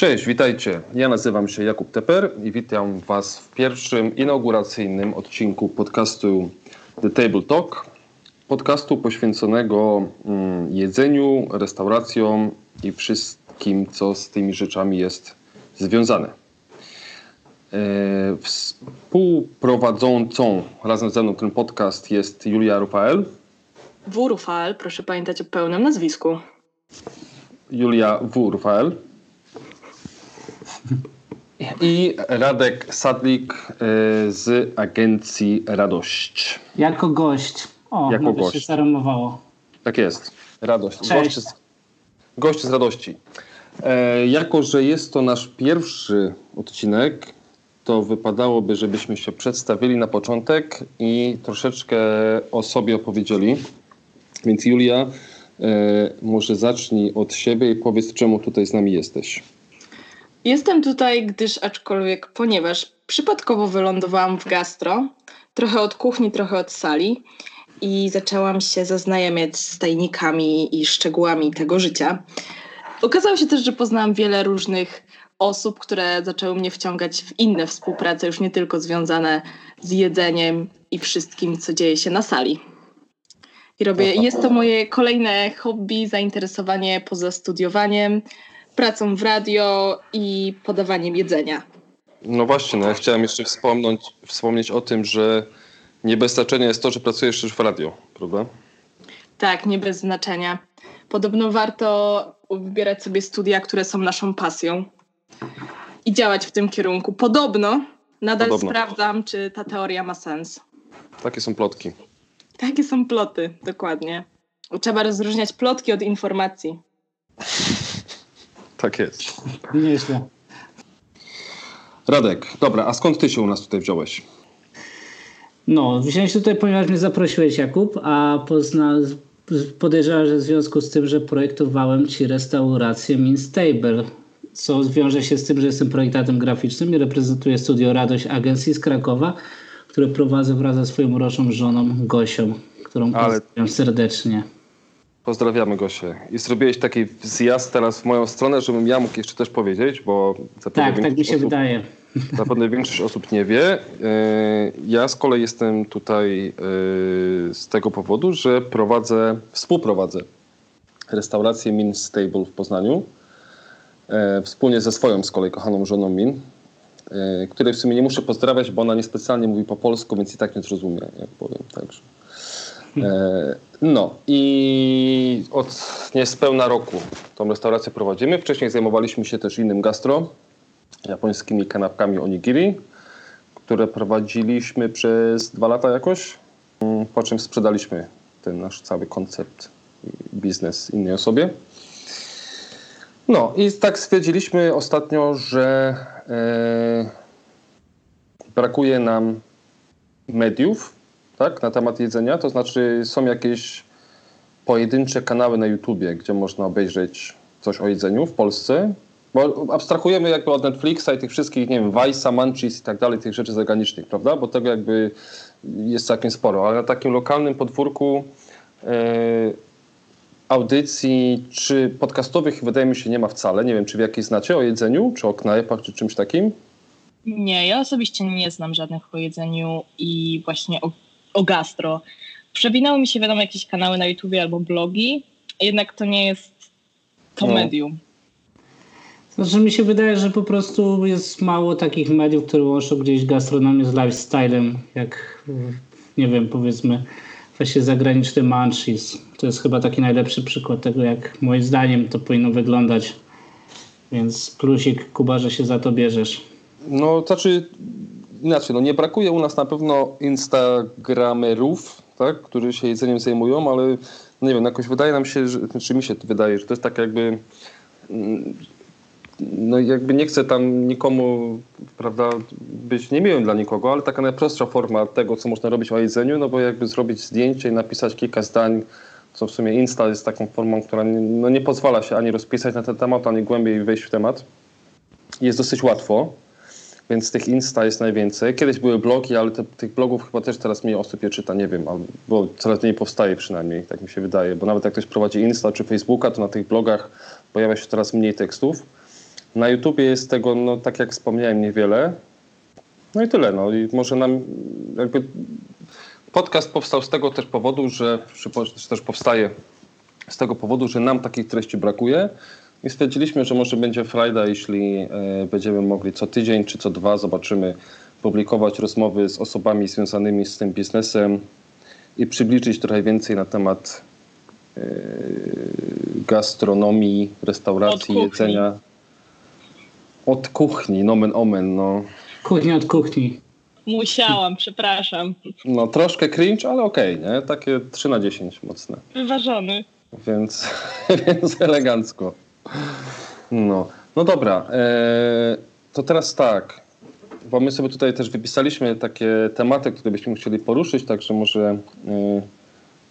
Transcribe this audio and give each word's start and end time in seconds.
Cześć, 0.00 0.26
witajcie. 0.26 0.80
Ja 0.94 1.08
nazywam 1.08 1.48
się 1.48 1.64
Jakub 1.64 1.90
Teper 1.90 2.30
i 2.44 2.52
witam 2.52 3.00
Was 3.00 3.38
w 3.38 3.54
pierwszym 3.54 4.16
inauguracyjnym 4.16 5.14
odcinku 5.14 5.68
podcastu 5.68 6.50
The 7.02 7.10
Table 7.10 7.42
Talk. 7.42 7.86
Podcastu 8.48 8.96
poświęconego 8.96 10.08
mm, 10.24 10.72
jedzeniu, 10.72 11.48
restauracjom 11.52 12.50
i 12.82 12.92
wszystkim, 12.92 13.86
co 13.86 14.14
z 14.14 14.30
tymi 14.30 14.54
rzeczami 14.54 14.98
jest 14.98 15.34
związane. 15.76 16.28
E, 17.72 17.76
współprowadzącą 18.40 20.62
razem 20.84 21.10
ze 21.10 21.22
mną 21.22 21.34
ten 21.34 21.50
podcast 21.50 22.10
jest 22.10 22.46
Julia 22.46 22.78
Rufael. 22.78 23.24
W. 24.06 24.16
Rufael, 24.16 24.74
proszę 24.74 25.02
pamiętać 25.02 25.40
o 25.40 25.44
pełnym 25.44 25.82
nazwisku. 25.82 26.38
Julia 27.70 28.18
W. 28.22 28.50
Rufael. 28.50 28.96
I 31.80 32.14
Radek 32.28 32.94
Sadlik 32.94 33.52
y, 33.52 33.76
z 34.32 34.72
agencji 34.76 35.62
Radość. 35.66 36.60
Jako 36.76 37.08
gość. 37.08 37.68
O, 37.90 38.12
jako 38.12 38.32
gość. 38.32 38.66
się. 38.66 39.38
Tak 39.82 39.98
jest. 39.98 40.30
Radość. 40.60 40.98
Cześć. 40.98 41.10
Gość 41.12 41.40
z, 41.40 41.54
gość 42.38 42.62
z 42.62 42.70
radości. 42.70 43.16
E, 43.82 44.26
jako, 44.26 44.62
że 44.62 44.84
jest 44.84 45.12
to 45.12 45.22
nasz 45.22 45.48
pierwszy 45.48 46.34
odcinek, 46.56 47.26
to 47.84 48.02
wypadałoby, 48.02 48.76
żebyśmy 48.76 49.16
się 49.16 49.32
przedstawili 49.32 49.96
na 49.96 50.06
początek 50.06 50.84
i 50.98 51.36
troszeczkę 51.42 51.96
o 52.52 52.62
sobie 52.62 52.96
opowiedzieli. 52.96 53.56
Więc 54.44 54.64
Julia, 54.64 55.06
e, 55.60 56.10
może 56.22 56.56
zacznij 56.56 57.12
od 57.14 57.34
siebie 57.34 57.70
i 57.70 57.76
powiedz, 57.76 58.12
czemu 58.14 58.38
tutaj 58.38 58.66
z 58.66 58.72
nami 58.72 58.92
jesteś. 58.92 59.42
Jestem 60.44 60.82
tutaj, 60.82 61.26
gdyż 61.26 61.58
aczkolwiek, 61.62 62.26
ponieważ 62.26 62.92
przypadkowo 63.06 63.66
wylądowałam 63.66 64.38
w 64.38 64.48
gastro, 64.48 65.08
trochę 65.54 65.80
od 65.80 65.94
kuchni, 65.94 66.30
trochę 66.30 66.58
od 66.58 66.72
sali 66.72 67.22
i 67.80 68.08
zaczęłam 68.08 68.60
się 68.60 68.84
zaznajamiać 68.84 69.56
z 69.56 69.78
tajnikami 69.78 70.80
i 70.80 70.86
szczegółami 70.86 71.50
tego 71.50 71.80
życia. 71.80 72.22
Okazało 73.02 73.36
się 73.36 73.46
też, 73.46 73.64
że 73.64 73.72
poznałam 73.72 74.14
wiele 74.14 74.42
różnych 74.42 75.02
osób, 75.38 75.78
które 75.78 76.24
zaczęły 76.24 76.54
mnie 76.54 76.70
wciągać 76.70 77.22
w 77.22 77.38
inne 77.38 77.66
współprace, 77.66 78.26
już 78.26 78.40
nie 78.40 78.50
tylko 78.50 78.80
związane 78.80 79.42
z 79.80 79.90
jedzeniem 79.90 80.68
i 80.90 80.98
wszystkim, 80.98 81.58
co 81.58 81.72
dzieje 81.74 81.96
się 81.96 82.10
na 82.10 82.22
sali. 82.22 82.60
I 83.80 83.84
robię, 83.84 84.14
jest 84.14 84.42
to 84.42 84.50
moje 84.50 84.86
kolejne 84.86 85.50
hobby, 85.50 86.08
zainteresowanie 86.08 87.00
poza 87.00 87.30
studiowaniem, 87.30 88.22
pracą 88.80 89.16
w 89.16 89.22
radio 89.22 89.98
i 90.12 90.54
podawaniem 90.64 91.16
jedzenia. 91.16 91.62
No 92.22 92.46
właśnie, 92.46 92.78
no 92.78 92.88
ja 92.88 92.94
chciałem 92.94 93.22
jeszcze 93.22 93.44
wspomnieć, 93.44 94.00
wspomnieć 94.26 94.70
o 94.70 94.80
tym, 94.80 95.04
że 95.04 95.46
nie 96.04 96.16
bez 96.16 96.34
znaczenia 96.34 96.66
jest 96.66 96.82
to, 96.82 96.90
że 96.90 97.00
pracujesz 97.00 97.42
już 97.42 97.52
w 97.52 97.60
radio, 97.60 97.96
prawda? 98.14 98.46
Tak, 99.38 99.66
nie 99.66 99.78
bez 99.78 99.98
znaczenia. 99.98 100.58
Podobno 101.08 101.52
warto 101.52 102.34
wybierać 102.50 103.02
sobie 103.02 103.22
studia, 103.22 103.60
które 103.60 103.84
są 103.84 103.98
naszą 103.98 104.34
pasją 104.34 104.84
i 106.04 106.12
działać 106.12 106.46
w 106.46 106.50
tym 106.50 106.68
kierunku. 106.68 107.12
Podobno 107.12 107.84
nadal 108.22 108.48
Podobno. 108.48 108.70
sprawdzam, 108.70 109.24
czy 109.24 109.50
ta 109.50 109.64
teoria 109.64 110.02
ma 110.02 110.14
sens. 110.14 110.60
Takie 111.22 111.40
są 111.40 111.54
plotki. 111.54 111.90
Takie 112.56 112.84
są 112.84 113.06
ploty, 113.06 113.54
dokładnie. 113.62 114.24
Trzeba 114.80 115.02
rozróżniać 115.02 115.52
plotki 115.52 115.92
od 115.92 116.02
informacji. 116.02 116.78
Tak 118.80 118.98
jest. 118.98 119.22
Nieźle. 119.74 120.20
Radek, 122.08 122.46
dobra, 122.60 122.86
a 122.86 122.94
skąd 122.94 123.18
ty 123.18 123.28
się 123.28 123.40
u 123.40 123.46
nas 123.46 123.60
tutaj 123.60 123.80
wziąłeś? 123.80 124.22
No, 125.68 126.00
wziąłem 126.00 126.28
się 126.28 126.38
tutaj, 126.38 126.56
ponieważ 126.56 126.88
mnie 126.88 126.98
zaprosiłeś, 126.98 127.58
Jakub, 127.58 127.98
a 128.02 128.44
pozna, 128.48 128.98
podejrzewam, 129.78 130.26
że 130.26 130.36
w 130.36 130.42
związku 130.42 130.80
z 130.80 130.90
tym, 130.90 131.06
że 131.06 131.20
projektowałem 131.20 132.08
ci 132.08 132.26
restaurację 132.26 133.16
Minstable, 133.16 134.04
co 134.52 134.84
wiąże 134.84 135.22
się 135.22 135.38
z 135.38 135.44
tym, 135.44 135.60
że 135.60 135.66
jestem 135.66 135.90
projektantem 135.90 136.38
graficznym 136.38 136.94
i 136.94 136.98
reprezentuję 136.98 137.58
studio 137.58 137.92
Radość 137.92 138.26
Agencji 138.26 138.74
z 138.74 138.80
Krakowa, 138.80 139.34
które 139.88 140.08
prowadzę 140.08 140.54
wraz 140.54 140.76
ze 140.76 140.86
swoją 140.86 141.12
uroczą 141.12 141.52
żoną 141.52 142.06
Gosią, 142.06 142.54
którą 142.84 143.12
Ale... 143.12 143.40
pozdrawiam 143.40 143.68
serdecznie. 143.68 144.42
Pozdrawiamy 145.24 145.76
Gosię. 145.76 146.14
I 146.30 146.38
zrobiłeś 146.38 146.78
taki 146.78 147.06
zjazd 147.22 147.72
teraz 147.72 148.00
w 148.00 148.04
moją 148.04 148.26
stronę, 148.26 148.60
żebym 148.60 148.86
ja 148.86 149.00
mógł 149.00 149.14
jeszcze 149.16 149.34
też 149.34 149.50
powiedzieć, 149.50 150.00
bo 150.00 150.34
zapewne 150.60 150.92
tak, 150.92 151.02
tak 151.02 151.18
mi 151.18 151.24
się 151.24 151.36
osób, 151.36 151.44
wydaje. 151.44 151.82
Zapewne 152.32 152.68
większość 152.68 153.00
osób 153.00 153.32
nie 153.32 153.44
wie. 153.44 153.72
E, 153.72 153.78
ja 154.86 155.08
z 155.08 155.16
kolei 155.16 155.40
jestem 155.40 155.84
tutaj 155.84 156.48
e, 156.48 156.52
z 157.54 157.68
tego 157.68 157.90
powodu, 157.90 158.32
że 158.32 158.60
prowadzę, 158.60 159.36
współprowadzę 159.52 160.20
restaurację 161.12 161.72
Min 161.72 161.94
Stable 161.94 162.44
w 162.44 162.50
Poznaniu. 162.50 163.02
E, 164.08 164.42
wspólnie 164.42 164.80
ze 164.80 164.92
swoją 164.92 165.22
z 165.22 165.30
kolei 165.30 165.50
kochaną 165.50 165.84
żoną 165.84 166.10
Min, 166.10 166.40
której 167.50 167.74
w 167.74 167.76
sumie 167.76 167.94
nie 167.94 168.02
muszę 168.02 168.22
pozdrawiać, 168.22 168.70
bo 168.70 168.82
ona 168.82 168.94
niespecjalnie 168.94 169.48
mówi 169.48 169.64
po 169.64 169.76
polsku, 169.76 170.16
więc 170.16 170.34
i 170.34 170.38
tak 170.38 170.56
nie 170.56 170.62
zrozumie, 170.62 171.00
jak 171.18 171.28
powiem. 171.28 171.58
Także. 171.74 172.00
E, 172.96 173.56
no 173.82 174.14
i 174.26 175.44
od 175.50 175.66
niespełna 176.14 176.68
roku 176.68 177.02
tą 177.34 177.48
restaurację 177.48 177.92
prowadzimy. 177.92 178.38
Wcześniej 178.38 178.70
zajmowaliśmy 178.70 179.24
się 179.24 179.38
też 179.38 179.58
innym 179.58 179.80
gastro, 179.80 180.28
japońskimi 181.08 181.66
kanapkami 181.66 182.18
onigiri, 182.18 182.74
które 183.54 183.86
prowadziliśmy 183.86 184.88
przez 184.88 185.50
dwa 185.50 185.68
lata 185.68 185.90
jakoś, 185.90 186.38
mm, 186.80 187.06
po 187.06 187.22
czym 187.22 187.38
sprzedaliśmy 187.38 188.06
ten 188.42 188.60
nasz 188.60 188.80
cały 188.80 189.06
koncept, 189.06 189.68
biznes 190.34 190.90
innej 190.90 191.12
osobie. 191.12 191.50
No 193.28 193.52
i 193.56 193.72
tak 193.72 193.98
stwierdziliśmy 193.98 194.74
ostatnio, 194.74 195.34
że 195.34 195.96
e, 196.28 197.10
brakuje 198.54 198.98
nam 198.98 199.40
mediów, 200.28 200.99
tak, 201.40 201.62
na 201.62 201.70
temat 201.70 202.00
jedzenia, 202.00 202.38
to 202.38 202.50
znaczy 202.50 203.02
są 203.04 203.24
jakieś 203.24 203.84
pojedyncze 204.64 205.22
kanały 205.22 205.58
na 205.58 205.66
YouTubie, 205.66 206.14
gdzie 206.14 206.34
można 206.34 206.66
obejrzeć 206.66 207.34
coś 207.60 207.80
o 207.80 207.88
jedzeniu 207.88 208.26
w 208.26 208.32
Polsce, 208.32 208.94
bo 209.34 209.66
abstrahujemy 209.72 210.30
jakby 210.30 210.52
od 210.52 210.62
Netflixa 210.62 211.08
i 211.16 211.18
tych 211.18 211.30
wszystkich, 211.30 211.68
nie 211.68 211.80
wiem, 211.80 211.92
Vice'a, 211.92 212.32
Munchies 212.32 212.80
i 212.80 212.82
tak 212.82 212.98
dalej, 212.98 213.18
tych 213.18 213.34
rzeczy 213.34 213.52
zagranicznych, 213.52 214.06
prawda? 214.06 214.36
Bo 214.36 214.48
tego 214.48 214.68
jakby 214.68 215.10
jest 215.64 216.06
całkiem 216.06 216.30
sporo, 216.30 216.68
ale 216.68 216.76
na 216.76 216.82
takim 216.82 217.12
lokalnym 217.12 217.54
podwórku 217.54 218.24
e, 218.84 219.52
audycji 220.48 221.44
czy 221.50 221.94
podcastowych 222.00 222.64
wydaje 222.64 222.86
mi 222.86 222.96
się 222.96 223.10
nie 223.10 223.18
ma 223.18 223.28
wcale. 223.28 223.64
Nie 223.64 223.74
wiem, 223.74 223.84
czy 223.84 223.96
w 223.96 224.00
jakiej 224.00 224.24
znacie 224.24 224.56
o 224.56 224.62
jedzeniu, 224.62 225.14
czy 225.16 225.28
o 225.28 225.34
knajpach, 225.34 225.82
czy 225.82 225.92
czymś 225.92 226.14
takim? 226.14 226.50
Nie, 227.26 227.66
ja 227.66 227.80
osobiście 227.80 228.24
nie 228.24 228.50
znam 228.50 228.74
żadnych 228.74 229.14
o 229.14 229.18
jedzeniu 229.18 229.82
i 229.98 230.42
właśnie 230.44 230.80
o 230.80 230.90
o 231.34 231.42
gastro. 231.42 232.00
Przewinęły 232.52 232.98
mi 232.98 233.06
się, 233.06 233.20
wiadomo, 233.20 233.40
jakieś 233.40 233.66
kanały 233.66 233.98
na 233.98 234.06
YouTubie 234.06 234.42
albo 234.42 234.60
blogi, 234.60 235.22
jednak 235.60 235.92
to 235.92 236.04
nie 236.04 236.26
jest 236.26 236.52
to 237.34 237.46
no. 237.46 237.54
medium. 237.54 237.98
Znaczy 239.34 239.60
mi 239.60 239.72
się 239.72 239.84
wydaje, 239.84 240.16
że 240.16 240.30
po 240.30 240.42
prostu 240.42 241.06
jest 241.06 241.42
mało 241.42 241.76
takich 241.76 242.10
mediów, 242.10 242.46
które 242.46 242.62
łączą 242.62 242.96
gdzieś 242.96 243.24
gastronomię 243.26 243.84
z 243.84 243.94
lifestylem, 243.94 244.78
jak 244.94 245.44
nie 246.18 246.28
wiem, 246.28 246.48
powiedzmy 246.48 247.04
właśnie 247.58 247.82
zagraniczny 247.82 248.42
Munchies. 248.42 249.18
To 249.36 249.46
jest 249.46 249.62
chyba 249.62 249.80
taki 249.80 250.00
najlepszy 250.00 250.42
przykład 250.42 250.80
tego, 250.80 251.02
jak 251.02 251.42
moim 251.42 251.62
zdaniem 251.62 252.08
to 252.08 252.18
powinno 252.18 252.50
wyglądać. 252.50 253.12
Więc 254.12 254.50
plusik, 254.50 255.12
Kuba, 255.12 255.38
że 255.38 255.50
się 255.50 255.64
za 255.64 255.78
to 255.78 255.92
bierzesz. 255.92 256.42
No, 256.88 257.22
to 257.22 257.26
znaczy 257.26 257.68
inaczej, 258.42 258.74
no 258.74 258.80
nie 258.80 258.94
brakuje 258.94 259.30
u 259.30 259.38
nas 259.38 259.56
na 259.56 259.64
pewno 259.64 260.16
instagramerów, 260.20 262.02
tak, 262.18 262.42
którzy 262.42 262.72
się 262.72 262.88
jedzeniem 262.88 263.20
zajmują, 263.20 263.70
ale 263.72 263.96
no 264.42 264.48
nie 264.48 264.54
wiem, 264.54 264.64
jakoś 264.64 264.88
wydaje 264.88 265.12
nam 265.12 265.24
się, 265.24 265.48
że, 265.48 265.60
czy 265.60 265.66
znaczy 265.66 265.94
mi 265.94 266.02
się 266.02 266.14
wydaje, 266.24 266.58
że 266.58 266.66
to 266.66 266.74
jest 266.74 266.82
tak 266.82 266.98
jakby 266.98 267.38
mm, 268.10 268.54
no 269.58 269.78
jakby 269.78 270.14
nie 270.14 270.26
chcę 270.26 270.44
tam 270.44 270.88
nikomu, 270.88 271.58
prawda, 271.96 272.30
być 272.60 273.10
niemiłym 273.10 273.44
dla 273.44 273.54
nikogo, 273.54 273.92
ale 273.92 274.02
taka 274.02 274.22
najprostsza 274.22 274.66
forma 274.66 275.06
tego, 275.06 275.36
co 275.36 275.48
można 275.48 275.70
robić 275.70 275.92
o 275.92 275.98
jedzeniu, 275.98 276.38
no 276.38 276.48
bo 276.48 276.60
jakby 276.60 276.86
zrobić 276.86 277.20
zdjęcie 277.20 277.68
i 277.68 277.72
napisać 277.72 278.16
kilka 278.16 278.42
zdań, 278.42 278.82
co 279.34 279.46
w 279.46 279.50
sumie 279.50 279.74
Insta 279.74 280.08
jest 280.08 280.24
taką 280.24 280.46
formą, 280.46 280.82
która 280.82 281.02
nie, 281.02 281.20
no 281.20 281.48
nie 281.48 281.60
pozwala 281.60 282.02
się 282.02 282.16
ani 282.16 282.30
rozpisać 282.30 282.74
na 282.74 282.82
ten 282.82 282.96
temat, 282.96 283.26
ani 283.26 283.42
głębiej 283.42 283.84
wejść 283.84 284.02
w 284.02 284.10
temat. 284.10 284.44
Jest 285.40 285.58
dosyć 285.58 285.82
łatwo 285.82 286.32
więc 287.10 287.30
tych 287.30 287.48
Insta 287.48 287.84
jest 287.84 288.00
najwięcej. 288.00 288.54
Kiedyś 288.54 288.78
były 288.78 288.98
blogi, 288.98 289.36
ale 289.36 289.50
te, 289.50 289.64
tych 289.64 289.94
blogów 289.94 290.24
chyba 290.24 290.40
też 290.40 290.58
teraz 290.58 290.84
mniej 290.84 290.96
osób 290.96 291.22
je 291.22 291.30
czyta, 291.30 291.54
nie 291.54 291.68
wiem, 291.68 291.84
bo 292.28 292.48
coraz 292.58 292.82
mniej 292.82 292.94
powstaje 292.94 293.36
przynajmniej, 293.36 293.82
tak 293.82 294.00
mi 294.00 294.08
się 294.08 294.20
wydaje, 294.20 294.56
bo 294.56 294.66
nawet 294.66 294.84
jak 294.84 294.92
ktoś 294.92 295.06
prowadzi 295.06 295.40
Insta 295.40 295.72
czy 295.72 295.84
Facebooka, 295.84 296.30
to 296.30 296.40
na 296.40 296.48
tych 296.48 296.66
blogach 296.66 297.10
pojawia 297.52 297.76
się 297.76 297.86
coraz 297.86 298.14
mniej 298.14 298.34
tekstów. 298.34 298.82
Na 299.54 299.68
YouTubie 299.68 300.04
jest 300.04 300.30
tego, 300.30 300.54
no 300.54 300.76
tak 300.76 300.98
jak 300.98 301.12
wspomniałem, 301.12 301.60
niewiele. 301.60 302.12
No 303.14 303.22
i 303.22 303.28
tyle. 303.28 303.52
No 303.52 303.72
i 303.72 303.88
może 303.92 304.16
nam 304.16 304.40
jakby 304.96 305.22
podcast 306.32 306.72
powstał 306.72 307.02
z 307.02 307.08
tego 307.08 307.30
też 307.30 307.46
powodu, 307.46 307.88
że 307.88 308.18
czy 308.34 308.50
też 308.88 309.00
powstaje 309.00 309.50
z 310.28 310.36
tego 310.36 310.54
powodu, 310.54 310.88
że 310.88 311.00
nam 311.00 311.20
takich 311.20 311.48
treści 311.48 311.76
brakuje. 311.76 312.28
I 312.84 312.90
stwierdziliśmy, 312.90 313.44
że 313.44 313.54
może 313.54 313.76
będzie 313.76 314.04
frajda, 314.04 314.46
jeśli 314.46 314.96
e, 314.96 315.08
będziemy 315.50 315.82
mogli 315.82 316.12
co 316.12 316.26
tydzień 316.26 316.64
czy 316.64 316.78
co 316.78 316.90
dwa, 316.90 317.16
zobaczymy, 317.16 317.74
publikować 318.22 318.78
rozmowy 318.78 319.28
z 319.28 319.38
osobami 319.38 319.88
związanymi 319.88 320.46
z 320.46 320.58
tym 320.58 320.72
biznesem 320.72 321.40
i 322.18 322.26
przybliżyć 322.26 322.80
trochę 322.80 323.02
więcej 323.02 323.36
na 323.36 323.44
temat 323.44 324.02
e, 324.76 324.80
gastronomii, 326.28 327.28
restauracji, 327.42 328.16
od 328.16 328.22
jedzenia. 328.22 328.72
Od 330.26 330.48
kuchni, 330.48 331.04
nomen 331.04 331.32
omen. 331.34 331.76
No. 331.76 332.02
Kuchnia 332.42 332.76
od 332.76 332.84
kuchni. 332.84 333.40
Musiałam, 333.86 334.56
przepraszam. 334.56 335.34
No 335.64 335.86
troszkę 335.86 336.28
cringe, 336.28 336.70
ale 336.70 336.82
okej, 336.82 337.14
okay, 337.14 337.32
nie? 337.32 337.42
Takie 337.42 337.80
3 337.92 338.08
na 338.08 338.20
10 338.20 338.62
mocne. 338.62 338.96
Wyważony. 339.14 339.84
Więc, 340.26 340.68
więc 341.26 341.60
elegancko. 341.60 342.34
No, 343.50 343.88
no 344.16 344.24
dobra. 344.24 344.66
E, 344.70 345.56
to 345.92 346.02
teraz 346.02 346.34
tak, 346.34 346.80
bo 347.50 347.60
my 347.60 347.70
sobie 347.72 347.88
tutaj 347.88 348.14
też 348.14 348.30
wypisaliśmy 348.30 348.96
takie 348.96 349.50
tematy, 349.54 349.92
które 349.92 350.10
byśmy 350.10 350.34
chcieli 350.34 350.58
poruszyć, 350.58 351.04
także 351.04 351.34
może 351.34 351.78
e, 352.08 352.42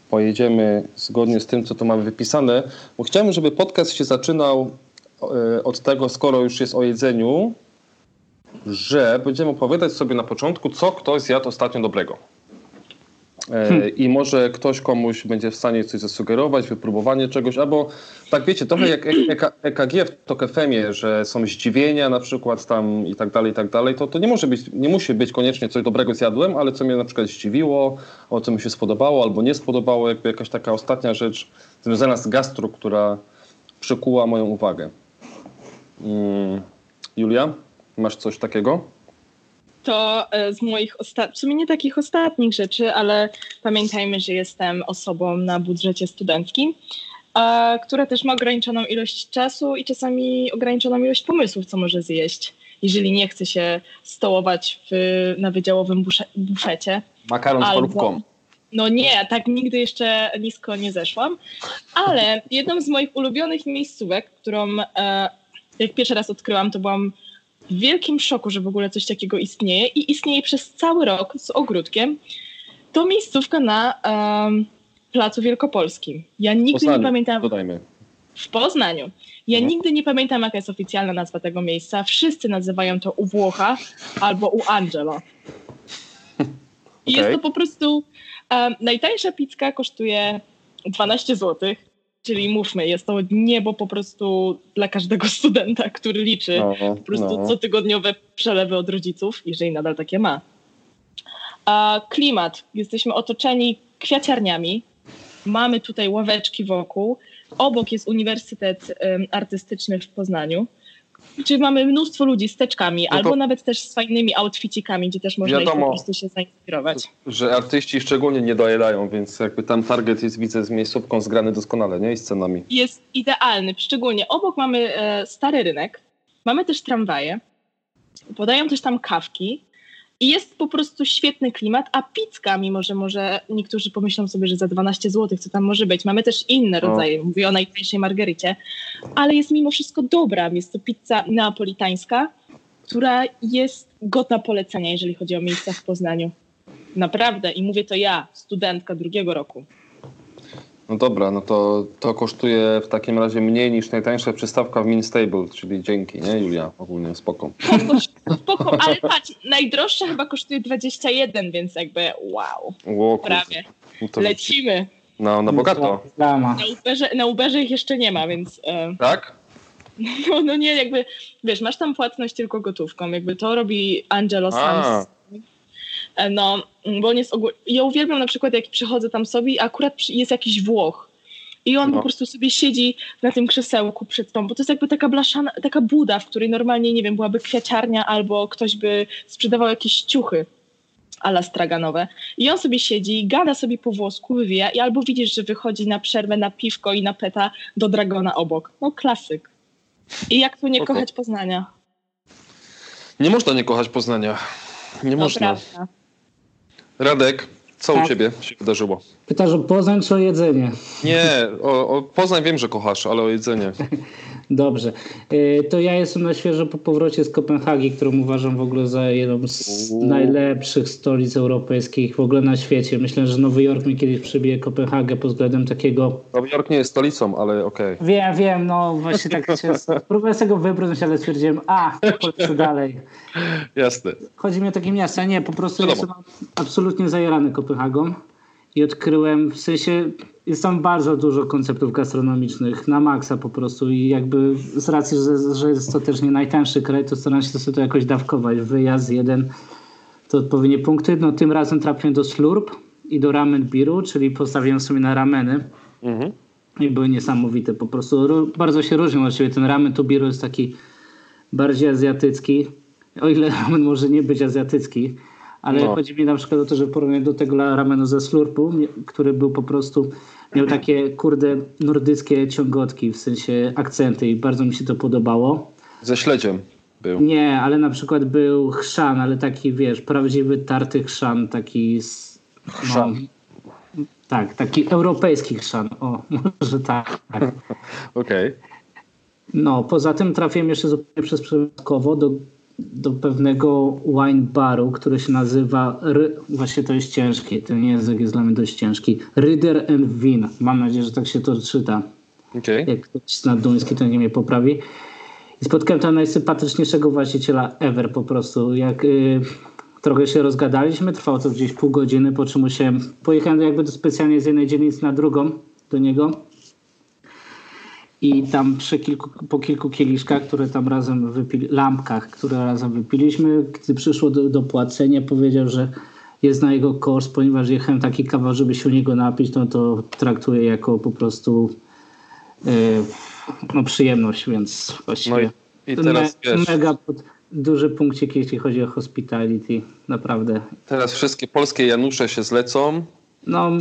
pojedziemy 0.10 0.84
zgodnie 0.96 1.40
z 1.40 1.46
tym, 1.46 1.64
co 1.64 1.76
tu 1.76 1.86
mamy 1.86 2.04
wypisane. 2.04 2.64
Bo 2.98 3.04
chciałem, 3.04 3.32
żeby 3.32 3.52
podcast 3.52 3.92
się 3.92 4.04
zaczynał 4.04 4.72
e, 5.22 5.64
od 5.64 5.80
tego, 5.80 6.10
skoro 6.10 6.40
już 6.40 6.60
jest 6.60 6.76
o 6.76 6.84
jedzeniu, 6.84 7.54
że 8.66 9.20
będziemy 9.24 9.52
opowiadać 9.52 9.94
sobie 9.94 10.16
na 10.16 10.24
początku, 10.24 10.70
co 10.70 10.92
ktoś 10.92 11.22
zjadł 11.22 11.50
ostatnio 11.50 11.82
dobrego. 11.82 12.18
E, 13.48 13.52
hmm. 13.52 13.96
I 13.96 14.10
może 14.10 14.50
ktoś 14.50 14.82
komuś 14.82 15.28
będzie 15.28 15.52
w 15.52 15.56
stanie 15.56 15.84
coś 15.84 16.02
zasugerować, 16.02 16.68
wypróbowanie 16.68 17.28
czegoś, 17.28 17.58
albo 17.58 17.90
tak 18.30 18.46
wiecie, 18.46 18.66
trochę 18.66 18.90
jak 18.90 19.06
EKG 19.62 19.94
e 19.96 20.06
w 20.06 20.12
TOK 20.26 20.44
fm 20.44 20.94
że 20.94 21.26
są 21.26 21.46
zdziwienia 21.46 22.10
na 22.10 22.20
przykład 22.20 22.66
tam 22.66 23.08
i 23.08 23.16
tak 23.16 23.30
dalej, 23.30 23.52
i 23.52 23.56
tak 23.56 23.70
dalej, 23.70 23.96
to, 23.96 24.08
to 24.08 24.20
nie 24.20 24.28
może 24.28 24.48
być, 24.48 24.62
nie 24.74 24.90
musi 24.90 25.14
być 25.14 25.32
koniecznie 25.32 25.70
coś 25.70 25.84
dobrego 25.84 26.14
zjadłem, 26.14 26.58
ale 26.58 26.72
co 26.72 26.86
mnie 26.86 26.96
na 26.96 27.06
przykład 27.06 27.28
zdziwiło, 27.28 27.98
o 28.30 28.42
co 28.42 28.52
mi 28.52 28.62
się 28.62 28.70
spodobało 28.70 29.24
albo 29.24 29.42
nie 29.42 29.54
spodobało, 29.54 30.10
jakby 30.10 30.30
jakaś 30.30 30.50
taka 30.50 30.72
ostatnia 30.72 31.14
rzecz 31.14 31.48
związana 31.84 32.18
z 32.18 32.28
gastro, 32.28 32.70
która 32.70 33.18
przykuła 33.80 34.28
moją 34.28 34.46
uwagę. 34.46 34.90
Hmm. 36.04 36.62
Julia, 37.18 37.54
masz 37.98 38.16
coś 38.16 38.38
takiego? 38.38 38.99
To 39.84 40.32
e, 40.32 40.54
z 40.54 40.62
moich 40.62 41.00
ostatnich, 41.00 41.36
w 41.36 41.40
sumie 41.40 41.56
nie 41.56 41.68
takich 41.68 41.98
ostatnich 41.98 42.54
rzeczy, 42.54 42.94
ale 42.94 43.30
pamiętajmy, 43.64 44.20
że 44.20 44.34
jestem 44.34 44.84
osobą 44.88 45.38
na 45.38 45.60
budżecie 45.60 46.08
studenckim, 46.08 46.74
która 47.84 48.06
też 48.06 48.24
ma 48.24 48.34
ograniczoną 48.34 48.86
ilość 48.86 49.30
czasu 49.30 49.76
i 49.76 49.86
czasami 49.86 50.52
ograniczoną 50.52 50.98
ilość 50.98 51.24
pomysłów, 51.24 51.66
co 51.66 51.78
może 51.78 52.02
zjeść, 52.02 52.54
jeżeli 52.82 53.12
nie 53.12 53.28
chce 53.28 53.46
się 53.46 53.82
stołować 54.04 54.80
w, 54.92 55.36
na 55.38 55.52
wydziałowym 55.52 56.06
bufecie. 56.36 57.02
Makaron 57.30 57.64
z 57.64 57.74
polubką. 57.74 58.22
No 58.74 58.90
nie, 58.90 59.28
tak 59.30 59.48
nigdy 59.48 59.78
jeszcze 59.78 60.32
nisko 60.40 60.76
nie 60.76 60.92
zeszłam, 60.92 61.38
ale 61.94 62.42
jedną 62.52 62.82
z 62.82 62.88
moich 62.88 63.16
ulubionych 63.16 63.66
miejscówek, 63.66 64.32
którą 64.32 64.68
e, 64.96 65.30
jak 65.80 65.94
pierwszy 65.94 66.14
raz 66.14 66.30
odkryłam, 66.30 66.72
to 66.72 66.80
byłam 66.80 67.14
w 67.70 67.80
wielkim 67.80 68.20
szoku, 68.20 68.50
że 68.50 68.62
w 68.62 68.68
ogóle 68.68 68.90
coś 68.90 69.06
takiego 69.06 69.38
istnieje 69.38 69.88
i 69.88 70.12
istnieje 70.12 70.42
przez 70.42 70.74
cały 70.74 71.06
rok 71.06 71.34
z 71.38 71.50
ogródkiem. 71.52 72.18
To 72.94 73.06
miejscówka 73.06 73.60
na 73.60 73.94
um, 74.06 74.66
Placu 75.12 75.42
Wielkopolskim. 75.42 76.24
Ja 76.40 76.54
nigdy 76.54 76.74
Poznaniu, 76.74 76.98
nie 76.98 77.04
pamiętam. 77.04 77.42
Dodajmy. 77.42 77.80
W 78.36 78.48
Poznaniu. 78.48 79.10
Ja 79.48 79.58
mhm. 79.58 79.70
nigdy 79.70 79.92
nie 79.92 80.04
pamiętam, 80.04 80.42
jaka 80.42 80.58
jest 80.58 80.70
oficjalna 80.70 81.14
nazwa 81.14 81.40
tego 81.40 81.62
miejsca. 81.62 82.04
Wszyscy 82.04 82.50
nazywają 82.50 83.00
to 83.00 83.12
u 83.12 83.26
Włocha 83.26 83.78
albo 84.22 84.50
u 84.50 84.62
Angelo. 84.68 85.22
I 87.06 87.12
okay. 87.12 87.24
jest 87.24 87.32
to 87.32 87.40
po 87.40 87.52
prostu. 87.52 88.04
Um, 88.52 88.76
najtańsza 88.82 89.32
pizza 89.32 89.72
kosztuje 89.72 90.40
12 90.86 91.36
złotych 91.36 91.89
Czyli 92.24 92.50
mówmy, 92.50 92.88
jest 92.88 93.06
to 93.06 93.18
niebo 93.32 93.74
po 93.74 93.88
prostu 93.88 94.60
dla 94.76 94.88
każdego 94.88 95.28
studenta, 95.40 95.90
który 95.90 96.24
liczy 96.24 96.60
no, 96.60 96.96
po 96.96 97.04
prostu 97.04 97.38
no. 97.40 97.48
cotygodniowe 97.48 98.16
przelewy 98.36 98.78
od 98.78 98.90
rodziców, 98.90 99.42
jeżeli 99.46 99.72
nadal 99.72 99.96
takie 99.96 100.20
ma. 100.20 100.42
A 101.66 102.02
klimat. 102.10 102.64
Jesteśmy 102.74 103.14
otoczeni 103.14 103.80
kwiaciarniami. 104.00 104.84
Mamy 105.46 105.80
tutaj 105.80 106.10
ławeczki 106.10 106.66
wokół. 106.66 107.18
Obok 107.58 107.92
jest 107.92 108.08
Uniwersytet 108.08 108.94
Artystyczny 109.32 110.00
w 110.00 110.08
Poznaniu. 110.08 110.68
Czyli 111.46 111.60
mamy 111.60 111.86
mnóstwo 111.86 112.26
ludzi 112.26 112.50
z 112.50 112.58
teczkami, 112.58 113.08
no 113.12 113.18
albo 113.18 113.36
nawet 113.36 113.64
też 113.64 113.80
z 113.80 113.94
fajnymi 113.94 114.36
outficikami, 114.36 115.10
gdzie 115.10 115.20
też 115.20 115.38
można 115.38 115.60
wiadomo, 115.60 115.78
ich 115.78 115.84
po 115.84 115.90
prostu 115.90 116.14
się 116.14 116.28
zainspirować. 116.28 117.04
Że 117.28 117.56
artyści 117.56 118.02
szczególnie 118.02 118.42
nie 118.42 118.56
dojedają, 118.56 119.10
więc 119.10 119.40
jakby 119.40 119.64
tam 119.64 119.84
target 119.84 120.24
jest, 120.24 120.40
widzę, 120.40 120.64
z 120.64 120.70
miejscówką 120.70 121.22
zgrany 121.22 121.52
doskonale, 121.52 122.00
nie? 122.00 122.12
I 122.12 122.18
scenami. 122.18 122.64
Jest 122.70 123.02
idealny, 123.14 123.76
szczególnie 123.78 124.28
obok 124.28 124.58
mamy 124.58 124.96
e, 124.96 125.26
stary 125.26 125.64
rynek, 125.64 126.02
mamy 126.46 126.66
też 126.66 126.82
tramwaje, 126.82 127.40
podają 128.36 128.68
też 128.68 128.82
tam 128.82 129.00
kawki, 129.00 129.62
i 130.20 130.28
jest 130.28 130.58
po 130.58 130.68
prostu 130.68 131.06
świetny 131.06 131.52
klimat, 131.52 131.90
a 131.92 132.04
pizka, 132.04 132.58
mimo 132.58 132.84
że 132.84 132.96
może 132.96 133.40
niektórzy 133.50 133.92
pomyślą 133.92 134.28
sobie, 134.28 134.48
że 134.48 134.56
za 134.56 134.68
12 134.68 135.10
zł, 135.10 135.38
co 135.38 135.50
tam 135.50 135.64
może 135.64 135.86
być. 135.86 136.06
Mamy 136.06 136.24
też 136.24 136.46
inne 136.50 136.80
rodzaje, 136.80 137.18
no. 137.18 137.24
mówię 137.24 137.48
o 137.48 137.52
najtańszej 137.52 138.00
margerycie, 138.00 138.56
ale 139.16 139.36
jest 139.36 139.52
mimo 139.52 139.72
wszystko 139.72 140.02
dobra. 140.02 140.50
Jest 140.54 140.74
to 140.74 140.80
pizza 140.80 141.24
neapolitańska, 141.28 142.32
która 142.84 143.24
jest 143.42 143.90
godna 144.02 144.40
polecenia, 144.40 144.92
jeżeli 144.92 145.14
chodzi 145.14 145.36
o 145.36 145.42
miejsca 145.42 145.74
w 145.74 145.84
Poznaniu. 145.84 146.32
Naprawdę. 146.96 147.52
I 147.52 147.64
mówię 147.64 147.84
to 147.84 147.96
ja, 147.96 148.28
studentka 148.34 148.96
drugiego 148.96 149.34
roku. 149.34 149.66
No 150.90 150.98
dobra, 150.98 151.32
no 151.32 151.42
to, 151.42 151.86
to 152.00 152.14
kosztuje 152.14 152.82
w 152.84 152.88
takim 152.88 153.20
razie 153.20 153.42
mniej 153.42 153.72
niż 153.72 153.92
najtańsza 153.92 154.34
przystawka 154.34 154.84
w 154.84 154.86
Minstable, 154.86 155.46
czyli 155.56 155.84
dzięki, 155.84 156.22
nie 156.22 156.40
Julia? 156.40 156.72
Ogólnie 156.78 157.16
spoko. 157.16 157.52
Spoko, 157.60 158.38
spoko 158.38 158.78
ale 158.82 158.96
patrz, 158.96 159.32
najdroższa 159.46 160.08
chyba 160.08 160.26
kosztuje 160.26 160.60
21, 160.60 161.52
więc 161.52 161.76
jakby 161.76 162.12
wow. 162.22 162.74
Ło, 162.86 163.18
prawie. 163.18 163.64
No 164.02 164.08
to... 164.08 164.22
Lecimy. 164.22 164.88
No, 165.20 165.42
na 165.42 165.52
bogato. 165.52 166.04
Na 166.18 166.56
Uberze, 166.80 167.10
na 167.16 167.26
Uberze 167.26 167.62
ich 167.62 167.72
jeszcze 167.72 167.98
nie 167.98 168.12
ma, 168.12 168.28
więc... 168.28 168.62
E... 168.64 168.96
Tak? 169.00 169.34
No, 170.30 170.42
no 170.42 170.56
nie, 170.56 170.76
jakby, 170.76 171.06
wiesz, 171.44 171.62
masz 171.62 171.78
tam 171.78 171.96
płatność 171.96 172.36
tylko 172.36 172.62
gotówką, 172.62 173.10
jakby 173.10 173.36
to 173.36 173.56
robi 173.56 174.04
Angelo 174.10 174.50
E, 174.50 175.06
no, 176.32 176.64
bo 177.02 177.08
on 177.08 177.18
jest 177.18 177.34
ogólnie... 177.34 177.58
Ja 177.68 177.84
uwielbiam 177.84 178.20
na 178.20 178.28
przykład, 178.28 178.54
jak 178.54 178.70
przychodzę 178.70 179.10
tam 179.10 179.26
sobie 179.26 179.54
i 179.54 179.60
akurat 179.60 180.10
jest 180.10 180.32
jakiś 180.32 180.64
Włoch. 180.64 181.10
I 181.66 181.78
on 181.78 181.92
no. 181.92 181.98
po 181.98 182.04
prostu 182.04 182.26
sobie 182.26 182.50
siedzi 182.50 182.96
na 183.22 183.32
tym 183.32 183.48
krzesełku 183.48 184.06
przed 184.06 184.32
tą, 184.32 184.48
bo 184.48 184.56
to 184.56 184.62
jest 184.62 184.70
jakby 184.70 184.88
taka 184.88 185.10
blaszana, 185.10 185.52
taka 185.64 185.82
buda, 185.82 186.20
w 186.20 186.26
której 186.26 186.50
normalnie, 186.50 186.94
nie 186.94 187.04
wiem, 187.04 187.16
byłaby 187.16 187.40
kwiaciarnia 187.40 188.06
albo 188.06 188.48
ktoś 188.48 188.76
by 188.76 189.08
sprzedawał 189.28 189.68
jakieś 189.68 190.02
ciuchy 190.02 190.46
ala 191.20 191.42
straganowe. 191.42 192.08
I 192.38 192.50
on 192.50 192.58
sobie 192.58 192.80
siedzi, 192.80 193.28
gada 193.28 193.54
sobie 193.54 193.78
po 193.78 193.92
włosku, 193.92 194.36
wywija 194.36 194.70
i 194.70 194.80
albo 194.80 195.02
widzisz, 195.02 195.36
że 195.36 195.44
wychodzi 195.44 195.88
na 195.88 196.00
przerwę 196.00 196.38
na 196.38 196.52
piwko 196.52 196.94
i 196.94 197.04
na 197.04 197.14
peta 197.14 197.52
do 197.78 197.90
Dragona 197.90 198.36
obok. 198.36 198.72
No 198.82 198.92
klasyk. 198.92 199.50
I 200.30 200.40
jak 200.40 200.58
tu 200.58 200.68
nie 200.68 200.86
kochać 200.86 201.12
Poznania? 201.12 201.66
Nie 203.20 203.30
można 203.30 203.54
nie 203.54 203.64
kochać 203.64 203.90
Poznania. 203.90 204.38
Nie 205.04 205.12
to 205.12 205.18
można. 205.18 205.56
Prawda. 205.56 205.88
Radek, 207.00 207.48
co 207.80 207.94
tak. 207.94 208.06
u 208.06 208.08
ciebie 208.08 208.32
się 208.42 208.56
wydarzyło? 208.60 209.02
Pytasz 209.26 209.50
o 209.50 209.60
Poznań 209.60 210.02
czy 210.02 210.16
o 210.16 210.18
jedzenie? 210.18 210.72
Nie, 211.04 211.48
o, 211.62 211.98
o 211.98 212.02
Poznań 212.02 212.44
wiem, 212.44 212.58
że 212.58 212.70
kochasz, 212.70 213.06
ale 213.06 213.22
o 213.22 213.30
jedzenie. 213.30 213.72
Dobrze. 214.50 214.94
E, 215.30 215.64
to 215.64 215.80
ja 215.80 215.96
jestem 215.96 216.24
na 216.24 216.34
świeżo 216.34 216.66
po 216.66 216.78
powrocie 216.78 217.24
z 217.24 217.30
Kopenhagi, 217.30 217.92
którą 217.92 218.20
uważam 218.20 218.58
w 218.58 218.62
ogóle 218.62 218.88
za 218.88 219.10
jedną 219.10 219.48
z 219.48 219.92
najlepszych 219.92 220.90
stolic 220.90 221.38
europejskich 221.38 222.16
w 222.16 222.20
ogóle 222.20 222.42
na 222.42 222.58
świecie. 222.58 222.98
Myślę, 222.98 223.28
że 223.28 223.38
Nowy 223.38 223.64
Jork 223.64 223.86
mi 223.86 223.96
kiedyś 223.96 224.20
przebije 224.20 224.60
Kopenhagę 224.60 225.16
pod 225.16 225.32
względem 225.32 225.66
takiego... 225.66 226.22
Nowy 226.34 226.50
Jork 226.50 226.70
nie 226.70 226.78
jest 226.78 226.92
stolicą, 226.92 227.36
ale 227.36 227.66
okej. 227.66 227.94
Okay. 227.96 228.08
Wiem, 228.08 228.36
wiem, 228.36 228.66
no 228.66 228.96
właśnie 228.96 229.32
tak 229.32 229.60
się... 229.60 229.74
Próbowałem 230.08 230.34
z 230.34 230.38
tego 230.38 230.58
wybrnąć, 230.58 231.04
ale 231.04 231.18
stwierdziłem, 231.18 231.62
a, 231.68 232.00
polecę 232.22 232.56
dalej. 232.56 233.00
Jasne. 233.76 234.12
Chodzi 234.36 234.62
mi 234.62 234.68
o 234.68 234.72
takie 234.72 234.92
miasta. 234.92 235.26
Nie, 235.26 235.42
po 235.42 235.52
prostu 235.52 235.84
no 235.84 235.90
jestem 235.90 236.10
absolutnie 236.56 237.10
zajarany 237.10 237.52
Kopenhagą. 237.52 238.14
I 238.76 238.84
odkryłem, 238.84 239.52
w 239.52 239.60
sensie 239.60 240.12
jest 240.46 240.64
tam 240.64 240.82
bardzo 240.82 241.18
dużo 241.18 241.46
konceptów 241.46 241.92
gastronomicznych, 241.92 242.88
na 242.88 243.00
maksa 243.00 243.38
po 243.38 243.50
prostu 243.50 243.90
i 243.90 244.08
jakby 244.08 244.56
z 244.58 244.90
racji, 244.90 245.18
że, 245.18 245.56
że 245.56 245.70
jest 245.70 245.92
to 245.92 246.00
też 246.00 246.22
nie 246.22 246.32
najtańszy 246.32 246.82
kraj, 246.82 247.06
to 247.06 247.16
staram 247.16 247.42
się 247.42 247.60
sobie 247.60 247.76
to 247.76 247.82
jakoś 247.82 248.06
dawkować. 248.06 248.62
Wyjazd 248.62 249.12
jeden 249.12 249.50
to 250.30 250.38
odpowiednie 250.38 250.80
punkty. 250.80 251.18
No 251.18 251.32
tym 251.32 251.52
razem 251.52 251.80
trafiłem 251.80 252.14
do 252.14 252.24
Slurp 252.24 252.72
i 253.10 253.20
do 253.20 253.32
Ramen 253.32 253.64
Biru, 253.64 254.02
czyli 254.02 254.32
postawiłem 254.32 254.80
sobie 254.80 255.00
na 255.00 255.14
rameny. 255.14 255.70
Mhm. 256.04 256.32
I 256.80 256.90
były 256.90 257.10
niesamowite 257.10 257.74
po 257.74 257.88
prostu. 257.88 258.48
Bardzo 258.58 258.82
się 258.82 258.98
różnią 258.98 259.26
od 259.26 259.34
siebie. 259.34 259.50
Ten 259.50 259.66
ramen 259.66 259.94
to 259.94 260.04
Biru 260.04 260.26
jest 260.26 260.42
taki 260.42 260.76
bardziej 261.54 261.90
azjatycki. 261.90 262.68
O 263.22 263.30
ile 263.30 263.50
ramen 263.50 263.84
może 263.84 264.10
nie 264.10 264.24
być 264.24 264.42
azjatycki, 264.42 265.16
ale 265.62 265.86
no. 265.86 265.96
chodzi 265.96 266.16
mi 266.16 266.26
na 266.26 266.36
przykład 266.36 266.62
o 266.62 266.66
to, 266.66 266.76
że 266.76 266.86
w 266.86 266.92
porównaniu 266.92 267.24
do 267.24 267.34
tego 267.34 267.76
ramenu 267.76 268.06
ze 268.06 268.22
Slurpu, 268.22 268.74
który 269.06 269.34
był 269.34 269.52
po 269.52 269.64
prostu, 269.64 270.10
miał 270.56 270.66
takie 270.66 271.10
kurde 271.10 271.58
nordyckie 271.80 272.48
ciągotki, 272.48 273.12
w 273.12 273.18
sensie 273.18 273.74
akcenty 273.76 274.28
i 274.28 274.36
bardzo 274.36 274.66
mi 274.66 274.74
się 274.74 274.86
to 274.86 274.96
podobało. 274.96 275.72
Ze 276.02 276.18
śledziem 276.18 276.60
był. 277.02 277.22
Nie, 277.22 277.62
ale 277.62 277.78
na 277.78 277.90
przykład 277.90 278.26
był 278.26 278.72
chrzan, 278.72 279.20
ale 279.20 279.38
taki 279.38 279.74
wiesz, 279.74 280.02
prawdziwy 280.02 280.58
tarty 280.58 281.04
chrzan, 281.04 281.48
taki... 281.48 282.02
Z, 282.02 282.40
no, 282.68 282.74
chrzan. 282.74 283.16
No, 283.96 284.04
tak, 284.28 284.54
taki 284.54 284.90
europejski 284.90 285.56
chrzan, 285.56 285.90
o, 286.00 286.22
może 286.62 286.80
tak. 286.80 287.20
Okej. 287.34 288.48
Okay. 288.48 288.54
No, 289.54 289.84
poza 289.84 290.14
tym 290.14 290.34
trafiłem 290.34 290.70
jeszcze 290.70 290.88
zupełnie 290.88 291.28
przez 291.28 291.42
przypadkowo 291.42 292.16
do 292.16 292.32
do 292.94 293.12
pewnego 293.12 293.98
wine 294.06 294.42
baru, 294.54 294.92
który 294.92 295.20
się 295.20 295.32
nazywa, 295.32 296.00
właśnie 296.50 296.84
to 296.84 296.94
jest 296.94 297.12
ciężkie, 297.12 297.62
ten 297.62 297.84
język 297.84 298.20
jest 298.20 298.34
dla 298.34 298.42
mnie 298.42 298.56
dość 298.56 298.74
ciężki, 298.74 299.20
Rider 299.38 299.86
and 299.92 300.14
Win. 300.14 300.48
Mam 300.60 300.80
nadzieję, 300.80 301.04
że 301.04 301.12
tak 301.12 301.28
się 301.28 301.42
to 301.42 301.62
czyta. 301.62 302.02
Okay. 302.58 302.86
Jak 302.88 303.02
ktoś 303.02 303.46
na 303.46 303.56
duński, 303.56 303.96
to 303.96 304.08
nie 304.08 304.18
mnie 304.20 304.30
poprawi. 304.30 304.80
I 305.62 305.66
spotkałem 305.66 306.02
tam 306.02 306.16
najsympatyczniejszego 306.16 307.12
właściciela 307.12 307.76
ever 307.80 308.12
po 308.12 308.24
prostu. 308.24 308.76
Jak 308.76 309.06
y, 309.06 309.42
trochę 310.02 310.28
się 310.28 310.42
rozgadaliśmy, 310.42 311.14
trwało 311.14 311.40
to 311.40 311.50
gdzieś 311.50 311.74
pół 311.74 311.90
godziny, 311.90 312.32
po 312.32 312.46
czym 312.46 312.62
musiałem, 312.62 313.00
pojechałem 313.24 313.62
jakby 313.62 313.84
do 313.84 313.92
specjalnie 313.92 314.42
z 314.42 314.46
jednej 314.46 314.68
dzielnicy 314.68 315.04
na 315.04 315.14
drugą 315.14 315.52
do 315.90 315.98
niego 315.98 316.32
i 318.22 318.44
tam 318.44 318.78
przy 318.78 319.00
kilku, 319.00 319.30
po 319.50 319.60
kilku 319.60 319.90
kieliszkach, 319.90 320.48
które 320.48 320.68
tam 320.68 320.88
razem 320.88 321.32
wypili, 321.32 321.68
lampkach, 321.72 322.30
które 322.30 322.58
razem 322.58 322.92
wypiliśmy, 322.92 323.64
gdy 323.64 323.94
przyszło 323.94 324.30
do, 324.30 324.50
do 324.50 324.62
płacenia, 324.62 325.22
powiedział, 325.22 325.70
że 325.70 325.92
jest 326.42 326.62
na 326.62 326.74
jego 326.74 326.94
koszt, 326.94 327.34
ponieważ 327.34 327.70
jechałem 327.70 328.02
taki 328.02 328.24
kawał, 328.24 328.54
żeby 328.54 328.76
się 328.76 328.90
u 328.90 328.92
niego 328.92 329.16
napić, 329.16 329.54
no 329.54 329.66
to 329.66 330.04
traktuję 330.18 330.64
jako 330.64 331.00
po 331.00 331.12
prostu 331.12 331.76
yy, 332.66 332.72
no, 333.74 333.84
przyjemność, 333.84 334.50
więc 334.50 334.98
właściwie 335.06 335.36
no 335.36 335.42
i, 335.88 335.94
i 335.94 335.96
teraz, 335.96 336.38
me, 336.46 336.58
wiesz, 336.58 336.68
mega 336.68 336.94
pod, 336.94 337.24
duży 337.52 337.90
punkcik, 337.90 338.36
jeśli 338.36 338.58
chodzi 338.58 338.84
o 338.84 338.88
hospitality, 338.88 339.82
naprawdę. 340.08 340.62
Teraz 340.86 341.14
wszystkie 341.14 341.48
polskie 341.48 341.88
Janusze 341.88 342.30
się 342.30 342.44
zlecą, 342.44 343.06
no. 343.48 343.72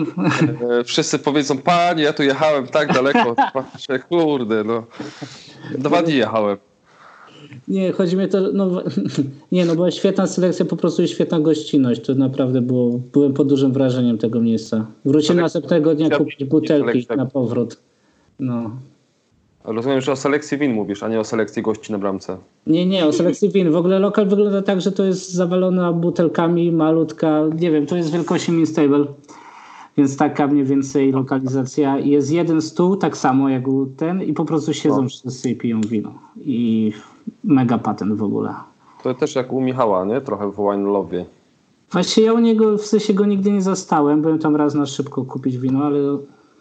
E, 0.80 0.84
wszyscy 0.84 1.18
powiedzą, 1.18 1.58
panie, 1.58 2.02
ja 2.02 2.12
tu 2.12 2.22
jechałem 2.22 2.66
tak 2.66 2.92
daleko. 2.92 3.34
Patrzę, 3.54 3.98
kurde, 4.08 4.64
no. 4.64 4.84
Dwa 5.78 6.02
dni 6.02 6.14
jechałem. 6.14 6.56
Nie, 7.68 7.92
chodzi 7.92 8.16
mi 8.16 8.28
to, 8.28 8.40
no, 8.52 8.70
nie, 9.52 9.64
no 9.64 9.74
była 9.74 9.90
świetna 9.90 10.26
selekcja, 10.26 10.64
po 10.64 10.76
prostu 10.76 11.02
i 11.02 11.08
świetna 11.08 11.40
gościnność. 11.40 12.00
To 12.00 12.14
naprawdę 12.14 12.60
było, 12.60 13.00
byłem 13.12 13.34
pod 13.34 13.48
dużym 13.48 13.72
wrażeniem 13.72 14.18
tego 14.18 14.40
miejsca. 14.40 14.86
Wróciłem 15.04 15.40
następnego 15.40 15.94
dnia 15.94 16.10
kupić 16.18 16.44
butelki 16.44 17.06
na 17.16 17.26
powrót. 17.26 17.76
No. 18.40 18.70
Rozumiem, 19.64 20.00
że 20.00 20.12
o 20.12 20.16
selekcji 20.16 20.58
win 20.58 20.72
mówisz, 20.72 21.02
a 21.02 21.08
nie 21.08 21.20
o 21.20 21.24
selekcji 21.24 21.62
gości 21.62 21.92
na 21.92 21.98
bramce. 21.98 22.36
Nie, 22.66 22.86
nie, 22.86 23.06
o 23.06 23.12
selekcji 23.12 23.48
win. 23.48 23.70
W 23.70 23.76
ogóle 23.76 23.98
lokal 23.98 24.26
wygląda 24.26 24.62
tak, 24.62 24.80
że 24.80 24.92
to 24.92 25.04
jest 25.04 25.32
zawalona 25.32 25.92
butelkami, 25.92 26.72
malutka, 26.72 27.42
nie 27.60 27.70
wiem, 27.70 27.86
to 27.86 27.96
jest 27.96 28.12
wielkości 28.12 28.52
Minstable. 28.52 29.06
Więc 29.98 30.16
taka 30.16 30.46
mniej 30.46 30.64
więcej 30.64 31.12
lokalizacja. 31.12 31.98
Jest 31.98 32.30
jeden 32.30 32.62
stół, 32.62 32.96
tak 32.96 33.16
samo 33.16 33.48
jak 33.48 33.68
u 33.68 33.86
ten 33.86 34.22
i 34.22 34.32
po 34.32 34.44
prostu 34.44 34.74
siedzą 34.74 35.04
o. 35.04 35.08
wszyscy 35.08 35.50
i 35.50 35.56
piją 35.56 35.80
wino. 35.80 36.14
I 36.40 36.92
mega 37.44 37.78
patent 37.78 38.14
w 38.14 38.22
ogóle. 38.22 38.54
To 39.02 39.14
też 39.14 39.34
jak 39.34 39.52
u 39.52 39.60
Michała, 39.60 40.04
nie? 40.04 40.20
Trochę 40.20 40.52
w 40.52 40.56
Wine 40.56 40.84
Love. 40.84 41.24
Właśnie 41.92 42.24
ja 42.24 42.32
u 42.32 42.38
niego 42.38 42.78
w 42.78 42.86
sensie 42.86 43.14
go 43.14 43.26
nigdy 43.26 43.52
nie 43.52 43.62
zastałem. 43.62 44.22
Byłem 44.22 44.38
tam 44.38 44.56
raz 44.56 44.74
na 44.74 44.86
szybko 44.86 45.24
kupić 45.24 45.58
wino, 45.58 45.84
ale 45.84 45.98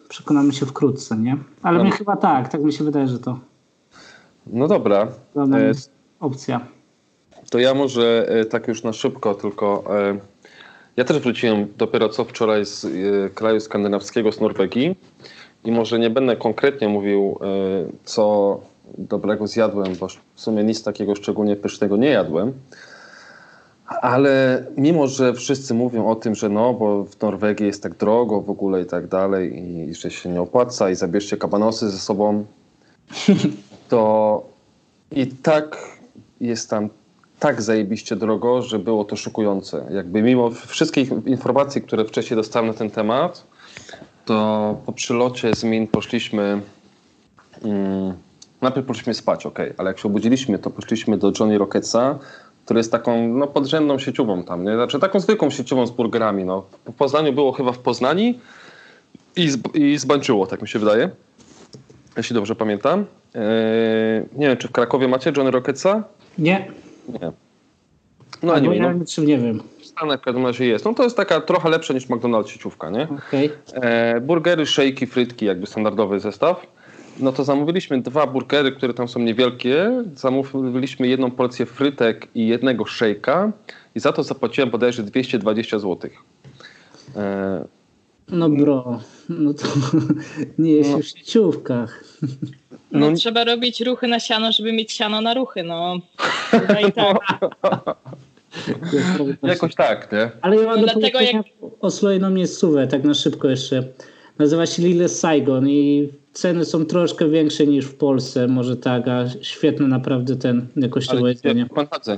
przekonamy 0.09 0.53
się 0.53 0.65
wkrótce, 0.65 1.17
nie? 1.17 1.37
Ale 1.61 1.77
no. 1.77 1.83
mnie 1.83 1.93
chyba 1.93 2.15
tak, 2.15 2.49
tak 2.49 2.63
mi 2.63 2.73
się 2.73 2.83
wydaje, 2.83 3.07
że 3.07 3.19
to. 3.19 3.39
No 4.47 4.67
dobra. 4.67 5.07
E, 5.35 5.71
opcja. 6.19 6.61
To 7.49 7.59
ja 7.59 7.73
może 7.73 8.27
e, 8.29 8.45
tak 8.45 8.67
już 8.67 8.83
na 8.83 8.93
szybko 8.93 9.35
tylko 9.35 9.83
e, 9.99 10.19
ja 10.97 11.03
też 11.03 11.19
wróciłem 11.19 11.67
dopiero 11.77 12.09
co 12.09 12.25
wczoraj 12.25 12.65
z 12.65 12.83
y, 12.83 13.31
kraju 13.35 13.59
skandynawskiego, 13.59 14.31
z 14.31 14.39
Norwegii 14.39 14.95
i 15.63 15.71
może 15.71 15.99
nie 15.99 16.09
będę 16.09 16.35
konkretnie 16.35 16.87
mówił, 16.87 17.39
y, 17.89 17.91
co 18.03 18.59
dobrego 18.97 19.47
zjadłem, 19.47 19.95
bo 19.95 20.07
w 20.07 20.41
sumie 20.41 20.63
nic 20.63 20.83
takiego 20.83 21.15
szczególnie 21.15 21.55
pysznego 21.55 21.97
nie 21.97 22.09
jadłem. 22.09 22.53
Ale 23.87 24.65
mimo, 24.77 25.07
że 25.07 25.33
wszyscy 25.33 25.73
mówią 25.73 26.07
o 26.07 26.15
tym, 26.15 26.35
że 26.35 26.49
no, 26.49 26.73
bo 26.73 27.03
w 27.03 27.21
Norwegii 27.21 27.65
jest 27.65 27.83
tak 27.83 27.95
drogo 27.97 28.41
w 28.41 28.49
ogóle 28.49 28.81
i 28.81 28.85
tak 28.85 29.07
dalej, 29.07 29.59
i 29.89 29.95
że 29.95 30.11
się 30.11 30.29
nie 30.29 30.41
opłaca, 30.41 30.89
i 30.89 30.95
zabierzcie 30.95 31.37
kabanosy 31.37 31.89
ze 31.89 31.97
sobą, 31.97 32.45
to 33.89 34.43
i 35.11 35.27
tak 35.27 35.97
jest 36.41 36.69
tam 36.69 36.89
tak 37.39 37.61
zajebiście 37.61 38.15
drogo, 38.15 38.61
że 38.61 38.79
było 38.79 39.05
to 39.05 39.15
szokujące. 39.15 39.85
Jakby 39.91 40.21
mimo 40.21 40.49
wszystkich 40.49 41.09
informacji, 41.25 41.81
które 41.81 42.05
wcześniej 42.05 42.35
dostałem 42.35 42.67
na 42.67 42.73
ten 42.73 42.89
temat, 42.89 43.43
to 44.25 44.77
po 44.85 44.93
przylocie 44.93 45.55
z 45.55 45.63
Min 45.63 45.87
poszliśmy. 45.87 46.61
Mm, 47.63 48.13
najpierw 48.61 48.87
poszliśmy 48.87 49.13
spać, 49.13 49.45
ok, 49.45 49.59
ale 49.77 49.89
jak 49.89 49.99
się 49.99 50.07
obudziliśmy, 50.07 50.59
to 50.59 50.69
poszliśmy 50.69 51.17
do 51.17 51.31
Johnny 51.39 51.57
Rocketsa, 51.57 52.19
który 52.65 52.79
jest 52.79 52.91
taką 52.91 53.27
no, 53.27 53.47
podrzędną 53.47 53.99
sieciową 53.99 54.43
tam, 54.43 54.63
nie? 54.63 54.73
Znaczy 54.73 54.99
taką 54.99 55.19
zwykłą 55.19 55.49
sieciową 55.49 55.87
z 55.87 55.91
burgerami. 55.91 56.45
No. 56.45 56.63
W 56.85 56.93
Poznaniu 56.93 57.33
było 57.33 57.51
chyba 57.51 57.71
w 57.71 57.79
Poznani 57.79 58.39
i, 59.35 59.49
i 59.73 59.97
zbańczyło, 59.97 60.47
tak 60.47 60.61
mi 60.61 60.67
się 60.67 60.79
wydaje. 60.79 61.09
Jeśli 62.17 62.33
dobrze 62.33 62.55
pamiętam. 62.55 63.05
Eee, 63.35 64.23
nie 64.35 64.47
wiem, 64.47 64.57
czy 64.57 64.67
w 64.67 64.71
Krakowie 64.71 65.07
macie 65.07 65.33
Johnny 65.37 65.51
Rocketsa? 65.51 66.03
Nie. 66.37 66.71
Nie. 67.07 67.31
No, 68.43 68.53
Albo 68.53 68.71
nie, 68.71 68.77
ja 68.77 68.93
no, 68.93 69.23
nie 69.23 69.37
wiem. 69.37 69.59
Stanach 69.81 70.19
w 70.19 70.23
każdym 70.23 70.45
razie 70.45 70.65
jest. 70.65 70.85
No 70.85 70.93
to 70.93 71.03
jest 71.03 71.17
taka 71.17 71.41
trochę 71.41 71.69
lepsza 71.69 71.93
niż 71.93 72.07
McDonald's 72.07 72.47
sieciówka, 72.47 72.89
nie? 72.89 73.07
Okay. 73.27 73.49
E, 73.73 74.21
burgery, 74.21 74.65
szejki, 74.65 75.07
frytki, 75.07 75.45
jakby 75.45 75.67
standardowy 75.67 76.19
zestaw. 76.19 76.67
No 77.19 77.31
to 77.31 77.43
zamówiliśmy 77.43 78.01
dwa 78.01 78.27
burgery, 78.27 78.71
które 78.71 78.93
tam 78.93 79.07
są 79.07 79.19
niewielkie. 79.19 80.03
Zamówiliśmy 80.15 81.07
jedną 81.07 81.31
porcję 81.31 81.65
frytek 81.65 82.27
i 82.35 82.47
jednego 82.47 82.85
szejka 82.85 83.51
i 83.95 83.99
za 83.99 84.13
to 84.13 84.23
zapłaciłem 84.23 84.69
bodajże 84.69 85.03
220 85.03 85.79
zł. 85.79 86.09
E, 87.15 87.65
no 88.29 88.49
bro, 88.49 88.99
no 89.29 89.53
to 89.53 89.67
nie 90.59 90.71
jest 90.71 90.91
no. 90.91 90.97
w 90.97 91.05
sieciówkach. 91.05 92.03
No, 92.91 93.09
no, 93.09 93.15
trzeba 93.15 93.43
robić 93.43 93.81
ruchy 93.81 94.07
na 94.07 94.19
siano, 94.19 94.51
żeby 94.51 94.73
mieć 94.73 94.91
siano 94.91 95.21
na 95.21 95.33
ruchy, 95.33 95.63
no. 95.63 95.95
I 96.89 96.91
tak. 96.91 97.17
Jakoś 99.43 99.75
tak, 99.75 100.11
nie? 100.11 100.31
Ale 100.41 100.55
ja 100.55 100.65
mam 100.65 100.81
no 100.81 100.87
do 100.87 100.93
dlatego 100.93 101.21
jak... 101.21 101.45
Oslo 101.81 102.11
jedną 102.11 102.29
miejscówę, 102.29 102.87
tak 102.87 103.03
na 103.03 103.13
szybko 103.13 103.49
jeszcze. 103.49 103.83
Nazywa 104.39 104.65
się 104.65 104.83
Lille 104.83 105.09
Saigon 105.09 105.69
i 105.69 106.09
ceny 106.33 106.65
są 106.65 106.85
troszkę 106.85 107.29
większe 107.29 107.67
niż 107.67 107.85
w 107.85 107.95
Polsce, 107.95 108.47
może 108.47 108.77
tak, 108.77 109.07
a 109.07 109.25
świetne 109.41 109.87
naprawdę 109.87 110.35
ten 110.35 110.67
jakościowe 110.75 111.29
jedzenie. 111.29 111.65
w 111.65 111.69
Panhadze? 111.69 112.17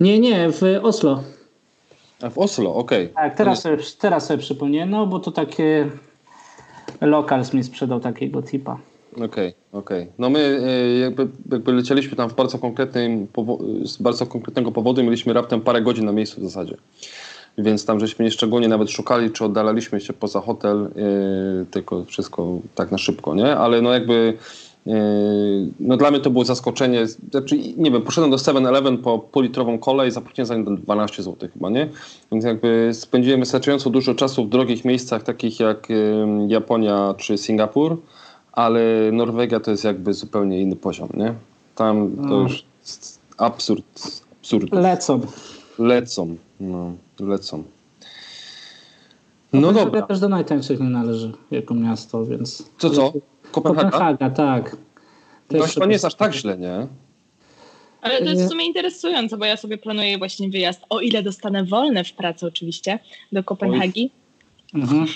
Nie, 0.00 0.18
nie, 0.18 0.48
w 0.52 0.62
Oslo. 0.82 1.22
A 2.22 2.30
w 2.30 2.38
Oslo, 2.38 2.74
okej. 2.74 3.04
Okay. 3.04 3.14
Tak, 3.14 3.36
teraz, 3.36 3.62
sobie, 3.62 3.76
teraz 3.98 4.26
sobie 4.26 4.38
przypomniałem, 4.38 4.90
no 4.90 5.06
bo 5.06 5.20
to 5.20 5.30
takie 5.30 5.90
lokal 7.00 7.42
mi 7.52 7.64
sprzedał 7.64 8.00
takiego 8.00 8.42
tipa. 8.42 8.78
Okej, 9.12 9.26
okay, 9.26 9.54
okej. 9.72 10.02
Okay. 10.02 10.12
No 10.18 10.30
my 10.30 10.38
e, 10.38 10.98
jakby, 10.98 11.28
jakby 11.52 11.72
lecieliśmy 11.72 12.16
tam 12.16 12.30
w 12.30 12.34
bardzo 12.34 12.58
konkretnym, 12.58 13.26
z 13.84 13.96
bardzo 13.96 14.26
konkretnego 14.26 14.72
powodu 14.72 15.02
mieliśmy 15.04 15.32
raptem 15.32 15.60
parę 15.60 15.82
godzin 15.82 16.04
na 16.04 16.12
miejscu 16.12 16.40
w 16.40 16.44
zasadzie. 16.44 16.76
Więc 17.58 17.84
tam 17.84 18.00
żeśmy 18.00 18.24
nie 18.24 18.30
szczególnie 18.30 18.68
nawet 18.68 18.90
szukali, 18.90 19.30
czy 19.30 19.44
oddalaliśmy 19.44 20.00
się 20.00 20.12
poza 20.12 20.40
hotel, 20.40 20.90
yy, 20.96 21.66
tylko 21.70 22.04
wszystko 22.04 22.58
tak 22.74 22.92
na 22.92 22.98
szybko, 22.98 23.34
nie? 23.34 23.56
Ale 23.56 23.82
no 23.82 23.92
jakby 23.92 24.38
no 25.80 25.96
dla 25.96 26.10
mnie 26.10 26.20
to 26.20 26.30
było 26.30 26.44
zaskoczenie. 26.44 27.06
Znaczy, 27.06 27.58
nie 27.76 27.90
wiem, 27.90 28.02
poszedłem 28.02 28.30
do 28.30 28.36
7-Eleven 28.36 28.98
po 28.98 29.18
półlitrową 29.18 29.78
kolę 29.78 30.08
i 30.08 30.10
zapłaciłem 30.10 30.46
za 30.46 30.56
nią 30.56 30.76
12 30.76 31.22
zł 31.22 31.48
chyba, 31.52 31.70
nie? 31.70 31.88
Więc 32.32 32.44
jakby 32.44 32.90
spędziłem 32.92 33.40
wystarczająco 33.40 33.90
dużo 33.90 34.14
czasu 34.14 34.44
w 34.44 34.48
drogich 34.48 34.84
miejscach, 34.84 35.22
takich 35.22 35.60
jak 35.60 35.88
Japonia 36.48 37.14
czy 37.18 37.38
Singapur, 37.38 37.96
ale 38.52 39.12
Norwegia 39.12 39.60
to 39.60 39.70
jest 39.70 39.84
jakby 39.84 40.14
zupełnie 40.14 40.60
inny 40.60 40.76
poziom, 40.76 41.08
nie? 41.14 41.34
Tam 41.74 42.16
to 42.16 42.22
no. 42.22 42.40
już 42.42 42.64
absurd. 43.38 43.84
absurd. 44.40 44.72
Lecą. 44.72 45.20
Lecą, 45.78 46.36
no, 46.60 46.92
lecą. 47.20 47.62
No, 49.52 49.60
no 49.60 49.72
dobra. 49.72 50.02
też 50.02 50.20
do 50.20 50.28
najtańszych 50.28 50.80
nie 50.80 50.88
należy 50.88 51.32
jako 51.50 51.74
miasto, 51.74 52.26
więc... 52.26 52.70
Co, 52.78 52.90
co? 52.90 53.12
Kopenhaga? 53.52 53.90
Kopenhaga, 53.90 54.30
tak. 54.30 54.76
no 55.50 55.64
chyba 55.64 55.86
nie 55.86 55.92
jest 55.92 56.04
aż 56.04 56.14
tak 56.14 56.34
źle, 56.34 56.58
nie? 56.58 56.86
Ale 58.02 58.18
to 58.18 58.30
jest 58.30 58.44
w 58.44 58.48
sumie 58.48 58.66
interesujące, 58.66 59.36
bo 59.36 59.44
ja 59.44 59.56
sobie 59.56 59.78
planuję 59.78 60.18
właśnie 60.18 60.48
wyjazd, 60.48 60.80
o 60.90 61.00
ile 61.00 61.22
dostanę 61.22 61.64
wolne 61.64 62.04
w 62.04 62.12
pracy 62.12 62.46
oczywiście, 62.46 62.98
do 63.32 63.44
Kopenhagi. 63.44 64.10
Mhm. 64.74 65.06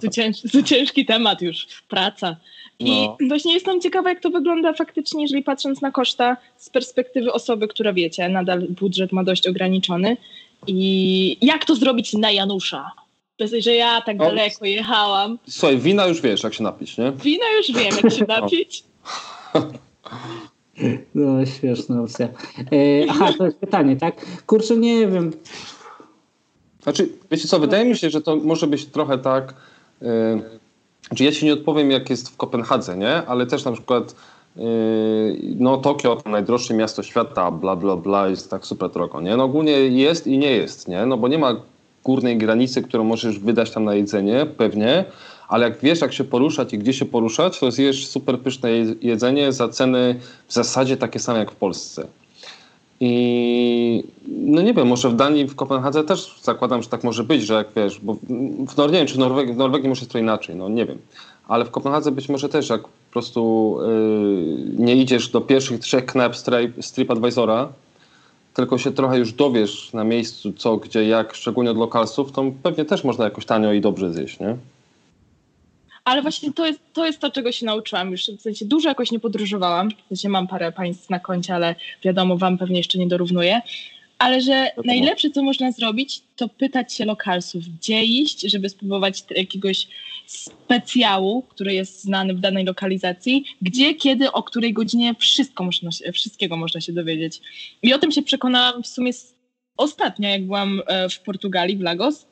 To, 0.00 0.08
cięż, 0.08 0.42
to 0.52 0.62
ciężki 0.62 1.06
temat 1.06 1.42
już, 1.42 1.66
praca. 1.88 2.36
I 2.88 3.06
no. 3.06 3.16
właśnie 3.28 3.54
jestem 3.54 3.80
ciekawa, 3.80 4.08
jak 4.08 4.20
to 4.20 4.30
wygląda 4.30 4.72
faktycznie, 4.72 5.22
jeżeli 5.22 5.42
patrząc 5.42 5.80
na 5.80 5.90
koszta 5.90 6.36
z 6.56 6.70
perspektywy 6.70 7.32
osoby, 7.32 7.68
która 7.68 7.92
wiecie, 7.92 8.28
nadal 8.28 8.66
budżet 8.68 9.12
ma 9.12 9.24
dość 9.24 9.46
ograniczony. 9.48 10.16
I 10.66 11.36
jak 11.40 11.64
to 11.64 11.74
zrobić 11.74 12.12
na 12.12 12.30
Janusza? 12.30 12.90
Bez, 13.38 13.52
że 13.58 13.74
ja 13.74 14.00
tak 14.00 14.16
o, 14.16 14.24
daleko 14.24 14.64
jechałam. 14.64 15.38
Słuchaj, 15.48 15.78
wina 15.78 16.06
już 16.06 16.20
wiesz, 16.20 16.42
jak 16.42 16.54
się 16.54 16.62
napić, 16.62 16.98
nie? 16.98 17.12
Wina 17.12 17.44
już 17.56 17.72
wiem, 17.72 17.94
jak 18.02 18.12
się 18.12 18.24
napić. 18.40 18.84
No, 21.14 21.46
śmieszna 21.46 22.02
opcja. 22.02 22.26
E, 22.26 23.06
aha, 23.10 23.32
to 23.38 23.44
jest 23.44 23.58
pytanie, 23.58 23.96
tak? 23.96 24.26
Kurczę, 24.46 24.76
nie 24.76 25.06
wiem. 25.06 25.32
Znaczy, 26.82 27.08
wiecie 27.30 27.48
co, 27.48 27.58
wydaje 27.58 27.84
mi 27.84 27.96
się, 27.96 28.10
że 28.10 28.20
to 28.20 28.36
może 28.36 28.66
być 28.66 28.86
trochę 28.86 29.18
tak... 29.18 29.54
E, 30.02 30.61
znaczy 31.12 31.24
ja 31.24 31.32
ci 31.32 31.46
nie 31.46 31.52
odpowiem, 31.52 31.90
jak 31.90 32.10
jest 32.10 32.28
w 32.28 32.36
Kopenhadze, 32.36 32.96
nie? 32.96 33.26
Ale 33.26 33.46
też 33.46 33.64
na 33.64 33.72
przykład 33.72 34.14
yy, 34.56 34.64
no 35.56 35.76
Tokio 35.76 36.16
to 36.16 36.30
najdroższe 36.30 36.74
miasto 36.74 37.02
świata, 37.02 37.50
bla, 37.50 37.76
bla, 37.76 37.96
bla, 37.96 38.28
jest 38.28 38.50
tak 38.50 38.66
super 38.66 38.90
drogo, 38.90 39.20
nie? 39.20 39.36
No 39.36 39.44
ogólnie 39.44 39.72
jest 39.72 40.26
i 40.26 40.38
nie 40.38 40.50
jest, 40.50 40.88
nie? 40.88 41.06
No 41.06 41.16
bo 41.16 41.28
nie 41.28 41.38
ma 41.38 41.56
górnej 42.04 42.38
granicy, 42.38 42.82
którą 42.82 43.04
możesz 43.04 43.38
wydać 43.38 43.70
tam 43.70 43.84
na 43.84 43.94
jedzenie, 43.94 44.46
pewnie, 44.56 45.04
ale 45.48 45.68
jak 45.68 45.78
wiesz, 45.80 46.00
jak 46.00 46.12
się 46.12 46.24
poruszać 46.24 46.72
i 46.72 46.78
gdzie 46.78 46.92
się 46.92 47.04
poruszać, 47.04 47.58
to 47.58 47.70
zjesz 47.70 48.06
super 48.06 48.38
pyszne 48.38 48.70
jedzenie 49.00 49.52
za 49.52 49.68
ceny 49.68 50.20
w 50.48 50.52
zasadzie 50.52 50.96
takie 50.96 51.18
same 51.18 51.38
jak 51.38 51.50
w 51.50 51.56
Polsce. 51.56 52.06
I 53.04 54.04
no 54.28 54.62
nie 54.62 54.74
wiem, 54.74 54.86
może 54.86 55.08
w 55.08 55.16
Danii, 55.16 55.46
w 55.46 55.54
Kopenhadze 55.54 56.04
też 56.04 56.40
zakładam, 56.42 56.82
że 56.82 56.88
tak 56.88 57.04
może 57.04 57.24
być, 57.24 57.42
że 57.42 57.54
jak 57.54 57.66
wiesz, 57.76 58.00
bo 58.00 58.14
w, 58.68 58.76
no, 58.76 58.86
nie 58.86 58.92
wiem, 58.92 59.06
czy 59.06 59.14
w 59.14 59.18
Norwegii, 59.18 59.54
w 59.54 59.56
Norwegii 59.56 59.88
może 59.88 60.00
jest 60.00 60.12
to 60.12 60.18
inaczej, 60.18 60.56
no 60.56 60.68
nie 60.68 60.86
wiem. 60.86 60.98
Ale 61.48 61.64
w 61.64 61.70
Kopenhadze 61.70 62.12
być 62.12 62.28
może 62.28 62.48
też, 62.48 62.68
jak 62.68 62.82
po 62.82 62.88
prostu 63.10 63.76
yy, 63.80 64.84
nie 64.84 64.96
idziesz 64.96 65.28
do 65.28 65.40
pierwszych 65.40 65.80
trzech 65.80 66.06
knajp 66.06 66.36
z 66.80 66.92
TripAdvisora, 66.92 67.68
tylko 68.54 68.78
się 68.78 68.92
trochę 68.92 69.18
już 69.18 69.32
dowiesz 69.32 69.92
na 69.92 70.04
miejscu 70.04 70.52
co, 70.52 70.76
gdzie, 70.76 71.08
jak, 71.08 71.34
szczególnie 71.34 71.70
od 71.70 71.76
lokalsów, 71.76 72.32
to 72.32 72.44
pewnie 72.62 72.84
też 72.84 73.04
można 73.04 73.24
jakoś 73.24 73.46
tanio 73.46 73.72
i 73.72 73.80
dobrze 73.80 74.12
zjeść, 74.12 74.40
nie? 74.40 74.56
Ale 76.04 76.22
właśnie 76.22 76.52
to 76.52 76.66
jest, 76.66 76.80
to 76.92 77.06
jest 77.06 77.18
to, 77.18 77.30
czego 77.30 77.52
się 77.52 77.66
nauczyłam 77.66 78.10
już. 78.10 78.26
W 78.26 78.40
sensie 78.40 78.64
dużo 78.64 78.88
jakoś 78.88 79.10
nie 79.10 79.20
podróżowałam. 79.20 79.90
W 79.90 80.08
sensie 80.08 80.28
mam 80.28 80.46
parę 80.46 80.72
państw 80.72 81.10
na 81.10 81.20
koncie, 81.20 81.54
ale 81.54 81.74
wiadomo, 82.04 82.36
wam 82.36 82.58
pewnie 82.58 82.76
jeszcze 82.76 82.98
nie 82.98 83.06
dorównuję. 83.06 83.60
Ale 84.18 84.40
że 84.40 84.70
najlepsze, 84.84 85.30
co 85.30 85.42
można 85.42 85.72
zrobić, 85.72 86.22
to 86.36 86.48
pytać 86.48 86.94
się 86.94 87.04
lokalsów, 87.04 87.64
gdzie 87.64 88.04
iść, 88.04 88.40
żeby 88.40 88.68
spróbować 88.68 89.24
jakiegoś 89.30 89.88
specjału, 90.26 91.42
który 91.42 91.74
jest 91.74 92.02
znany 92.02 92.34
w 92.34 92.40
danej 92.40 92.64
lokalizacji, 92.64 93.44
gdzie, 93.62 93.94
kiedy, 93.94 94.32
o 94.32 94.42
której 94.42 94.72
godzinie, 94.72 95.14
wszystko 95.18 95.64
można 95.64 95.90
wszystkiego 96.12 96.56
można 96.56 96.80
się 96.80 96.92
dowiedzieć. 96.92 97.40
I 97.82 97.94
o 97.94 97.98
tym 97.98 98.12
się 98.12 98.22
przekonałam 98.22 98.82
w 98.82 98.86
sumie 98.86 99.10
ostatnio, 99.76 100.28
jak 100.28 100.46
byłam 100.46 100.82
e, 100.86 101.08
w 101.08 101.20
Portugalii, 101.20 101.76
w 101.76 101.80
Lagos. 101.80 102.26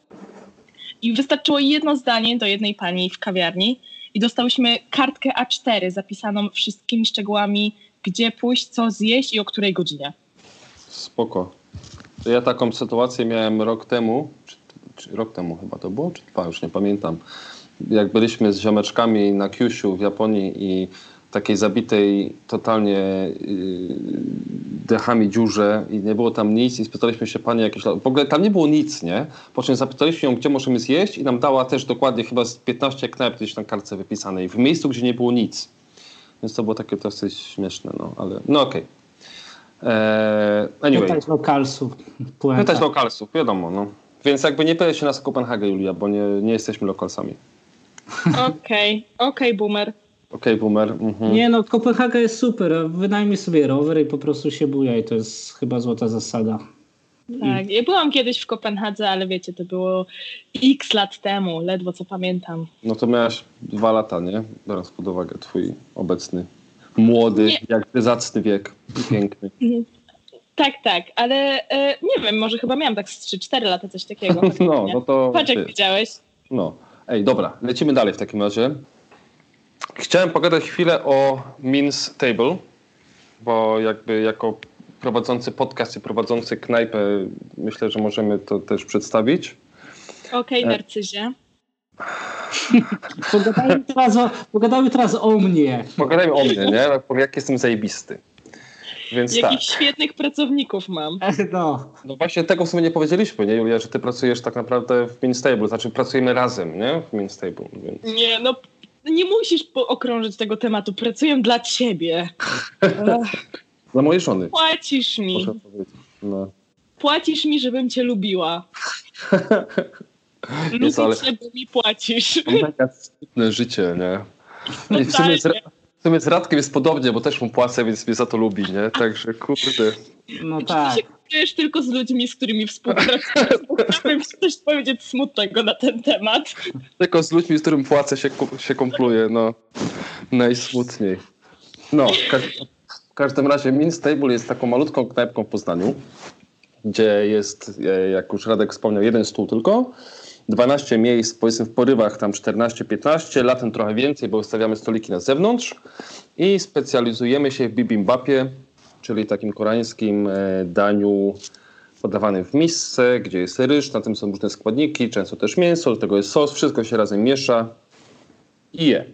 I 1.03 1.13
wystarczyło 1.13 1.59
jedno 1.59 1.97
zdanie 1.97 2.39
do 2.39 2.47
jednej 2.47 2.75
pani 2.75 3.11
w 3.11 3.19
kawiarni 3.19 3.81
i 4.15 4.21
dostałyśmy 4.21 4.79
kartkę 4.91 5.31
A4 5.43 5.91
zapisaną 5.91 6.49
wszystkimi 6.51 7.07
szczegółami, 7.07 7.75
gdzie 8.03 8.31
pójść, 8.31 8.69
co 8.69 8.91
zjeść 8.91 9.35
i 9.35 9.41
o 9.41 9.45
której 9.45 9.73
godzinie. 9.73 10.13
Spoko. 10.89 11.53
Ja 12.27 12.43
taką 12.43 12.73
sytuację 12.73 13.25
miałem 13.25 13.63
rok 13.63 13.85
temu, 13.85 14.31
czy, 14.47 14.57
czy 14.97 15.17
rok 15.17 15.33
temu 15.33 15.57
chyba 15.57 15.79
to 15.79 15.91
było, 15.91 16.11
czy 16.11 16.23
dwa, 16.33 16.47
już 16.47 16.63
nie 16.63 16.69
pamiętam. 16.69 17.19
Jak 17.91 18.13
byliśmy 18.13 18.53
z 18.53 18.61
ziomeczkami 18.61 19.33
na 19.33 19.49
Kyushu 19.49 19.97
w 19.97 20.01
Japonii 20.01 20.53
i 20.57 20.89
takiej 21.31 21.57
zabitej 21.57 22.33
totalnie 22.47 23.31
yy, 23.40 23.97
dechami 24.87 25.29
dziurze 25.29 25.85
i 25.90 25.99
nie 25.99 26.14
było 26.14 26.31
tam 26.31 26.55
nic 26.55 26.81
i 26.81 26.85
spytaliśmy 26.85 27.27
się 27.27 27.38
pani 27.38 27.62
jakieś... 27.62 27.83
W 27.83 28.07
ogóle 28.07 28.27
tam 28.27 28.43
nie 28.43 28.51
było 28.51 28.66
nic, 28.66 29.03
nie? 29.03 29.27
Po 29.55 29.62
czym 29.62 29.77
zapytaliśmy 29.77 30.29
ją, 30.29 30.37
gdzie 30.37 30.49
możemy 30.49 30.81
zjeść 30.81 31.19
i 31.19 31.25
nam 31.25 31.38
dała 31.38 31.64
też 31.64 31.85
dokładnie 31.85 32.25
chyba 32.25 32.45
z 32.45 32.57
15 32.57 33.09
knajp 33.09 33.37
gdzieś 33.37 33.57
na 33.57 33.64
kartce 33.64 33.97
wypisanej 33.97 34.49
w 34.49 34.59
miejscu, 34.59 34.88
gdzie 34.88 35.03
nie 35.03 35.14
było 35.14 35.33
nic. 35.33 35.69
Więc 36.43 36.55
to 36.55 36.62
było 36.62 36.75
takie 36.75 36.97
dosyć 36.97 37.35
śmieszne, 37.35 37.93
no 37.99 38.12
ale 38.16 38.40
no 38.49 38.61
okej. 38.62 38.83
Okay. 39.81 39.93
Eee, 39.93 40.69
anyway. 40.81 41.09
Pytać 41.09 41.29
lokalsów. 41.29 41.93
Pytać 42.57 42.81
lokalsów, 42.81 43.29
wiadomo, 43.35 43.71
no. 43.71 43.87
Więc 44.25 44.43
jakby 44.43 44.64
nie 44.64 44.75
pytaj 44.75 44.95
się 44.95 45.07
nas 45.07 45.21
o 45.21 45.23
Kopenhagę, 45.23 45.69
Julia, 45.69 45.95
bo 45.95 46.09
nie, 46.09 46.23
nie 46.43 46.53
jesteśmy 46.53 46.87
lokalsami. 46.87 47.35
Okej, 48.27 48.47
okay, 48.47 49.29
okej, 49.29 49.29
okay, 49.29 49.55
boomer. 49.55 49.93
Okej, 50.31 50.53
okay, 50.53 50.57
boomer. 50.57 50.93
Mhm. 50.93 51.33
Nie 51.33 51.49
no, 51.49 51.64
Kopenhaga 51.64 52.19
jest 52.19 52.38
super. 52.38 52.90
Wynajmij 52.90 53.37
sobie 53.37 53.66
rower 53.66 54.01
i 54.01 54.05
po 54.05 54.19
prostu 54.19 54.51
się 54.51 54.66
bujaj. 54.66 55.05
To 55.05 55.14
jest 55.14 55.55
chyba 55.55 55.81
złota 55.81 56.09
zasada. 56.09 56.59
Tak, 57.40 57.71
ja 57.71 57.83
byłam 57.83 58.11
kiedyś 58.11 58.40
w 58.40 58.47
Kopenhadze, 58.47 59.11
ale 59.11 59.27
wiecie, 59.27 59.53
to 59.53 59.64
było 59.64 60.07
x 60.62 60.95
lat 60.95 61.21
temu, 61.21 61.61
ledwo 61.61 61.93
co 61.93 62.05
pamiętam. 62.05 62.66
No 62.83 62.95
to 62.95 63.07
miałaś 63.07 63.45
dwa 63.62 63.93
lata, 63.93 64.21
nie? 64.21 64.43
Biorąc 64.69 64.90
pod 64.90 65.09
uwagę 65.09 65.38
twój 65.38 65.75
obecny 65.95 66.45
młody, 66.97 67.45
nie. 67.45 67.59
jakby 67.69 68.03
zacny 68.03 68.43
wiek, 68.43 68.73
piękny. 69.11 69.51
Tak, 70.55 70.73
tak, 70.85 71.05
ale 71.16 71.69
e, 71.69 71.95
nie 72.03 72.25
wiem, 72.25 72.38
może 72.38 72.59
chyba 72.59 72.77
miałam 72.77 72.95
tak 72.95 73.11
z 73.11 73.27
3-4 73.35 73.62
lata, 73.62 73.88
coś 73.88 74.05
takiego. 74.05 74.40
no, 74.61 74.87
no 74.95 75.01
to... 75.01 75.31
Patrz 75.35 75.55
jak 75.55 75.66
widziałeś. 75.66 76.11
No, 76.51 76.75
ej, 77.09 77.25
dobra, 77.25 77.57
lecimy 77.62 77.93
dalej 77.93 78.14
w 78.14 78.16
takim 78.16 78.43
razie. 78.43 78.71
Chciałem 79.94 80.31
pogadać 80.31 80.64
chwilę 80.64 81.05
o 81.05 81.42
Means 81.59 82.14
Table, 82.16 82.57
bo 83.40 83.81
jakby 83.81 84.20
jako 84.20 84.59
prowadzący 85.00 85.53
podcast 85.53 85.96
i 85.96 86.00
prowadzący 86.00 86.57
knajpę 86.57 86.98
myślę, 87.59 87.90
że 87.90 87.98
możemy 87.98 88.38
to 88.38 88.59
też 88.59 88.85
przedstawić. 88.85 89.57
Okej, 90.26 90.38
okay, 90.38 90.59
e, 90.59 90.66
narcyzie. 90.66 91.33
pogadajmy, 93.33 93.85
teraz 93.85 94.16
o, 94.16 94.31
pogadajmy 94.53 94.90
teraz 94.90 95.14
o 95.14 95.31
mnie. 95.31 95.85
Pogadajmy 95.96 96.33
o 96.33 96.44
mnie, 96.44 96.55
nie? 96.55 96.88
Jak 97.20 97.37
jestem 97.37 97.59
zajebisty. 97.59 98.18
Więc 99.12 99.37
Jakich 99.37 99.59
tak. 99.59 99.62
świetnych 99.62 100.14
pracowników 100.14 100.88
mam. 100.88 101.18
No. 101.53 101.92
no 102.05 102.16
właśnie 102.16 102.44
tego 102.44 102.64
w 102.64 102.68
sumie 102.68 102.83
nie 102.83 102.90
powiedzieliśmy, 102.90 103.46
nie 103.46 103.55
Julia, 103.55 103.79
że 103.79 103.88
ty 103.88 103.98
pracujesz 103.98 104.40
tak 104.40 104.57
naprawdę 104.57 105.07
w 105.07 105.22
Minstable, 105.22 105.68
znaczy 105.68 105.90
pracujemy 105.90 106.35
razem, 106.35 106.79
nie? 106.79 107.03
W 107.11 107.12
Minstable. 107.12 107.68
Więc... 107.72 108.05
Nie, 108.05 108.38
no 108.40 108.55
nie 109.05 109.25
musisz 109.25 109.65
okrążyć 109.75 110.37
tego 110.37 110.57
tematu. 110.57 110.93
Pracuję 110.93 111.43
dla 111.43 111.61
ciebie. 111.61 112.29
dla 113.93 114.03
mojej 114.03 114.21
żony. 114.21 114.49
Płacisz 114.49 115.19
mi. 115.19 115.47
No. 116.23 116.51
Płacisz 116.99 117.45
mi, 117.45 117.61
żebym 117.61 117.91
cię 117.91 118.03
lubiła. 118.03 118.69
Lubię 120.73 120.89
ale... 120.97 121.17
cię, 121.17 121.33
bo 121.33 121.47
mi 121.55 121.67
płacisz. 121.67 122.45
Mega 122.47 122.89
smutne 122.89 123.53
życie, 123.53 123.97
nie? 123.99 124.25
I 125.01 125.05
w 125.05 125.13
sumie, 125.13 125.39
z, 125.39 125.43
w 125.99 126.03
sumie 126.03 126.21
z 126.21 126.27
Radkiem 126.27 126.57
jest 126.57 126.73
podobnie, 126.73 127.13
bo 127.13 127.21
też 127.21 127.41
mu 127.41 127.51
płacę, 127.51 127.85
więc 127.85 128.07
mnie 128.07 128.15
za 128.15 128.27
to 128.27 128.37
lubi, 128.37 128.63
nie? 128.63 128.91
Także 128.91 129.35
kurde. 129.35 129.93
No 130.43 130.63
tak. 130.63 130.97
Kupujesz 131.31 131.55
tylko 131.55 131.83
z 131.83 131.88
ludźmi, 131.88 132.29
z 132.29 132.37
którymi 132.37 132.66
współpracujesz. 132.66 133.25
Chciałbym 134.01 134.23
coś 134.40 134.57
powiedzieć 134.57 135.03
smutnego 135.03 135.62
na 135.62 135.75
ten 135.75 136.03
temat. 136.03 136.55
Tylko 136.99 137.23
z 137.23 137.33
ludźmi, 137.33 137.59
z 137.59 137.61
którym 137.61 137.85
płacę 137.85 138.16
się, 138.16 138.31
się 138.59 138.75
kumpluje, 138.75 139.29
no. 139.31 139.55
Najsmutniej. 140.33 141.16
No, 141.93 142.07
w 143.11 143.14
każdym 143.14 143.47
razie 143.47 143.73
Min 143.73 143.93
Stable 143.93 144.33
jest 144.33 144.49
taką 144.49 144.66
malutką 144.66 145.07
knajpką 145.07 145.45
w 145.45 145.47
Poznaniu, 145.47 145.95
gdzie 146.85 147.27
jest, 147.27 147.81
e, 147.87 148.11
jak 148.11 148.33
już 148.33 148.47
Radek 148.47 148.73
wspomniał, 148.73 149.03
jeden 149.03 149.25
stół 149.25 149.47
tylko. 149.47 149.90
12 150.49 150.99
miejsc, 150.99 151.35
powiedzmy 151.35 151.64
w 151.64 151.75
porywach 151.75 152.16
tam 152.16 152.33
14-15, 152.33 153.45
latem 153.45 153.73
trochę 153.73 153.95
więcej, 153.95 154.29
bo 154.29 154.38
ustawiamy 154.38 154.77
stoliki 154.77 155.12
na 155.12 155.21
zewnątrz 155.21 155.75
i 156.38 156.59
specjalizujemy 156.59 157.51
się 157.51 157.69
w 157.69 157.73
bibimbapie, 157.73 158.51
czyli 159.11 159.27
takim 159.27 159.53
koreańskim 159.53 160.29
e, 160.29 160.64
daniu 160.64 161.35
podawanym 162.03 162.44
w 162.44 162.55
misce, 162.55 163.20
gdzie 163.20 163.38
jest 163.38 163.59
ryż, 163.59 163.92
na 163.92 164.01
tym 164.01 164.16
są 164.16 164.31
różne 164.31 164.51
składniki, 164.51 165.11
często 165.11 165.37
też 165.37 165.57
mięso, 165.57 165.90
do 165.90 165.96
tego 165.96 166.16
jest 166.16 166.31
sos, 166.31 166.53
wszystko 166.53 166.85
się 166.85 166.96
razem 166.96 167.25
miesza 167.25 167.68
i 168.73 168.87
je. 168.87 169.05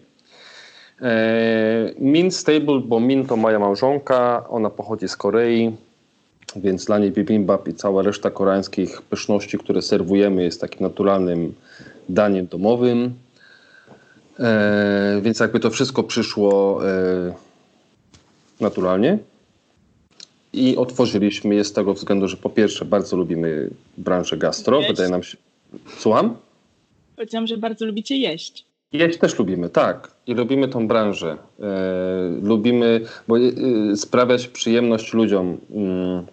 E, 1.02 1.94
Min 1.98 2.30
Stable, 2.30 2.80
bo 2.80 3.00
Min 3.00 3.26
to 3.26 3.36
moja 3.36 3.58
małżonka, 3.58 4.48
ona 4.48 4.70
pochodzi 4.70 5.08
z 5.08 5.16
Korei, 5.16 5.76
więc 6.56 6.84
dla 6.84 6.98
niej 6.98 7.12
bibimbap 7.12 7.68
i 7.68 7.74
cała 7.74 8.02
reszta 8.02 8.30
koreańskich 8.30 9.02
pyszności, 9.02 9.58
które 9.58 9.82
serwujemy 9.82 10.42
jest 10.42 10.60
takim 10.60 10.80
naturalnym 10.80 11.54
daniem 12.08 12.46
domowym. 12.46 13.14
E, 14.40 15.20
więc 15.22 15.40
jakby 15.40 15.60
to 15.60 15.70
wszystko 15.70 16.02
przyszło 16.02 16.80
naturalnie. 18.60 19.18
I 20.56 20.76
otworzyliśmy 20.76 21.54
je 21.54 21.64
z 21.64 21.72
tego 21.72 21.94
względu, 21.94 22.28
że 22.28 22.36
po 22.36 22.50
pierwsze 22.50 22.84
bardzo 22.84 23.16
lubimy 23.16 23.70
branżę 23.98 24.36
gastro. 24.36 24.76
Jeść. 24.76 24.90
Wydaje 24.90 25.08
nam 25.08 25.22
się... 25.22 25.36
Słucham? 25.98 26.36
Powiedziałam, 27.16 27.46
że 27.46 27.56
bardzo 27.56 27.86
lubicie 27.86 28.16
jeść. 28.16 28.64
Jeść 28.92 29.18
też 29.18 29.38
lubimy, 29.38 29.70
tak. 29.70 30.10
I 30.26 30.34
lubimy 30.34 30.68
tą 30.68 30.88
branżę. 30.88 31.36
E, 31.60 31.66
lubimy, 32.42 33.00
bo 33.28 33.38
e, 33.38 33.42
sprawiać 33.96 34.48
przyjemność 34.48 35.12
ludziom. 35.12 35.58
Mm, 35.70 36.26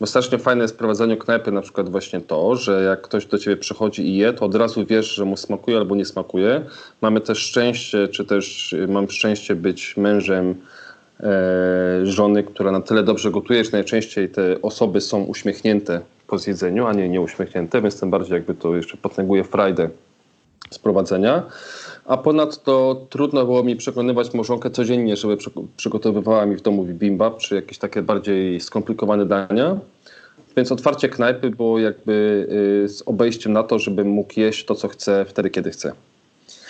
bo 0.00 0.06
strasznie 0.06 0.38
fajne 0.38 0.62
jest 0.62 0.74
w 0.74 0.76
prowadzeniu 0.78 1.16
knajpy 1.16 1.52
na 1.52 1.62
przykład 1.62 1.88
właśnie 1.88 2.20
to, 2.20 2.56
że 2.56 2.82
jak 2.82 3.02
ktoś 3.02 3.26
do 3.26 3.38
ciebie 3.38 3.56
przychodzi 3.56 4.02
i 4.02 4.16
je, 4.16 4.32
to 4.32 4.44
od 4.44 4.54
razu 4.54 4.86
wiesz, 4.86 5.14
że 5.14 5.24
mu 5.24 5.36
smakuje 5.36 5.76
albo 5.76 5.96
nie 5.96 6.04
smakuje. 6.04 6.64
Mamy 7.00 7.20
też 7.20 7.38
szczęście, 7.38 8.08
czy 8.08 8.24
też 8.24 8.72
y, 8.72 8.88
mam 8.88 9.10
szczęście 9.10 9.54
być 9.54 9.96
mężem 9.96 10.50
e, 10.50 10.81
żony, 12.02 12.42
która 12.42 12.72
na 12.72 12.80
tyle 12.80 13.02
dobrze 13.02 13.30
gotuje, 13.30 13.64
że 13.64 13.70
najczęściej 13.72 14.28
te 14.28 14.62
osoby 14.62 15.00
są 15.00 15.24
uśmiechnięte 15.24 16.00
po 16.26 16.38
zjedzeniu, 16.38 16.86
a 16.86 16.92
nie 16.92 17.08
nieuśmiechnięte, 17.08 17.82
więc 17.82 18.00
tym 18.00 18.10
bardziej 18.10 18.34
jakby 18.34 18.54
to 18.54 18.76
jeszcze 18.76 18.96
potęguje 18.96 19.44
frajdę 19.44 19.88
z 20.70 20.78
prowadzenia. 20.78 21.42
A 22.06 22.16
ponadto 22.16 23.06
trudno 23.10 23.44
było 23.44 23.62
mi 23.62 23.76
przekonywać 23.76 24.34
małżonkę 24.34 24.70
codziennie, 24.70 25.16
żeby 25.16 25.36
przy- 25.36 25.50
przygotowywała 25.76 26.46
mi 26.46 26.56
w 26.56 26.60
domu 26.62 26.84
bibimbap, 26.84 27.38
czy 27.38 27.54
jakieś 27.54 27.78
takie 27.78 28.02
bardziej 28.02 28.60
skomplikowane 28.60 29.26
dania. 29.26 29.76
Więc 30.56 30.72
otwarcie 30.72 31.08
knajpy 31.08 31.50
było 31.50 31.78
jakby 31.78 32.46
y, 32.84 32.88
z 32.88 33.02
obejściem 33.06 33.52
na 33.52 33.62
to, 33.62 33.78
żebym 33.78 34.08
mógł 34.08 34.40
jeść 34.40 34.64
to, 34.64 34.74
co 34.74 34.88
chcę, 34.88 35.24
wtedy, 35.28 35.50
kiedy 35.50 35.70
chcę. 35.70 35.92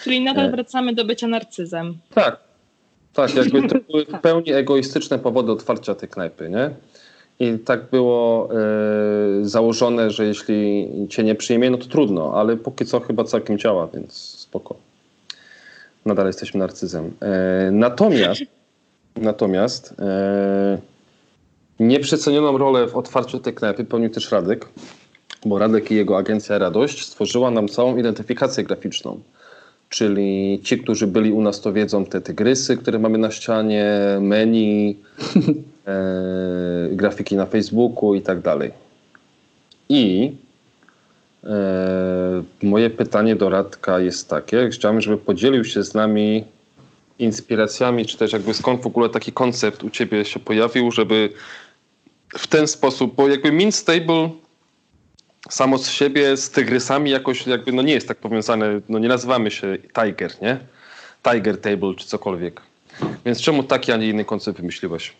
Czyli 0.04 0.24
nadal 0.24 0.46
E. 0.46 0.50
wracamy 0.50 0.94
do 0.94 1.04
bycia 1.04 1.26
narcyzem. 1.28 1.94
Tak. 2.14 2.51
Tak, 3.14 3.34
jakby 3.34 3.68
to 3.68 3.74
były 3.90 4.04
w 4.04 4.20
pełni 4.20 4.52
egoistyczne 4.52 5.18
powody 5.18 5.52
otwarcia 5.52 5.94
tej 5.94 6.08
knajpy, 6.08 6.50
nie? 6.50 6.70
I 7.40 7.58
tak 7.58 7.90
było 7.90 8.48
e, 8.52 8.56
założone, 9.42 10.10
że 10.10 10.26
jeśli 10.26 10.88
cię 11.10 11.24
nie 11.24 11.34
przyjmie, 11.34 11.70
no 11.70 11.78
to 11.78 11.86
trudno, 11.86 12.34
ale 12.34 12.56
póki 12.56 12.86
co 12.86 13.00
chyba 13.00 13.24
całkiem 13.24 13.58
działa, 13.58 13.88
więc 13.94 14.12
spoko. 14.14 14.76
Nadal 16.06 16.26
jesteśmy 16.26 16.60
narcyzem. 16.60 17.12
E, 17.20 17.70
natomiast 17.72 18.42
natomiast 19.16 19.94
e, 19.98 20.78
nieprzecenioną 21.80 22.58
rolę 22.58 22.86
w 22.86 22.96
otwarciu 22.96 23.38
tej 23.38 23.54
knajpy 23.54 23.84
pełnił 23.84 24.10
też 24.10 24.32
Radek, 24.32 24.68
bo 25.44 25.58
Radek 25.58 25.90
i 25.90 25.94
jego 25.94 26.16
agencja 26.18 26.58
Radość 26.58 27.04
stworzyła 27.06 27.50
nam 27.50 27.68
całą 27.68 27.96
identyfikację 27.96 28.64
graficzną 28.64 29.20
czyli 29.92 30.60
ci, 30.64 30.78
którzy 30.78 31.06
byli 31.06 31.32
u 31.32 31.42
nas, 31.42 31.60
to 31.60 31.72
wiedzą 31.72 32.04
te 32.04 32.20
tygrysy, 32.20 32.76
które 32.76 32.98
mamy 32.98 33.18
na 33.18 33.30
ścianie, 33.30 33.86
menu, 34.20 34.96
e, 35.86 36.88
grafiki 36.92 37.36
na 37.36 37.46
Facebooku 37.46 38.14
i 38.14 38.22
tak 38.22 38.40
dalej. 38.40 38.70
I 39.88 40.32
e, 41.44 42.42
moje 42.62 42.90
pytanie 42.90 43.36
do 43.36 43.48
Radka 43.50 44.00
jest 44.00 44.28
takie, 44.28 44.68
chciałbym, 44.68 45.00
żeby 45.00 45.16
podzielił 45.16 45.64
się 45.64 45.82
z 45.82 45.94
nami 45.94 46.44
inspiracjami, 47.18 48.06
czy 48.06 48.18
też 48.18 48.32
jakby 48.32 48.54
skąd 48.54 48.82
w 48.82 48.86
ogóle 48.86 49.08
taki 49.08 49.32
koncept 49.32 49.84
u 49.84 49.90
ciebie 49.90 50.24
się 50.24 50.40
pojawił, 50.40 50.90
żeby 50.90 51.28
w 52.38 52.46
ten 52.46 52.66
sposób, 52.66 53.14
bo 53.14 53.28
jakby 53.28 53.52
Mint 53.52 53.74
Stable 53.74 54.30
samo 55.50 55.78
z 55.78 55.90
siebie 55.90 56.36
z 56.36 56.50
tygrysami 56.50 57.10
jakoś 57.10 57.46
jakby 57.46 57.72
no 57.72 57.82
nie 57.82 57.92
jest 57.92 58.08
tak 58.08 58.18
powiązane, 58.18 58.80
no 58.88 58.98
nie 58.98 59.08
nazywamy 59.08 59.50
się 59.50 59.78
Tiger, 59.94 60.32
nie? 60.42 60.58
Tiger 61.22 61.60
Table 61.60 61.94
czy 61.94 62.06
cokolwiek. 62.06 62.62
Więc 63.26 63.40
czemu 63.40 63.62
taki, 63.62 63.92
a 63.92 63.96
nie 63.96 64.08
inny 64.08 64.24
koncept 64.24 64.58
wymyśliłeś? 64.58 65.12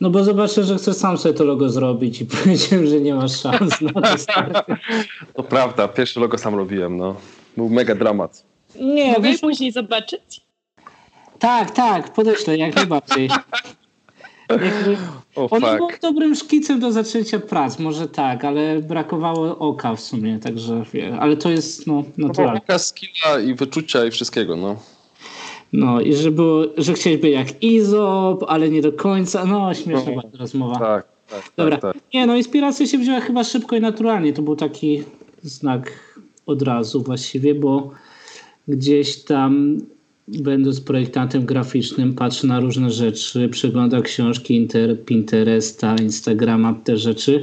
No 0.00 0.10
bo 0.10 0.24
zobaczę, 0.24 0.64
że 0.64 0.76
chcesz 0.76 0.96
sam 0.96 1.18
sobie 1.18 1.34
to 1.34 1.44
logo 1.44 1.68
zrobić 1.70 2.20
i 2.20 2.26
powiedziałem, 2.42 2.86
że 2.86 3.00
nie 3.00 3.14
masz 3.14 3.40
szans 3.40 3.80
na 3.80 3.92
to. 3.92 4.64
To 5.36 5.42
prawda, 5.42 5.88
pierwszy 5.88 6.20
logo 6.20 6.38
sam 6.38 6.54
robiłem, 6.54 6.96
no. 6.96 7.16
Był 7.56 7.68
mega 7.68 7.94
dramat. 7.94 8.42
Nie, 8.80 9.12
Mogę 9.12 9.28
wiesz, 9.28 9.40
później 9.40 9.72
zobaczyć? 9.72 10.40
tak, 11.38 11.70
tak, 11.70 12.12
podeślę 12.12 12.56
jak 12.56 12.74
najbardziej. 12.76 13.30
Jakby, 14.52 14.96
O 15.36 15.50
ono 15.50 15.76
było 15.76 15.88
fuck. 15.88 16.02
dobrym 16.02 16.34
szkicem 16.34 16.80
do 16.80 16.92
zaczęcia 16.92 17.38
prac, 17.40 17.78
może 17.78 18.08
tak, 18.08 18.44
ale 18.44 18.80
brakowało 18.82 19.58
oka 19.58 19.96
w 19.96 20.00
sumie, 20.00 20.38
także 20.38 20.84
wie, 20.92 21.16
ale 21.20 21.36
to 21.36 21.50
jest 21.50 21.86
no, 21.86 22.04
naturalne. 22.18 22.60
Taka 22.60 22.78
skilla 22.78 23.40
i 23.46 23.54
wyczucia 23.54 24.04
i 24.04 24.10
wszystkiego, 24.10 24.56
no. 24.56 24.76
No 25.72 26.00
i 26.00 26.14
że 26.14 26.30
było, 26.30 26.64
że 26.76 26.92
chciałeś 26.92 27.18
być 27.20 27.32
jak 27.32 27.62
Izop, 27.62 28.44
ale 28.48 28.68
nie 28.70 28.82
do 28.82 28.92
końca, 28.92 29.44
no 29.44 29.74
śmieszna 29.74 30.12
No. 30.16 30.22
rozmowa. 30.38 30.78
Tak, 30.78 31.06
tak, 31.30 31.42
Dobra. 31.56 31.76
tak, 31.78 31.94
tak. 31.94 32.02
Nie, 32.14 32.26
no 32.26 32.36
inspiracja 32.36 32.86
się 32.86 32.98
wzięła 32.98 33.20
chyba 33.20 33.44
szybko 33.44 33.76
i 33.76 33.80
naturalnie. 33.80 34.32
To 34.32 34.42
był 34.42 34.56
taki 34.56 35.02
znak 35.42 35.92
od 36.46 36.62
razu 36.62 37.02
właściwie, 37.02 37.54
bo 37.54 37.90
gdzieś 38.68 39.24
tam 39.24 39.78
będąc 40.28 40.80
projektantem 40.80 41.44
graficznym 41.46 42.14
patrzę 42.14 42.46
na 42.46 42.60
różne 42.60 42.90
rzeczy, 42.90 43.48
przeglądam 43.48 44.02
książki, 44.02 44.56
inter, 44.56 45.04
Pinteresta, 45.04 45.96
Instagrama, 46.02 46.74
te 46.84 46.96
rzeczy. 46.96 47.42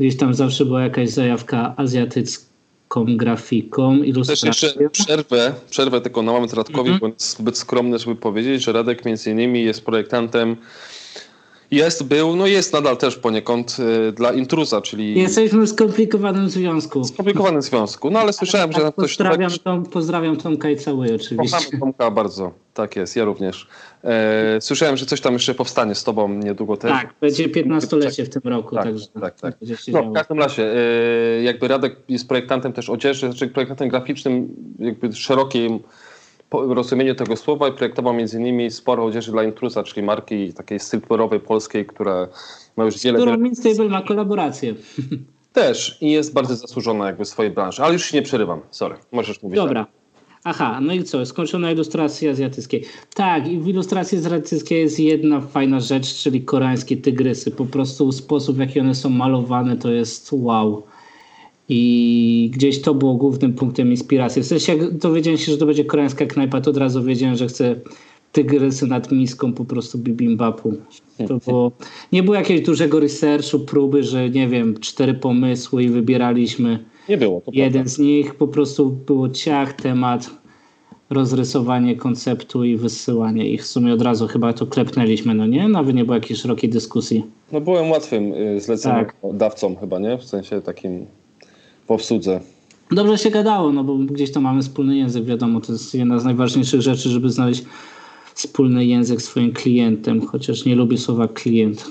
Gdzieś 0.00 0.16
tam 0.16 0.34
zawsze 0.34 0.64
była 0.64 0.82
jakaś 0.82 1.10
zajawka 1.10 1.74
azjatycką 1.76 3.16
grafiką, 3.16 3.98
Też 3.98 4.08
ilustracją. 4.08 4.46
jeszcze 4.48 4.90
przerwę, 4.90 5.54
przerwę 5.70 6.00
tylko 6.00 6.22
na 6.22 6.32
moment 6.32 6.54
Radkowi, 6.54 6.90
Mhm. 6.90 7.00
bo 7.00 7.06
jest 7.06 7.38
zbyt 7.38 7.58
skromny, 7.58 7.98
żeby 7.98 8.16
powiedzieć, 8.16 8.62
że 8.64 8.72
Radek 8.72 9.04
między 9.04 9.30
innymi 9.30 9.62
jest 9.64 9.84
projektantem 9.84 10.56
jest, 11.74 12.02
był, 12.04 12.36
no 12.36 12.46
jest 12.46 12.72
nadal 12.72 12.96
też 12.96 13.16
poniekąd 13.16 13.76
y, 14.08 14.12
dla 14.12 14.32
intruza, 14.32 14.80
czyli 14.82 15.14
Jesteśmy 15.20 15.62
w 15.66 15.68
skomplikowanym 15.68 16.48
związku. 16.50 17.04
skomplikowanym 17.04 17.62
związku. 17.62 18.10
No 18.10 18.18
ale 18.20 18.32
słyszałem, 18.32 18.72
że 18.72 18.80
Tak, 18.80 18.94
ktoś 18.94 19.16
pozdrawiam, 19.16 19.50
Tom, 19.64 19.84
pozdrawiam 19.86 20.36
Tomka 20.36 20.70
i 20.70 20.76
cały 20.76 21.14
oczywiście. 21.14 21.56
Kochamy 21.58 21.80
Tomka 21.80 22.10
bardzo. 22.10 22.52
Tak 22.74 22.96
jest, 22.96 23.16
ja 23.16 23.24
również. 23.24 23.66
E, 24.04 24.60
słyszałem, 24.60 24.96
że 24.96 25.06
coś 25.06 25.20
tam 25.20 25.32
jeszcze 25.32 25.54
powstanie 25.54 25.94
z 25.94 26.04
tobą 26.04 26.28
niedługo 26.28 26.76
też. 26.76 26.90
Tak, 26.90 27.14
będzie 27.20 27.48
15-lecie 27.48 28.24
w 28.24 28.28
tym 28.28 28.42
roku, 28.44 28.74
Tak, 28.74 28.84
także 28.84 29.06
tak, 29.20 29.40
tak. 29.40 29.54
No, 29.88 30.02
w 30.02 30.12
każdym 30.12 30.38
razie, 30.38 30.74
e, 30.74 31.42
jakby 31.42 31.68
Radek 31.68 31.96
jest 32.08 32.28
projektantem 32.28 32.72
też 32.72 32.90
odzieży, 32.90 33.26
znaczy 33.26 33.48
projektantem 33.48 33.88
graficznym, 33.88 34.48
jakby 34.78 35.08
po- 35.08 35.14
rozumieniu 36.62 37.14
tego 37.14 37.36
słowa 37.36 37.68
i 37.68 37.72
projektował 37.72 38.14
między 38.14 38.40
innymi 38.40 38.70
sporo 38.70 39.04
odzieży 39.04 39.32
dla 39.32 39.44
Intrusa, 39.44 39.82
czyli 39.82 40.06
marki 40.06 40.52
takiej 40.52 40.80
streetwearowej 40.80 41.40
polskiej, 41.40 41.86
która 41.86 42.28
ma 42.76 42.84
już 42.84 43.02
wiele, 43.02 43.18
którą 43.18 43.32
wiele 43.32 43.42
Minstable 43.42 43.88
ma 43.88 44.02
kolaborację. 44.02 44.74
też 45.52 45.98
i 46.00 46.10
jest 46.10 46.32
bardzo 46.32 46.56
zasłużona 46.56 47.06
jakby 47.06 47.24
w 47.24 47.28
swojej 47.28 47.52
branży, 47.52 47.82
ale 47.82 47.92
już 47.92 48.04
się 48.04 48.16
nie 48.16 48.22
przerywam, 48.22 48.60
sorry, 48.70 48.94
możesz 49.12 49.42
mówić 49.42 49.56
Dobra. 49.56 49.74
dalej. 49.74 50.04
Aha, 50.46 50.78
no 50.82 50.92
i 50.92 51.04
co? 51.04 51.26
Skończona 51.26 51.70
ilustracja 51.70 52.30
azjatyckiej. 52.30 52.84
Tak, 53.14 53.48
i 53.48 53.58
w 53.58 53.68
ilustracji 53.68 54.18
azjatyckiej 54.18 54.80
jest 54.80 55.00
jedna 55.00 55.40
fajna 55.40 55.80
rzecz, 55.80 56.14
czyli 56.14 56.42
koreańskie 56.42 56.96
tygrysy. 56.96 57.50
Po 57.50 57.64
prostu 57.64 58.12
sposób, 58.12 58.56
w 58.56 58.60
jaki 58.60 58.80
one 58.80 58.94
są 58.94 59.08
malowane, 59.08 59.76
to 59.76 59.90
jest 59.90 60.28
wow. 60.32 60.82
I 61.68 62.50
gdzieś 62.54 62.80
to 62.82 62.94
było 62.94 63.14
głównym 63.14 63.52
punktem 63.54 63.90
inspiracji. 63.90 64.42
W 64.42 64.46
sensie, 64.46 64.74
jak 64.76 64.96
dowiedziałem 64.96 65.38
się, 65.38 65.52
że 65.52 65.58
to 65.58 65.66
będzie 65.66 65.84
koreańska 65.84 66.26
knajpa, 66.26 66.60
to 66.60 66.70
od 66.70 66.76
razu 66.76 67.02
wiedziałem, 67.02 67.36
że 67.36 67.46
chcę 67.46 67.74
tygrysy 68.32 68.86
nad 68.86 69.12
miską 69.12 69.52
po 69.52 69.64
prostu 69.64 69.98
bibimbapu. 69.98 70.72
To 71.28 71.38
było, 71.46 71.72
nie 72.12 72.22
było 72.22 72.36
jakiegoś 72.36 72.66
dużego 72.66 73.00
researchu, 73.00 73.58
próby, 73.60 74.02
że 74.02 74.30
nie 74.30 74.48
wiem, 74.48 74.80
cztery 74.80 75.14
pomysły 75.14 75.84
i 75.84 75.88
wybieraliśmy 75.88 76.84
Nie 77.08 77.18
było, 77.18 77.42
jeden 77.52 77.72
prawda. 77.72 77.90
z 77.90 77.98
nich. 77.98 78.34
Po 78.34 78.48
prostu 78.48 78.90
było 78.90 79.28
ciach, 79.28 79.72
temat, 79.72 80.30
rozrysowanie 81.10 81.96
konceptu 81.96 82.64
i 82.64 82.76
wysyłanie 82.76 83.48
ich. 83.50 83.62
W 83.62 83.66
sumie 83.66 83.92
od 83.92 84.02
razu 84.02 84.26
chyba 84.26 84.52
to 84.52 84.66
klepnęliśmy, 84.66 85.34
no 85.34 85.46
nie? 85.46 85.68
Nawet 85.68 85.96
nie 85.96 86.04
było 86.04 86.14
jakiejś 86.14 86.40
szerokiej 86.40 86.70
dyskusji. 86.70 87.24
No 87.52 87.60
byłem 87.60 87.90
łatwym 87.90 88.32
y, 88.32 88.54
Tak. 88.54 88.62
zleceniodawcą 88.62 89.76
chyba, 89.76 89.98
nie? 89.98 90.18
W 90.18 90.24
sensie 90.24 90.60
takim 90.60 91.06
obsłudze. 91.88 92.40
dobrze 92.90 93.18
się 93.18 93.30
gadało, 93.30 93.72
no 93.72 93.84
bo 93.84 93.96
gdzieś 93.96 94.32
tam 94.32 94.42
mamy 94.42 94.62
wspólny 94.62 94.96
język, 94.96 95.24
wiadomo, 95.24 95.60
to 95.60 95.72
jest 95.72 95.94
jedna 95.94 96.18
z 96.18 96.24
najważniejszych 96.24 96.80
rzeczy, 96.82 97.08
żeby 97.08 97.30
znaleźć 97.30 97.64
wspólny 98.34 98.86
język 98.86 99.22
z 99.22 99.24
swoim 99.24 99.52
klientem, 99.52 100.26
chociaż 100.26 100.64
nie 100.64 100.74
lubię 100.74 100.98
słowa 100.98 101.28
klient. 101.28 101.84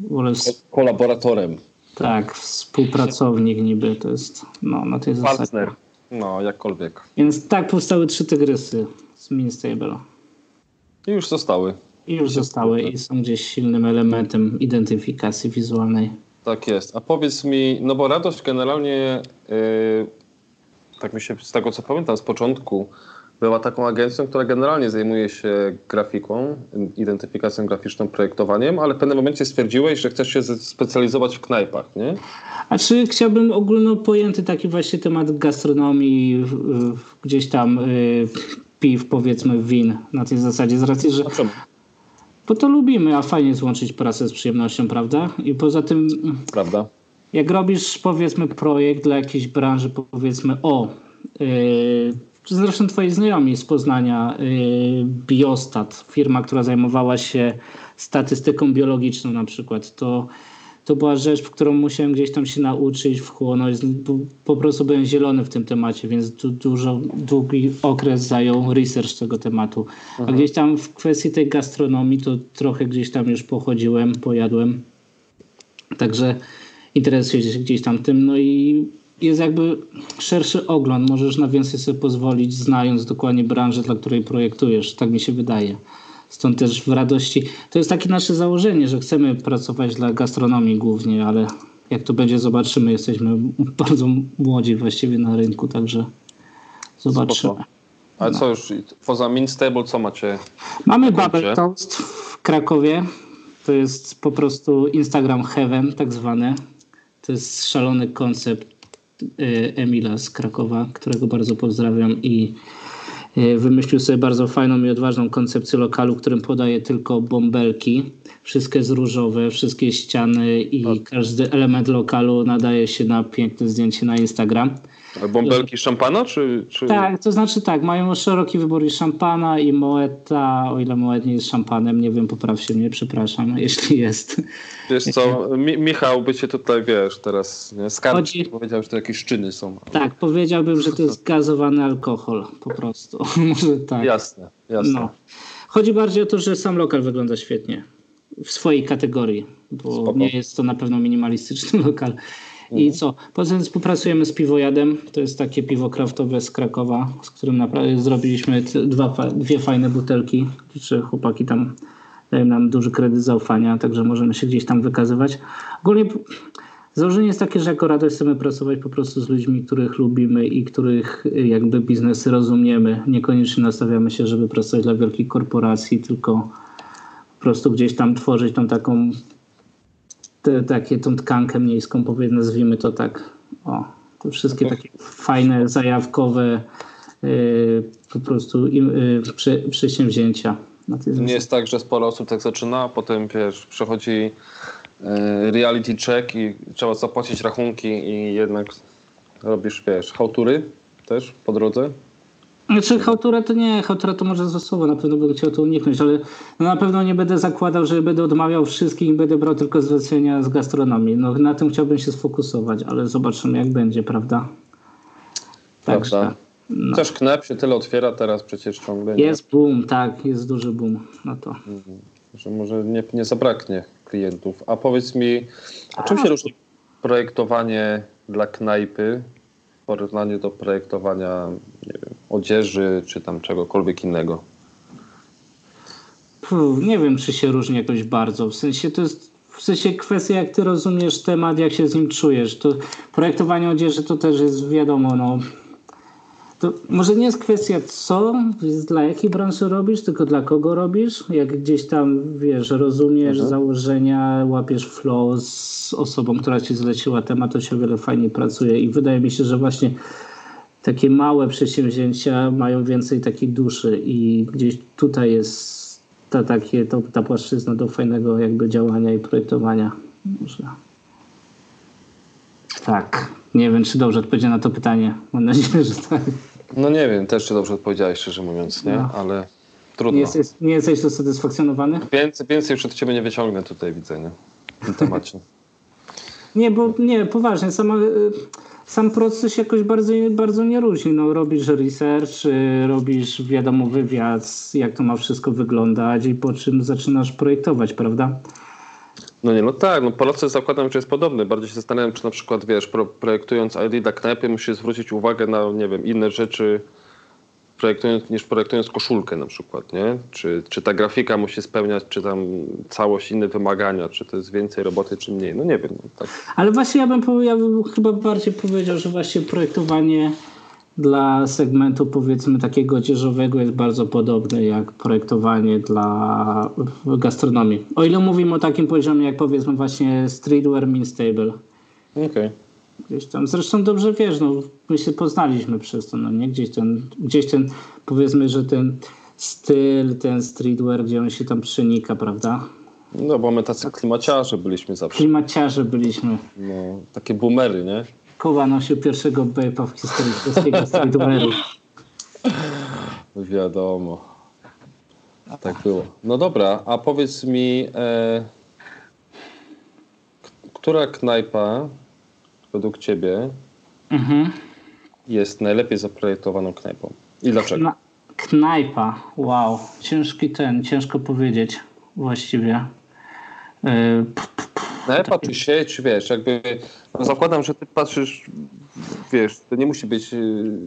Wolę... 0.00 0.32
Kolaboratorem. 0.70 1.56
Tak, 1.94 2.34
współpracownik 2.34 3.58
niby 3.58 3.96
to 3.96 4.10
jest 4.10 4.46
no, 4.62 4.84
na 4.84 4.98
tej 4.98 5.14
zasadzie. 5.14 5.38
Partner, 5.38 5.70
no 6.10 6.42
jakkolwiek. 6.42 7.00
Więc 7.16 7.48
tak 7.48 7.68
powstały 7.68 8.06
trzy 8.06 8.24
tygrysy 8.24 8.86
z 9.14 9.30
Minstable. 9.30 9.98
I 11.06 11.10
już 11.10 11.28
zostały. 11.28 11.74
I 12.06 12.14
już 12.14 12.30
zostały 12.30 12.82
i 12.82 12.98
są 12.98 13.22
gdzieś 13.22 13.46
silnym 13.46 13.84
elementem 13.84 14.60
identyfikacji 14.60 15.50
wizualnej. 15.50 16.10
Tak 16.46 16.68
jest. 16.68 16.96
A 16.96 17.00
powiedz 17.00 17.44
mi, 17.44 17.78
no 17.82 17.94
bo 17.94 18.08
radość 18.08 18.42
generalnie, 18.42 19.22
yy, 19.48 20.06
tak 21.00 21.12
mi 21.12 21.20
się 21.20 21.36
z 21.42 21.52
tego 21.52 21.72
co 21.72 21.82
pamiętam 21.82 22.16
z 22.16 22.22
początku, 22.22 22.88
była 23.40 23.60
taką 23.60 23.86
agencją, 23.86 24.26
która 24.26 24.44
generalnie 24.44 24.90
zajmuje 24.90 25.28
się 25.28 25.76
grafiką, 25.88 26.56
identyfikacją 26.96 27.66
graficzną, 27.66 28.08
projektowaniem, 28.08 28.78
ale 28.78 28.94
w 28.94 28.98
pewnym 28.98 29.16
momencie 29.16 29.44
stwierdziłeś, 29.44 30.00
że 30.00 30.10
chcesz 30.10 30.28
się 30.28 30.42
specjalizować 30.42 31.36
w 31.36 31.40
knajpach, 31.40 31.96
nie? 31.96 32.14
A 32.68 32.78
czy 32.78 33.06
chciałbym 33.06 33.52
ogólno 33.52 33.96
pojęty 33.96 34.42
taki 34.42 34.68
właśnie 34.68 34.98
temat 34.98 35.38
gastronomii, 35.38 36.44
gdzieś 37.22 37.48
tam 37.48 37.78
y, 37.78 38.28
piw, 38.80 39.06
powiedzmy 39.06 39.62
win 39.62 39.98
na 40.12 40.24
tej 40.24 40.38
zasadzie, 40.38 40.78
z 40.78 40.82
racji, 40.82 41.10
że... 41.12 41.24
Bo 42.48 42.54
to 42.54 42.68
lubimy, 42.68 43.16
a 43.16 43.22
fajnie 43.22 43.54
złączyć 43.54 43.92
pracę 43.92 44.28
z 44.28 44.32
przyjemnością, 44.32 44.88
prawda? 44.88 45.28
I 45.44 45.54
poza 45.54 45.82
tym... 45.82 46.08
Prawda. 46.52 46.86
Jak 47.32 47.50
robisz, 47.50 47.98
powiedzmy, 47.98 48.48
projekt 48.48 49.04
dla 49.04 49.16
jakiejś 49.16 49.46
branży, 49.46 49.90
powiedzmy, 50.10 50.56
o... 50.62 50.88
Yy, 51.40 52.12
zresztą 52.46 52.86
twoi 52.86 53.10
znajomi 53.10 53.56
z 53.56 53.64
Poznania, 53.64 54.36
yy, 54.38 55.04
Biostat, 55.04 56.04
firma, 56.10 56.42
która 56.42 56.62
zajmowała 56.62 57.16
się 57.18 57.54
statystyką 57.96 58.72
biologiczną 58.72 59.32
na 59.32 59.44
przykład, 59.44 59.94
to, 59.94 60.26
to 60.86 60.96
była 60.96 61.16
rzecz, 61.16 61.42
w 61.42 61.50
którą 61.50 61.72
musiałem 61.72 62.12
gdzieś 62.12 62.32
tam 62.32 62.46
się 62.46 62.60
nauczyć, 62.60 63.20
wchłonąć. 63.20 63.78
Po 64.44 64.56
prostu 64.56 64.84
byłem 64.84 65.04
zielony 65.04 65.44
w 65.44 65.48
tym 65.48 65.64
temacie, 65.64 66.08
więc 66.08 66.30
du 66.30 66.50
dużo, 66.50 67.00
długi 67.14 67.70
okres 67.82 68.20
zajął 68.20 68.74
research 68.74 69.18
tego 69.18 69.38
tematu. 69.38 69.86
A 70.18 70.20
mhm. 70.20 70.38
gdzieś 70.38 70.52
tam 70.52 70.78
w 70.78 70.94
kwestii 70.94 71.30
tej 71.30 71.48
gastronomii 71.48 72.18
to 72.18 72.38
trochę 72.54 72.86
gdzieś 72.86 73.10
tam 73.10 73.28
już 73.28 73.42
pochodziłem, 73.42 74.12
pojadłem. 74.12 74.82
Także 75.98 76.34
interesuję 76.94 77.42
się 77.42 77.58
gdzieś 77.58 77.82
tam 77.82 77.98
tym. 77.98 78.26
No 78.26 78.36
i 78.36 78.84
jest 79.22 79.40
jakby 79.40 79.76
szerszy 80.18 80.66
ogląd, 80.66 81.10
możesz 81.10 81.36
na 81.36 81.48
więcej 81.48 81.80
sobie 81.80 81.98
pozwolić, 81.98 82.54
znając 82.54 83.04
dokładnie 83.04 83.44
branżę, 83.44 83.82
dla 83.82 83.94
której 83.94 84.22
projektujesz. 84.22 84.94
Tak 84.94 85.10
mi 85.10 85.20
się 85.20 85.32
wydaje. 85.32 85.76
Stąd 86.36 86.58
też 86.58 86.82
w 86.82 86.88
radości. 86.88 87.42
To 87.70 87.78
jest 87.78 87.90
takie 87.90 88.08
nasze 88.08 88.34
założenie, 88.34 88.88
że 88.88 89.00
chcemy 89.00 89.34
pracować 89.34 89.94
dla 89.94 90.12
gastronomii 90.12 90.78
głównie, 90.78 91.26
ale 91.26 91.46
jak 91.90 92.02
to 92.02 92.12
będzie, 92.12 92.38
zobaczymy. 92.38 92.92
Jesteśmy 92.92 93.30
bardzo 93.58 94.06
młodzi 94.38 94.76
właściwie 94.76 95.18
na 95.18 95.36
rynku, 95.36 95.68
także 95.68 96.04
zobaczymy. 96.98 97.34
Spoko. 97.34 97.64
Ale 98.18 98.30
no. 98.30 98.38
co 98.38 98.48
już, 98.48 98.72
poza 99.06 99.28
Minstable, 99.28 99.84
co 99.84 99.98
macie? 99.98 100.38
Mamy 100.86 101.12
Bubble 101.12 101.54
Toast 101.54 101.96
w 101.96 102.42
Krakowie. 102.42 103.04
To 103.66 103.72
jest 103.72 104.20
po 104.20 104.32
prostu 104.32 104.86
Instagram 104.86 105.44
Heaven, 105.44 105.92
tak 105.92 106.12
zwane. 106.12 106.54
To 107.22 107.32
jest 107.32 107.68
szalony 107.68 108.08
koncept 108.08 108.76
Y, 109.22 109.72
Emila 109.76 110.18
z 110.18 110.30
Krakowa, 110.30 110.88
którego 110.92 111.26
bardzo 111.26 111.56
pozdrawiam 111.56 112.22
i 112.22 112.54
wymyślił 113.56 114.00
sobie 114.00 114.18
bardzo 114.18 114.48
fajną 114.48 114.84
i 114.84 114.90
odważną 114.90 115.30
koncepcję 115.30 115.78
lokalu, 115.78 116.16
którym 116.16 116.40
podaje 116.40 116.80
tylko 116.80 117.20
bąbelki. 117.20 118.02
Wszystkie 118.42 118.78
jest 118.78 118.90
różowe, 118.90 119.50
wszystkie 119.50 119.92
ściany 119.92 120.62
i 120.62 121.00
każdy 121.00 121.50
element 121.50 121.88
lokalu 121.88 122.44
nadaje 122.44 122.86
się 122.86 123.04
na 123.04 123.24
piękne 123.24 123.68
zdjęcie 123.68 124.06
na 124.06 124.16
Instagram. 124.16 124.70
A 125.24 125.28
bąbelki 125.28 125.76
szampana, 125.76 126.24
czy, 126.24 126.66
czy... 126.68 126.86
Tak, 126.86 127.22
to 127.22 127.32
znaczy 127.32 127.62
tak, 127.62 127.82
mają 127.82 128.14
szeroki 128.14 128.58
wybór 128.58 128.84
i 128.84 128.90
szampana 128.90 129.58
i 129.58 129.72
moeta, 129.72 130.72
o 130.72 130.80
ile 130.80 130.96
moet 130.96 131.26
nie 131.26 131.32
jest 131.32 131.50
szampanem, 131.50 132.00
nie 132.00 132.10
wiem, 132.10 132.28
poprawcie 132.28 132.74
mnie, 132.74 132.90
przepraszam, 132.90 133.58
jeśli 133.58 133.98
jest. 133.98 134.42
Wiesz 134.90 135.04
co, 135.04 135.48
Mi 135.56 135.78
Michał 135.78 136.22
by 136.22 136.34
cię 136.34 136.48
tutaj, 136.48 136.84
wiesz, 136.84 137.18
teraz 137.18 137.74
skarżył, 137.88 138.18
Chodzi... 138.18 138.44
powiedział, 138.44 138.82
że 138.82 138.88
to 138.88 138.96
jakieś 138.96 139.16
szczyny 139.16 139.52
są. 139.52 139.78
Tak, 139.92 140.14
powiedziałbym, 140.14 140.82
że 140.82 140.92
to 140.92 141.02
jest 141.02 141.22
gazowany 141.22 141.84
alkohol, 141.84 142.46
po 142.60 142.70
prostu, 142.74 143.18
może 143.48 143.76
tak. 143.76 144.04
Jasne, 144.04 144.50
jasne. 144.68 145.00
No. 145.00 145.08
Chodzi 145.68 145.92
bardziej 145.92 146.22
o 146.22 146.26
to, 146.26 146.38
że 146.38 146.56
sam 146.56 146.76
lokal 146.76 147.02
wygląda 147.02 147.36
świetnie 147.36 147.84
w 148.44 148.50
swojej 148.50 148.84
kategorii, 148.84 149.46
bo 149.70 150.02
Spoko. 150.02 150.18
nie 150.18 150.28
jest 150.28 150.56
to 150.56 150.62
na 150.62 150.74
pewno 150.74 150.98
minimalistyczny 150.98 151.78
lokal. 151.86 152.14
I 152.70 152.86
mhm. 152.86 152.92
co? 152.92 153.14
Poza 153.34 153.54
tym 153.54 153.64
współpracujemy 153.64 154.24
z 154.24 154.32
Piwojadem. 154.32 154.96
To 155.12 155.20
jest 155.20 155.38
takie 155.38 155.62
piwo 155.62 155.90
kraftowe 155.90 156.40
z 156.40 156.50
Krakowa, 156.50 157.12
z 157.22 157.30
którym 157.30 157.56
naprawdę 157.56 157.98
zrobiliśmy 157.98 158.62
dwa, 158.62 159.08
dwie 159.34 159.58
fajne 159.58 159.90
butelki. 159.90 160.46
Czy 160.80 161.02
chłopaki 161.02 161.44
tam 161.44 161.74
dają 162.30 162.44
nam 162.44 162.70
duży 162.70 162.90
kredyt 162.90 163.22
zaufania, 163.22 163.78
także 163.78 164.04
możemy 164.04 164.34
się 164.34 164.46
gdzieś 164.46 164.64
tam 164.64 164.82
wykazywać. 164.82 165.38
Ogólnie 165.82 166.04
założenie 166.94 167.26
jest 167.26 167.40
takie, 167.40 167.60
że 167.60 167.70
jako 167.70 167.88
radość 167.88 168.14
chcemy 168.14 168.36
pracować 168.36 168.78
po 168.78 168.88
prostu 168.88 169.20
z 169.20 169.28
ludźmi, 169.28 169.64
których 169.64 169.98
lubimy 169.98 170.46
i 170.46 170.64
których 170.64 171.24
jakby 171.34 171.80
biznesy 171.80 172.30
rozumiemy. 172.30 173.02
Niekoniecznie 173.06 173.62
nastawiamy 173.62 174.10
się, 174.10 174.26
żeby 174.26 174.48
pracować 174.48 174.84
dla 174.84 174.94
wielkich 174.94 175.28
korporacji, 175.28 175.98
tylko 175.98 176.48
po 177.38 177.42
prostu 177.42 177.70
gdzieś 177.70 177.96
tam 177.96 178.14
tworzyć 178.14 178.54
tą 178.54 178.68
taką 178.68 179.10
te, 180.46 180.62
takie, 180.62 180.98
tą 180.98 181.16
tkankę 181.16 181.60
miejską, 181.60 182.04
powiedzmy, 182.04 182.36
nazwijmy 182.36 182.76
to 182.76 182.92
tak. 182.92 183.30
O, 183.64 183.84
to 184.18 184.30
wszystkie 184.30 184.64
no 184.64 184.70
takie 184.70 184.88
fajne, 184.98 185.68
zajawkowe 185.68 186.60
yy, 187.22 187.90
po 188.12 188.20
prostu 188.20 188.66
yy, 188.66 189.22
przy, 189.36 189.64
przedsięwzięcia. 189.70 190.56
Nie 191.06 191.32
jest 191.32 191.50
tak, 191.50 191.66
że 191.66 191.80
sporo 191.80 192.06
osób 192.06 192.28
tak 192.28 192.40
zaczyna, 192.40 192.82
a 192.82 192.88
potem 192.88 193.28
wiesz, 193.28 193.66
przechodzi 193.66 194.30
yy, 195.00 195.50
reality 195.50 195.96
check 195.96 196.34
i 196.34 196.54
trzeba 196.74 196.94
zapłacić 196.94 197.40
rachunki 197.40 197.88
i 197.88 198.34
jednak 198.34 198.66
robisz, 199.42 199.84
wiesz, 199.86 200.12
hałtury 200.12 200.62
też 201.06 201.32
po 201.44 201.52
drodze. 201.52 201.90
Znaczy 202.66 202.98
hałtura 202.98 203.42
to 203.42 203.52
nie, 203.52 203.82
hałtura 203.82 204.14
to 204.14 204.24
może 204.24 204.48
zasobo, 204.48 204.86
na 204.86 204.96
pewno 204.96 205.16
bym 205.16 205.34
chciał 205.34 205.50
to 205.50 205.62
uniknąć, 205.62 206.00
ale 206.00 206.18
no 206.58 206.66
na 206.66 206.76
pewno 206.76 207.02
nie 207.02 207.14
będę 207.14 207.38
zakładał, 207.38 207.86
że 207.86 208.02
będę 208.02 208.24
odmawiał 208.24 208.66
wszystkich 208.66 209.08
i 209.08 209.12
będę 209.12 209.36
brał 209.38 209.54
tylko 209.54 209.82
zlecenia 209.82 210.42
z 210.42 210.48
gastronomii. 210.48 211.16
No 211.16 211.32
na 211.32 211.54
tym 211.54 211.70
chciałbym 211.70 211.98
się 211.98 212.12
sfokusować, 212.12 212.82
ale 212.82 213.06
zobaczymy 213.06 213.58
jak 213.58 213.72
będzie, 213.72 214.02
prawda? 214.02 214.48
Prawda. 215.84 216.34
No. 216.70 216.96
Też 216.96 217.12
knep 217.12 217.44
się 217.44 217.56
tyle 217.56 217.74
otwiera 217.74 218.12
teraz 218.12 218.42
przecież 218.42 218.78
ciągle. 218.78 219.14
Nie? 219.14 219.24
Jest 219.24 219.50
boom, 219.50 219.84
tak, 219.84 220.24
jest 220.24 220.48
duży 220.48 220.72
boom 220.72 221.06
na 221.24 221.36
to. 221.36 221.50
Mhm. 221.50 221.98
Że 222.34 222.50
może 222.50 222.84
nie, 222.84 223.02
nie 223.14 223.24
zabraknie 223.24 223.84
klientów. 224.04 224.62
A 224.66 224.76
powiedz 224.76 225.14
mi, 225.14 225.46
a 225.96 226.02
czym 226.02 226.18
się 226.18 226.28
różni 226.28 226.54
projektowanie 227.02 228.02
dla 228.28 228.46
knajpy 228.46 229.22
porównaniu 229.86 230.38
do 230.38 230.50
projektowania 230.50 231.46
wiem, 231.86 232.14
odzieży 232.30 233.02
czy 233.06 233.20
tam 233.20 233.40
czegokolwiek 233.40 234.04
innego? 234.04 234.42
Puh, 236.40 236.78
nie 236.82 236.98
wiem, 236.98 237.16
czy 237.16 237.32
się 237.32 237.52
różni 237.52 237.76
jakoś 237.76 238.02
bardzo. 238.02 238.48
W 238.48 238.54
sensie 238.54 238.90
to 238.90 239.02
jest 239.02 239.30
w 239.48 239.62
sensie 239.62 239.92
kwestia, 239.92 240.34
jak 240.34 240.50
ty 240.50 240.64
rozumiesz 240.64 241.22
temat, 241.22 241.58
jak 241.58 241.72
się 241.72 241.88
z 241.88 241.94
nim 241.94 242.08
czujesz. 242.08 242.58
To 242.58 242.72
projektowanie 243.12 243.70
odzieży 243.70 244.02
to 244.02 244.16
też 244.16 244.40
jest 244.40 244.68
wiadomo, 244.68 245.16
no. 245.16 245.38
To 246.58 246.72
może 246.88 247.14
nie 247.14 247.24
jest 247.24 247.38
kwestia 247.38 247.80
co, 247.86 248.34
dla 248.88 249.04
jakiej 249.04 249.30
branży 249.30 249.68
robisz, 249.68 250.02
tylko 250.02 250.26
dla 250.26 250.42
kogo 250.42 250.74
robisz. 250.74 251.24
Jak 251.30 251.60
gdzieś 251.60 251.86
tam, 251.86 252.38
wiesz, 252.38 252.70
rozumiesz 252.70 253.36
mhm. 253.36 253.48
założenia, 253.48 254.44
łapiesz 254.48 254.88
flow 254.88 255.42
z 255.42 255.94
osobą, 255.94 256.38
która 256.38 256.60
ci 256.60 256.74
zleciła 256.74 257.22
temat, 257.22 257.52
to 257.52 257.60
się 257.60 257.76
o 257.76 257.78
wiele 257.78 257.96
fajnie 257.96 258.30
pracuje 258.30 258.80
i 258.80 258.88
wydaje 258.88 259.20
mi 259.20 259.30
się, 259.30 259.44
że 259.44 259.58
właśnie 259.58 259.90
takie 260.82 261.10
małe 261.10 261.48
przedsięwzięcia 261.48 262.50
mają 262.50 262.84
więcej 262.84 263.20
takiej 263.20 263.48
duszy 263.48 264.02
i 264.04 264.46
gdzieś 264.52 264.78
tutaj 264.96 265.32
jest 265.32 266.00
ta, 266.30 266.44
takie, 266.44 266.86
to, 266.86 267.02
ta 267.12 267.22
płaszczyzna 267.22 267.74
do 267.74 267.88
fajnego 267.88 268.38
jakby 268.38 268.68
działania 268.68 269.14
i 269.14 269.18
projektowania. 269.18 269.92
Może. 270.40 270.64
Tak. 272.84 273.30
Nie 273.54 273.70
wiem, 273.70 273.84
czy 273.84 273.98
dobrze 273.98 274.20
odpowiedziałem 274.20 274.56
na 274.56 274.62
to 274.62 274.70
pytanie. 274.70 275.14
Mam 275.32 275.44
nadzieję, 275.44 275.84
że 275.84 275.94
tak. 275.94 276.22
No 276.76 276.90
nie 276.90 277.08
wiem, 277.08 277.26
też 277.26 277.46
czy 277.46 277.54
dobrze 277.54 277.74
odpowiedziałeś, 277.74 278.18
szczerze 278.18 278.42
mówiąc, 278.42 278.84
nie? 278.84 278.92
No. 278.92 279.10
Ale 279.14 279.46
trudno. 279.96 280.16
Nie 280.16 280.20
jesteś, 280.20 280.46
nie 280.60 280.72
jesteś 280.72 281.04
usatysfakcjonowany? 281.04 282.00
Więcej, 282.12 282.46
więcej 282.46 282.76
przed 282.76 282.94
ciebie 282.94 283.14
nie 283.14 283.22
wyciągnę 283.22 283.62
tutaj, 283.62 283.92
widzę, 283.92 284.20
nie? 284.20 284.30
W 284.80 284.86
tym 284.86 284.94
temacie. 284.94 285.38
nie, 286.56 286.70
bo 286.70 286.94
nie, 286.98 287.26
poważnie, 287.26 287.72
sama 287.72 287.94
sam 288.86 289.10
proces 289.10 289.56
jakoś 289.56 289.82
bardzo, 289.82 290.12
bardzo 290.30 290.64
nie 290.64 290.80
różni. 290.80 291.12
No, 291.12 291.32
robisz 291.32 291.68
research, 291.68 292.46
y, 292.46 292.86
robisz 292.86 293.42
wiadomo 293.42 293.86
wywiad, 293.86 294.70
jak 294.74 294.96
to 294.96 295.02
ma 295.02 295.16
wszystko 295.16 295.52
wyglądać 295.52 296.26
i 296.26 296.34
po 296.34 296.52
czym 296.52 296.82
zaczynasz 296.82 297.32
projektować, 297.32 297.92
prawda? 297.92 298.38
No 299.46 299.52
nie, 299.52 299.62
no 299.62 299.72
tak, 299.72 300.02
no 300.02 300.10
proces 300.10 300.52
zakładam, 300.52 300.92
że 300.92 300.98
jest 300.98 301.10
podobny. 301.10 301.44
Bardziej 301.44 301.68
się 301.68 301.74
zastanawiam, 301.74 302.12
czy 302.12 302.24
na 302.24 302.30
przykład, 302.30 302.64
wiesz, 302.64 302.86
pro, 302.86 303.06
projektując 303.06 303.76
ID 303.86 304.02
dla 304.02 304.12
knajpy 304.12 304.48
musisz 304.48 304.76
zwrócić 304.76 305.12
uwagę 305.12 305.46
na, 305.46 305.72
nie 305.72 305.88
wiem, 305.88 306.06
inne 306.06 306.30
rzeczy, 306.30 306.80
projektując, 307.78 308.30
niż 308.30 308.42
projektując 308.42 308.90
koszulkę 308.90 309.36
na 309.36 309.46
przykład, 309.46 309.92
nie? 309.92 310.18
Czy, 310.30 310.62
czy 310.68 310.82
ta 310.82 310.94
grafika 310.94 311.36
musi 311.36 311.62
spełniać, 311.62 312.04
czy 312.08 312.22
tam 312.22 312.46
całość 312.88 313.30
inne 313.30 313.48
wymagania, 313.48 314.08
czy 314.08 314.24
to 314.24 314.36
jest 314.36 314.52
więcej 314.52 314.84
roboty, 314.84 315.16
czy 315.16 315.32
mniej, 315.32 315.54
no 315.54 315.64
nie 315.64 315.78
wiem. 315.78 315.90
No, 315.90 316.08
tak. 316.18 316.28
Ale 316.56 316.72
właśnie 316.72 317.00
ja 317.00 317.06
bym, 317.06 317.44
ja 317.44 317.56
bym 317.56 317.84
chyba 317.84 318.12
bardziej 318.12 318.52
powiedział, 318.52 318.98
że 318.98 319.08
właśnie 319.08 319.40
projektowanie 319.40 320.32
dla 320.98 321.46
segmentu 321.46 322.06
powiedzmy 322.06 322.58
takiego 322.58 322.96
odzieżowego 322.96 323.60
jest 323.60 323.72
bardzo 323.72 324.06
podobne 324.06 324.64
jak 324.64 324.92
projektowanie 324.92 325.78
dla 325.78 326.70
gastronomii. 327.06 327.86
O 327.96 328.04
ile 328.04 328.18
mówimy 328.18 328.54
o 328.54 328.58
takim 328.58 328.86
poziomie 328.86 329.26
jak 329.26 329.36
powiedzmy 329.36 329.72
właśnie 329.72 330.28
streetwear 330.28 330.86
means 330.86 331.08
stable. 331.08 331.52
Okej. 332.12 332.26
Okay. 332.26 332.50
Gdzieś 333.06 333.26
tam, 333.26 333.46
zresztą 333.46 333.84
dobrze 333.84 334.12
wiesz, 334.12 334.40
no, 334.40 334.52
my 334.88 334.98
się 334.98 335.12
poznaliśmy 335.12 335.78
przez 335.78 336.06
to, 336.06 336.16
no 336.16 336.30
nie? 336.30 336.48
Gdzieś 336.48 336.70
ten, 336.70 337.02
gdzieś 337.18 337.46
ten, 337.46 337.68
powiedzmy, 338.06 338.48
że 338.48 338.64
ten 338.64 338.96
styl, 339.36 340.16
ten 340.16 340.42
streetwear, 340.42 341.04
gdzie 341.04 341.20
on 341.20 341.30
się 341.30 341.44
tam 341.44 341.60
przenika, 341.60 342.16
prawda? 342.16 342.64
No, 343.14 343.38
bo 343.38 343.50
my 343.50 343.62
tacy 343.62 343.90
klimaciarze 343.90 344.58
byliśmy 344.58 344.96
zawsze. 344.96 345.18
Klimaciarze 345.18 345.84
byliśmy. 345.84 346.38
No, 346.56 347.00
takie 347.12 347.34
boomery, 347.34 347.84
nie? 347.84 348.04
Kuba 348.46 348.66
nosił 348.66 348.96
pierwszego 348.96 349.44
bejpa 349.44 349.86
w 349.86 349.92
historii 350.00 350.32
polskiego 350.44 350.86
streetwearu. 350.86 351.50
Wiadomo. 353.36 354.24
Tak 355.60 355.82
było. 355.82 356.04
No 356.24 356.38
dobra, 356.38 356.82
a 356.86 356.98
powiedz 356.98 357.44
mi, 357.44 357.86
e, 357.94 358.44
która 360.74 361.06
knajpa 361.06 361.88
według 362.72 362.98
ciebie 362.98 363.48
mhm. 364.10 364.52
jest 365.28 365.60
najlepiej 365.60 365.98
zaprojektowaną 365.98 366.72
knajpą? 366.72 367.12
I 367.42 367.50
dlaczego? 367.50 367.80
Kna 367.80 367.94
knajpa, 368.36 369.22
wow. 369.36 369.78
Ciężki 370.00 370.50
ten, 370.50 370.84
ciężko 370.84 371.18
powiedzieć 371.18 371.80
właściwie. 372.16 372.84
Yy, 373.84 374.26
Knajpa 375.06 375.38
czy 375.38 375.54
sieć, 375.54 376.00
wiesz, 376.00 376.30
jakby 376.30 376.62
no 377.18 377.24
zakładam, 377.24 377.62
że 377.62 377.74
ty 377.74 377.86
patrzysz, 377.86 378.50
wiesz, 379.32 379.60
to 379.70 379.76
nie 379.76 379.86
musi 379.86 380.06
być... 380.06 380.32
Yy, 380.32 380.80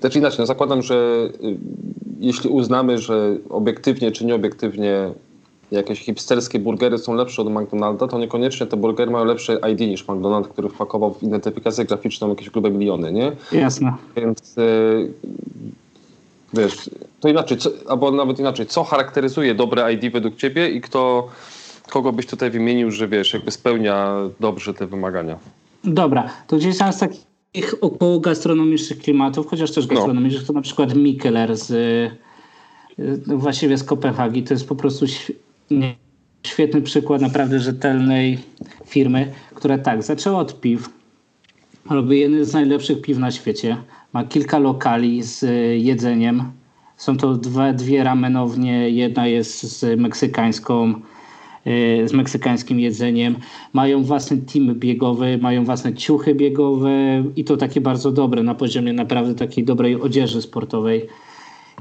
znaczy 0.00 0.18
inaczej, 0.18 0.38
no 0.38 0.46
zakładam, 0.46 0.82
że 0.82 1.28
yy, 1.40 1.56
jeśli 2.20 2.50
uznamy, 2.50 2.98
że 2.98 3.36
obiektywnie 3.50 4.12
czy 4.12 4.24
nieobiektywnie 4.24 5.10
jakieś 5.70 6.00
hipsterskie 6.00 6.58
burgery 6.58 6.98
są 6.98 7.14
lepsze 7.14 7.42
od 7.42 7.50
McDonalda, 7.50 8.08
to 8.08 8.18
niekoniecznie 8.18 8.66
te 8.66 8.76
burgery 8.76 9.10
mają 9.10 9.24
lepsze 9.24 9.60
ID 9.72 9.80
niż 9.80 10.08
McDonald, 10.08 10.48
który 10.48 10.68
wpakował 10.68 11.14
w 11.14 11.22
identyfikację 11.22 11.84
graficzną 11.84 12.28
jakieś 12.28 12.50
grube 12.50 12.70
miliony, 12.70 13.12
nie? 13.12 13.32
Jasne. 13.52 13.92
Więc 14.16 14.56
yy, 14.56 15.12
wiesz, 16.54 16.90
to 17.20 17.28
inaczej, 17.28 17.58
co, 17.58 17.70
albo 17.88 18.10
nawet 18.10 18.38
inaczej, 18.38 18.66
co 18.66 18.84
charakteryzuje 18.84 19.54
dobre 19.54 19.92
ID 19.92 20.12
według 20.12 20.36
ciebie 20.36 20.70
i 20.70 20.80
kto, 20.80 21.28
kogo 21.90 22.12
byś 22.12 22.26
tutaj 22.26 22.50
wymienił, 22.50 22.90
że 22.90 23.08
wiesz, 23.08 23.34
jakby 23.34 23.50
spełnia 23.50 24.14
dobrze 24.40 24.74
te 24.74 24.86
wymagania? 24.86 25.38
Dobra, 25.84 26.30
to 26.46 26.56
gdzieś 26.56 26.78
tam 26.78 26.92
z 26.92 26.98
takich 26.98 27.74
około 27.80 28.20
gastronomicznych 28.20 28.98
klimatów, 28.98 29.46
chociaż 29.46 29.72
też 29.72 29.88
no. 29.88 29.94
gastronomicznych, 29.94 30.42
no. 30.42 30.46
to 30.46 30.52
na 30.52 30.62
przykład 30.62 30.94
Mikkeler 30.94 31.56
z 31.56 31.70
y, 31.70 32.16
właściwie 33.26 33.78
z 33.78 33.84
Kopenhagi, 33.84 34.42
to 34.42 34.54
jest 34.54 34.68
po 34.68 34.76
prostu 34.76 35.06
świetny 36.46 36.82
przykład 36.82 37.22
naprawdę 37.22 37.60
rzetelnej 37.60 38.38
firmy, 38.86 39.32
która 39.54 39.78
tak, 39.78 40.02
zaczęła 40.02 40.38
od 40.38 40.60
piw, 40.60 40.88
robi 41.90 42.20
jeden 42.20 42.44
z 42.44 42.52
najlepszych 42.52 43.02
piw 43.02 43.18
na 43.18 43.30
świecie, 43.30 43.76
ma 44.12 44.24
kilka 44.24 44.58
lokali 44.58 45.22
z 45.22 45.42
y, 45.42 45.78
jedzeniem, 45.78 46.52
są 46.96 47.16
to 47.16 47.34
dwie, 47.34 47.72
dwie 47.72 48.04
ramenownie, 48.04 48.90
jedna 48.90 49.26
jest 49.26 49.62
z 49.62 50.00
meksykańską, 50.00 50.94
z 52.04 52.12
meksykańskim 52.12 52.80
jedzeniem. 52.80 53.36
Mają 53.72 54.02
własny 54.02 54.36
team 54.36 54.74
biegowy, 54.74 55.38
mają 55.38 55.64
własne 55.64 55.94
ciuchy 55.94 56.34
biegowe 56.34 57.24
i 57.36 57.44
to 57.44 57.56
takie 57.56 57.80
bardzo 57.80 58.12
dobre, 58.12 58.42
na 58.42 58.54
poziomie 58.54 58.92
naprawdę 58.92 59.34
takiej 59.34 59.64
dobrej 59.64 60.00
odzieży 60.00 60.42
sportowej. 60.42 61.06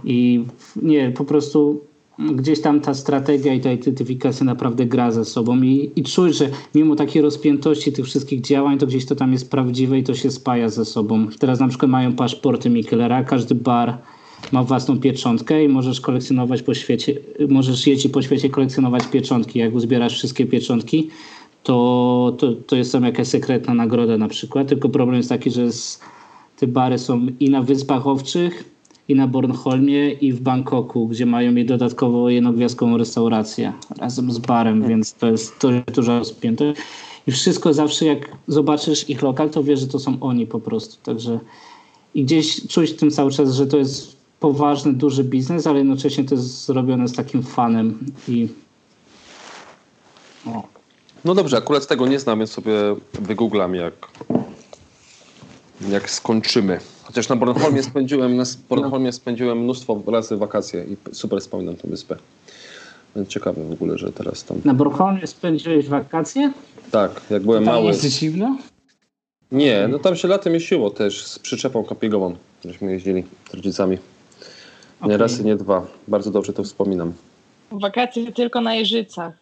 I 0.04 0.46
nie, 0.82 1.12
po 1.12 1.26
prostu 1.26 1.82
gdzieś 2.20 2.62
tam 2.62 2.82
ta 2.82 2.94
strategia 2.94 3.54
i 3.54 3.60
ta 3.60 3.72
identyfikacja 3.72 4.46
naprawdę 4.46 4.86
gra 4.86 5.12
ze 5.12 5.26
sobą 5.26 5.62
i, 5.62 5.92
i 5.96 6.04
czuć, 6.04 6.38
że 6.38 6.50
mimo 6.76 6.96
takiej 6.96 7.22
rozpiętości 7.22 7.92
tych 7.92 8.06
wszystkich 8.06 8.42
działań, 8.42 8.78
to 8.78 8.88
gdzieś 8.88 9.06
to 9.06 9.16
tam 9.16 9.32
jest 9.32 9.52
prawdziwe 9.52 10.00
i 10.00 10.04
to 10.04 10.16
się 10.16 10.32
spaja 10.32 10.70
ze 10.70 10.86
sobą. 10.86 11.28
Teraz 11.40 11.60
na 11.60 11.68
przykład 11.68 11.92
mają 11.92 12.14
paszporty 12.14 12.70
Mikelera, 12.70 13.24
każdy 13.24 13.56
bar 13.56 13.98
ma 14.52 14.64
własną 14.64 15.00
pieczątkę 15.00 15.64
i 15.64 15.68
możesz 15.68 16.02
kolekcjonować 16.02 16.62
po 16.62 16.74
świecie, 16.74 17.14
możesz 17.50 17.88
jeździć 17.88 18.12
po 18.12 18.22
świecie 18.22 18.50
kolekcjonować 18.50 19.08
pieczątki. 19.08 19.60
Jak 19.60 19.76
uzbierasz 19.76 20.14
wszystkie 20.14 20.46
pieczątki, 20.46 21.10
to, 21.64 22.36
to, 22.38 22.54
to 22.54 22.76
jest 22.76 22.92
tam 22.92 23.04
jakaś 23.04 23.28
sekretna 23.28 23.74
nagroda 23.74 24.18
na 24.18 24.28
przykład, 24.28 24.68
tylko 24.68 24.90
problem 24.90 25.18
jest 25.18 25.30
taki, 25.30 25.52
że 25.52 25.62
jest, 25.62 26.02
te 26.58 26.68
bary 26.68 26.98
są 26.98 27.28
i 27.40 27.50
na 27.50 27.62
Wyspach 27.62 28.08
Owczych, 28.08 28.78
i 29.08 29.16
na 29.16 29.28
Bornholmie 29.28 30.12
i 30.12 30.34
w 30.34 30.42
Bangkoku, 30.42 31.08
gdzie 31.08 31.26
mają 31.26 31.52
mi 31.52 31.66
dodatkowo 31.66 32.30
jednogwiazdkową 32.30 32.98
restaurację 32.98 33.74
razem 33.98 34.32
z 34.32 34.38
barem, 34.38 34.74
hmm. 34.74 34.90
więc 34.90 35.14
to 35.14 35.28
jest, 35.28 35.60
to 35.60 35.70
duża 35.94 36.20
rozpiętość. 36.20 36.82
I 37.28 37.32
wszystko 37.32 37.74
zawsze 37.74 38.06
jak 38.06 38.38
zobaczysz 38.48 39.10
ich 39.10 39.22
lokal, 39.22 39.50
to 39.50 39.64
wiesz, 39.64 39.80
że 39.80 39.88
to 39.88 40.00
są 40.00 40.18
oni 40.20 40.48
po 40.48 40.60
prostu. 40.60 40.98
Także 41.04 41.40
i 42.16 42.24
gdzieś 42.24 42.68
czuć 42.68 42.92
w 42.92 42.96
tym 42.96 43.12
cały 43.12 43.32
czas, 43.32 43.56
że 43.56 43.68
to 43.68 43.78
jest 43.78 44.17
poważny, 44.40 44.94
duży 44.94 45.24
biznes, 45.24 45.68
ale 45.68 45.78
jednocześnie 45.78 46.24
to 46.24 46.36
jest 46.36 46.66
zrobione 46.66 47.08
z 47.08 47.14
takim 47.14 47.44
fanem 47.44 48.00
i 48.28 48.48
o. 50.46 50.64
No 51.26 51.36
dobrze, 51.36 51.58
akurat 51.58 51.88
tego 51.88 52.08
nie 52.08 52.20
znam, 52.20 52.40
więc 52.40 52.52
sobie 52.52 52.74
wygooglam 53.14 53.76
jak, 53.76 53.94
jak 55.90 56.10
skończymy. 56.10 56.80
Chociaż 57.04 57.30
na 57.30 57.36
Bornholmie 57.36 57.84
spędziłem, 57.92 58.36
na 58.36 58.44
Bornholmie 58.70 59.12
spędziłem 59.12 59.64
mnóstwo 59.64 60.02
razy 60.08 60.38
wakacje 60.38 60.84
i 60.84 61.16
super 61.16 61.42
wspominam 61.42 61.76
tę 61.76 61.88
wyspę. 61.88 62.16
Więc 63.16 63.30
ciekawe 63.30 63.64
w 63.64 63.72
ogóle, 63.72 63.98
że 63.98 64.12
teraz 64.12 64.44
tam... 64.44 64.62
Na 64.66 64.74
Bornholmie 64.74 65.28
spędziłeś 65.28 65.88
wakacje? 65.88 66.54
Tak, 66.92 67.22
jak 67.30 67.44
byłem 67.44 67.66
tam 67.66 67.74
mały. 67.74 67.88
Jest 67.88 68.06
zimno? 68.06 68.58
Nie, 69.52 69.88
no 69.88 70.00
tam 70.00 70.16
się 70.16 70.28
latem 70.28 70.54
jeździło 70.54 70.90
też 70.90 71.26
z 71.26 71.40
przyczepą 71.40 71.84
kapiegową, 71.84 72.36
żeśmy 72.66 72.92
jeździli 72.92 73.24
z 73.52 73.54
rodzicami. 73.54 73.98
Nie 75.02 75.06
okay. 75.06 75.18
raz 75.18 75.40
i 75.40 75.46
nie 75.46 75.56
dwa. 75.56 75.86
Bardzo 76.08 76.32
dobrze 76.32 76.54
to 76.54 76.64
wspominam. 76.64 77.14
Wakacje 77.72 78.32
tylko 78.32 78.62
na 78.62 78.76
Jeżycach. 78.76 79.34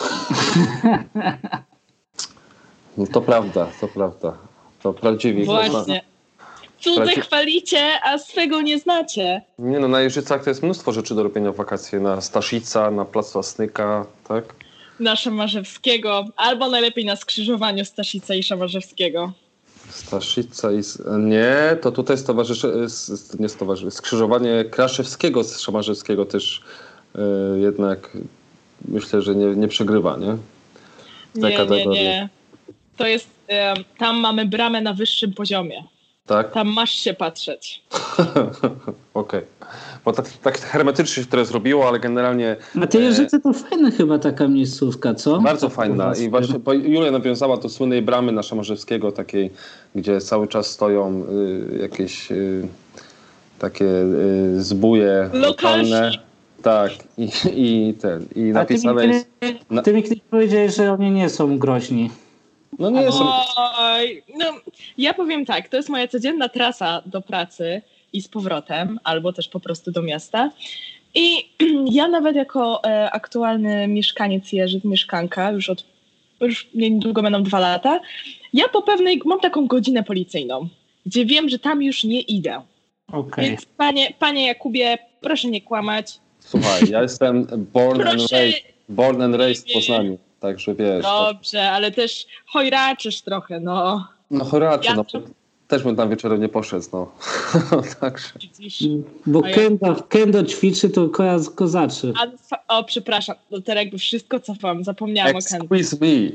No 2.96 3.06
to 3.06 3.20
prawda, 3.20 3.66
to 3.80 3.88
prawda. 3.88 4.36
To 4.82 4.92
prawdziwie. 4.92 5.44
Właśnie. 5.44 6.02
Cudze 6.80 7.12
chwalicie, 7.12 8.00
a 8.04 8.18
swego 8.18 8.60
nie 8.60 8.78
znacie. 8.78 9.42
Nie 9.58 9.78
no, 9.78 9.88
na 9.88 10.00
Jeżycach 10.00 10.44
to 10.44 10.50
jest 10.50 10.62
mnóstwo 10.62 10.92
rzeczy 10.92 11.14
do 11.14 11.22
robienia 11.22 11.52
w 11.52 11.56
wakacje. 11.56 12.00
Na 12.00 12.20
Staszica, 12.20 12.90
na 12.90 13.04
Placu 13.04 13.38
Asnyka, 13.38 14.06
tak? 14.28 14.44
Na 15.00 15.16
Szamarzewskiego, 15.16 16.24
albo 16.36 16.70
najlepiej 16.70 17.04
na 17.04 17.16
skrzyżowaniu 17.16 17.84
Staszica 17.84 18.34
i 18.34 18.42
Szamarzewskiego. 18.42 19.32
Staszica 19.90 20.72
i... 20.72 20.80
Nie, 21.18 21.76
to 21.82 21.92
tutaj 21.92 22.18
stowarzysze... 22.18 22.72
Nie 23.38 23.48
stowarzysze... 23.48 23.90
Skrzyżowanie 23.90 24.64
Kraszewskiego 24.64 25.44
z 25.44 25.60
Szamarzewskiego 25.60 26.26
też 26.26 26.62
yy, 27.14 27.60
jednak 27.60 28.16
myślę, 28.88 29.22
że 29.22 29.34
nie, 29.34 29.46
nie 29.46 29.68
przegrywa, 29.68 30.16
nie? 30.16 30.36
Nie, 31.34 31.66
nie, 31.66 31.86
nie. 31.86 32.28
To 32.96 33.06
jest... 33.06 33.28
Yy, 33.48 33.84
tam 33.98 34.16
mamy 34.16 34.46
bramę 34.46 34.80
na 34.80 34.94
wyższym 34.94 35.34
poziomie. 35.34 35.84
Tak? 36.26 36.52
Tam 36.52 36.68
masz 36.68 36.90
się 36.90 37.14
patrzeć. 37.14 37.82
Okej. 39.14 39.40
Okay. 39.40 39.46
Bo 40.04 40.12
tak, 40.12 40.28
tak 40.28 40.58
hermetycznie 40.58 41.22
się 41.22 41.28
to 41.28 41.44
zrobiło, 41.44 41.88
ale 41.88 42.00
generalnie... 42.00 42.56
A 42.82 42.86
te 42.86 42.98
Jeżyce 42.98 43.40
to 43.40 43.52
fajna 43.52 43.90
chyba 43.90 44.18
taka 44.18 44.48
miejscówka, 44.48 45.14
co? 45.14 45.40
Bardzo 45.40 45.68
fajna. 45.68 46.12
I 46.14 46.30
właśnie 46.30 46.58
bo 46.58 46.72
Julia 46.72 47.10
nawiązała 47.10 47.56
do 47.56 47.68
słynnej 47.68 48.02
bramy 48.02 48.32
na 48.32 48.42
Szamorzewskiego, 48.42 49.12
takiej, 49.12 49.50
gdzie 49.94 50.20
cały 50.20 50.48
czas 50.48 50.66
stoją 50.66 51.24
y, 51.74 51.78
jakieś 51.82 52.32
y, 52.32 52.68
takie 53.58 53.84
y, 53.84 54.62
zbóje 54.62 55.30
lokalne. 55.32 56.10
Tak, 56.62 56.92
i, 57.18 57.30
i 57.54 57.94
ten, 57.94 58.26
i 58.36 58.40
napisane 58.40 59.06
jest... 59.06 59.28
Ty 59.84 59.92
mi, 59.92 60.02
ty 60.02 60.10
mi 60.10 60.22
powiedziałeś, 60.30 60.76
że 60.76 60.92
oni 60.92 61.10
nie 61.10 61.28
są 61.28 61.58
groźni. 61.58 62.10
No 62.78 62.90
nie. 62.90 63.08
Oj, 63.78 64.22
no 64.38 64.44
ja 64.98 65.14
powiem 65.14 65.46
tak, 65.46 65.68
to 65.68 65.76
jest 65.76 65.88
moja 65.88 66.08
codzienna 66.08 66.48
trasa 66.48 67.02
do 67.06 67.22
pracy 67.22 67.82
i 68.12 68.22
z 68.22 68.28
powrotem, 68.28 69.00
albo 69.04 69.32
też 69.32 69.48
po 69.48 69.60
prostu 69.60 69.90
do 69.90 70.02
miasta. 70.02 70.50
I 71.14 71.48
ja 71.98 72.08
nawet 72.08 72.36
jako 72.36 72.84
e, 72.84 73.10
aktualny 73.10 73.88
mieszkaniec 73.88 74.52
Jerzy, 74.52 74.80
mieszkanka, 74.84 75.50
już 75.50 75.70
od 75.70 75.84
już 76.40 76.68
niedługo 76.74 77.22
będą 77.22 77.42
dwa 77.42 77.58
lata, 77.58 78.00
ja 78.52 78.68
po 78.68 78.82
pewnej, 78.82 79.20
mam 79.24 79.40
taką 79.40 79.66
godzinę 79.66 80.02
policyjną, 80.02 80.68
gdzie 81.06 81.26
wiem, 81.26 81.48
że 81.48 81.58
tam 81.58 81.82
już 81.82 82.04
nie 82.04 82.20
idę. 82.20 82.62
Okej. 83.12 83.44
Więc 83.48 83.64
panie, 83.64 84.14
panie 84.18 84.46
Jakubie, 84.46 84.98
proszę 85.20 85.48
nie 85.48 85.60
kłamać. 85.60 86.20
Słuchaj, 86.38 86.90
ja 86.90 87.02
jestem 87.02 87.46
born 87.72 88.08
and 88.08 88.32
raised, 88.32 88.62
born 88.88 89.22
and 89.22 89.34
raised 89.34 89.70
w 89.70 89.72
Poznaniu. 89.72 90.18
Także 90.40 90.74
wiesz. 90.74 91.04
to- 91.04 91.32
dobrze, 91.32 91.70
ale 91.70 91.90
też 91.90 92.26
chojraczysz 92.46 93.20
trochę, 93.20 93.60
no. 93.60 94.08
No 94.30 94.44
choracze, 94.44 94.88
Ja 94.88 94.94
no. 94.94 95.04
Też 95.70 95.82
bym 95.82 95.96
tam 95.96 96.10
wieczorem 96.10 96.40
nie 96.40 96.48
poszedł, 96.48 96.86
no. 96.92 97.12
Także. 98.00 98.32
Bo 99.26 99.46
ja- 99.46 99.54
kendo, 99.54 99.96
kendo 100.08 100.44
ćwiczy, 100.44 100.90
to 100.90 101.08
koja 101.08 101.36
kozaczy. 101.54 102.12
A, 102.68 102.78
o, 102.78 102.84
przepraszam, 102.84 103.36
no 103.50 103.60
teraz 103.60 103.84
jakby 103.84 103.98
wszystko 103.98 104.40
cofam, 104.40 104.84
zapomniałam 104.84 105.36
o 105.36 105.38
Ken. 105.50 105.62
Excuse 105.62 105.96
me. 106.00 106.30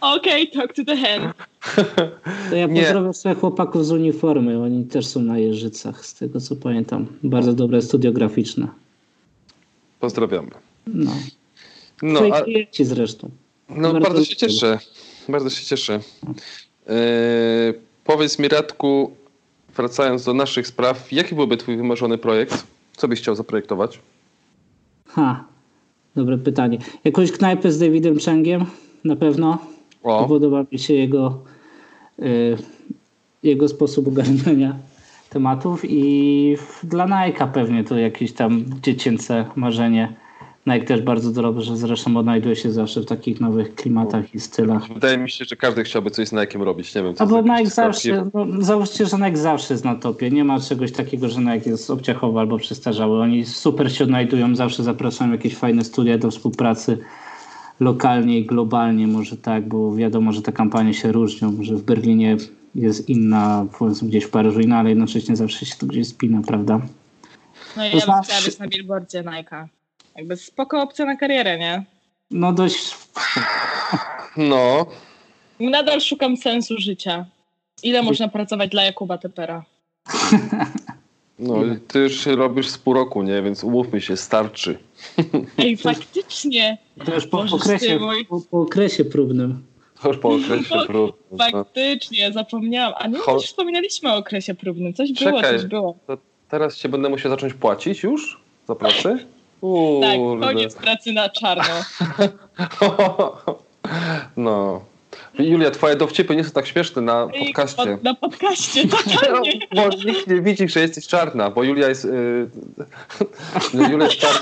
Okej, 0.16 0.50
talk 0.50 0.72
to 0.72 0.84
the 0.84 0.96
hand. 0.96 1.34
To 2.50 2.56
ja 2.56 2.66
Nie. 2.66 2.82
pozdrawiam 2.82 3.14
swoich 3.14 3.38
chłopaków 3.38 3.86
z 3.86 3.92
uniformy. 3.92 4.62
Oni 4.62 4.84
też 4.84 5.06
są 5.06 5.20
na 5.20 5.38
Jeżycach, 5.38 6.06
z 6.06 6.14
tego 6.14 6.40
co 6.40 6.56
pamiętam. 6.56 7.06
Bardzo 7.22 7.52
dobre 7.52 7.82
studio 7.82 8.12
graficzne. 8.12 8.68
Pozdrawiamy. 10.00 10.50
No. 10.86 11.10
No, 12.02 12.18
Twoi 12.18 12.32
a, 12.32 12.42
klienci 12.42 12.84
zresztą. 12.84 13.30
no 13.68 13.92
Bardzo 13.92 14.00
bardzo 14.08 14.24
się 14.24 14.36
cieszę. 14.36 14.78
Bardzo 15.28 15.50
się 15.50 15.64
cieszę. 15.64 16.00
Yy, 16.88 16.94
powiedz 18.04 18.38
mi, 18.38 18.48
Radku, 18.48 19.10
wracając 19.76 20.24
do 20.24 20.34
naszych 20.34 20.66
spraw, 20.66 21.12
jaki 21.12 21.34
byłby 21.34 21.56
twój 21.56 21.76
wymarzony 21.76 22.18
projekt? 22.18 22.66
Co 22.96 23.08
byś 23.08 23.20
chciał 23.20 23.34
zaprojektować? 23.34 24.00
Ha, 25.08 25.44
dobre 26.16 26.38
pytanie. 26.38 26.78
Jakąś 27.04 27.32
knajpę 27.32 27.72
z 27.72 27.78
Davidem 27.78 28.18
Changiem? 28.18 28.64
Na 29.04 29.16
pewno. 29.16 29.58
O, 30.02 30.28
Podoba 30.28 30.64
mi 30.72 30.78
się 30.78 30.94
jego, 30.94 31.42
y, 32.18 32.56
jego 33.42 33.68
sposób 33.68 34.08
ogarniania 34.08 34.76
tematów 35.30 35.80
i 35.84 36.56
dla 36.82 37.06
Nike'a 37.06 37.52
pewnie 37.52 37.84
to 37.84 37.98
jakieś 37.98 38.32
tam 38.32 38.64
dziecięce 38.82 39.44
marzenie. 39.56 40.14
Nike 40.66 40.86
też 40.86 41.02
bardzo 41.02 41.42
dobrze 41.42 41.76
zresztą 41.76 42.16
odnajduje 42.16 42.56
się 42.56 42.72
zawsze 42.72 43.00
w 43.00 43.06
takich 43.06 43.40
nowych 43.40 43.74
klimatach 43.74 44.34
i 44.34 44.40
stylach. 44.40 44.88
wydaje 44.94 45.18
mi 45.18 45.30
się, 45.30 45.44
że 45.44 45.56
każdy 45.56 45.84
chciałby 45.84 46.10
coś 46.10 46.28
z 46.28 46.32
Nike'em 46.32 46.62
robić. 46.62 46.94
Nie 46.94 47.02
wiem, 47.02 47.14
co 47.14 47.24
A 47.24 47.26
bo 47.26 47.42
Nike 47.42 47.66
zawsze, 47.70 48.30
no, 48.34 48.46
załóżcie, 48.58 49.06
że 49.06 49.16
Nike 49.16 49.36
zawsze 49.36 49.74
jest 49.74 49.84
na 49.84 49.94
topie. 49.94 50.30
Nie 50.30 50.44
ma 50.44 50.60
czegoś 50.60 50.92
takiego, 50.92 51.28
że 51.28 51.40
Nike 51.40 51.70
jest 51.70 51.90
obciachowy 51.90 52.38
albo 52.40 52.58
przestarzały. 52.58 53.20
Oni 53.20 53.44
super 53.44 53.92
się 53.96 54.04
odnajdują, 54.04 54.56
zawsze 54.56 54.82
zapraszają 54.82 55.32
jakieś 55.32 55.56
fajne 55.56 55.84
studia 55.84 56.18
do 56.18 56.30
współpracy 56.30 56.98
lokalnie 57.80 58.38
i 58.38 58.46
globalnie, 58.46 59.06
może 59.06 59.36
tak, 59.36 59.68
bo 59.68 59.94
wiadomo, 59.94 60.32
że 60.32 60.42
te 60.42 60.52
kampanie 60.52 60.94
się 60.94 61.12
różnią, 61.12 61.56
że 61.60 61.76
w 61.76 61.82
Berlinie 61.82 62.36
jest 62.74 63.08
inna, 63.08 63.66
powiedzmy 63.78 64.08
gdzieś 64.08 64.24
w 64.24 64.30
Paryżu 64.30 64.60
inna, 64.60 64.78
ale 64.78 64.88
jednocześnie 64.88 65.36
zawsze 65.36 65.66
się 65.66 65.74
to 65.78 65.86
gdzieś 65.86 66.06
spina, 66.08 66.40
prawda? 66.46 66.80
No 67.76 67.86
i 67.86 67.90
To 67.90 67.96
ja 67.96 68.06
bym 68.06 68.14
znaczy- 68.14 68.28
chciała 68.28 68.44
być 68.44 68.58
na 68.58 68.68
billboardzie 68.68 69.22
Nike'a. 69.22 69.66
Jakby 70.16 70.36
spoko 70.36 70.82
opcja 70.82 71.04
na 71.04 71.16
karierę, 71.16 71.58
nie? 71.58 71.84
No 72.30 72.52
dość, 72.52 72.94
No, 74.36 74.86
Nadal 75.60 76.00
szukam 76.00 76.36
sensu 76.36 76.74
życia. 76.78 77.26
Ile 77.82 78.02
można 78.02 78.28
pracować 78.28 78.70
dla 78.70 78.82
Jakuba 78.82 79.18
Tepera? 79.18 79.64
no 81.38 81.54
ty 81.88 81.98
już 81.98 82.26
robisz 82.26 82.68
z 82.68 82.78
pół 82.78 82.94
roku, 82.94 83.22
nie? 83.22 83.42
Więc 83.42 83.64
umówmy 83.64 84.00
się, 84.00 84.16
starczy. 84.16 84.78
Ej, 85.58 85.76
faktycznie, 85.76 86.78
to 87.04 87.14
już 87.14 87.26
po 87.26 87.36
Boże, 87.36 87.56
okresie, 87.56 87.98
mój. 87.98 88.26
po, 88.26 88.40
po 88.40 88.60
okresie 88.60 89.04
próbnym. 89.04 89.62
To 90.02 90.08
już 90.08 90.18
po 90.18 90.28
okresie 90.28 90.74
Bo- 90.74 90.86
prób. 90.92 91.22
No. 91.30 91.38
faktycznie, 91.50 92.32
zapomniałam. 92.32 92.94
A 92.98 93.06
nie, 93.06 93.18
Cho- 93.18 93.34
już 93.34 93.44
wspominaliśmy 93.46 94.12
o 94.12 94.16
okresie 94.16 94.54
próbnym. 94.54 94.94
Coś 94.94 95.12
było, 95.12 95.30
Czekaj. 95.42 95.58
coś 95.58 95.66
było. 95.68 95.98
To 96.06 96.18
teraz 96.48 96.76
cię 96.76 96.88
będę 96.88 97.08
musiał 97.08 97.30
zacząć 97.30 97.54
płacić 97.54 98.02
już 98.02 98.40
za 98.68 98.74
pracę? 98.74 99.18
Tak, 100.02 100.16
Kurde. 100.16 100.46
koniec 100.46 100.74
pracy 100.74 101.12
na 101.12 101.28
czarno. 101.28 101.74
No. 104.36 104.84
Julia, 105.38 105.70
twoje 105.70 105.96
dowcipy 105.96 106.36
nie 106.36 106.44
są 106.44 106.50
tak 106.50 106.66
śmieszne 106.66 107.02
na 107.02 107.28
Ej, 107.34 107.44
podcaście. 107.44 107.76
pod- 107.76 108.02
Na 108.02 108.14
podcaście, 108.14 108.88
totalnie. 108.88 109.52
Bo 109.74 109.88
nikt 109.88 110.26
nie 110.26 110.40
widzi, 110.40 110.68
że 110.68 110.80
jesteś 110.80 111.06
czarna, 111.06 111.50
bo 111.50 111.64
Julia 111.64 111.88
jest... 111.88 112.04
Yy... 112.12 112.50
No, 113.74 113.88
Julia 113.88 114.04
jest 114.06 114.18
czarna. 114.18 114.40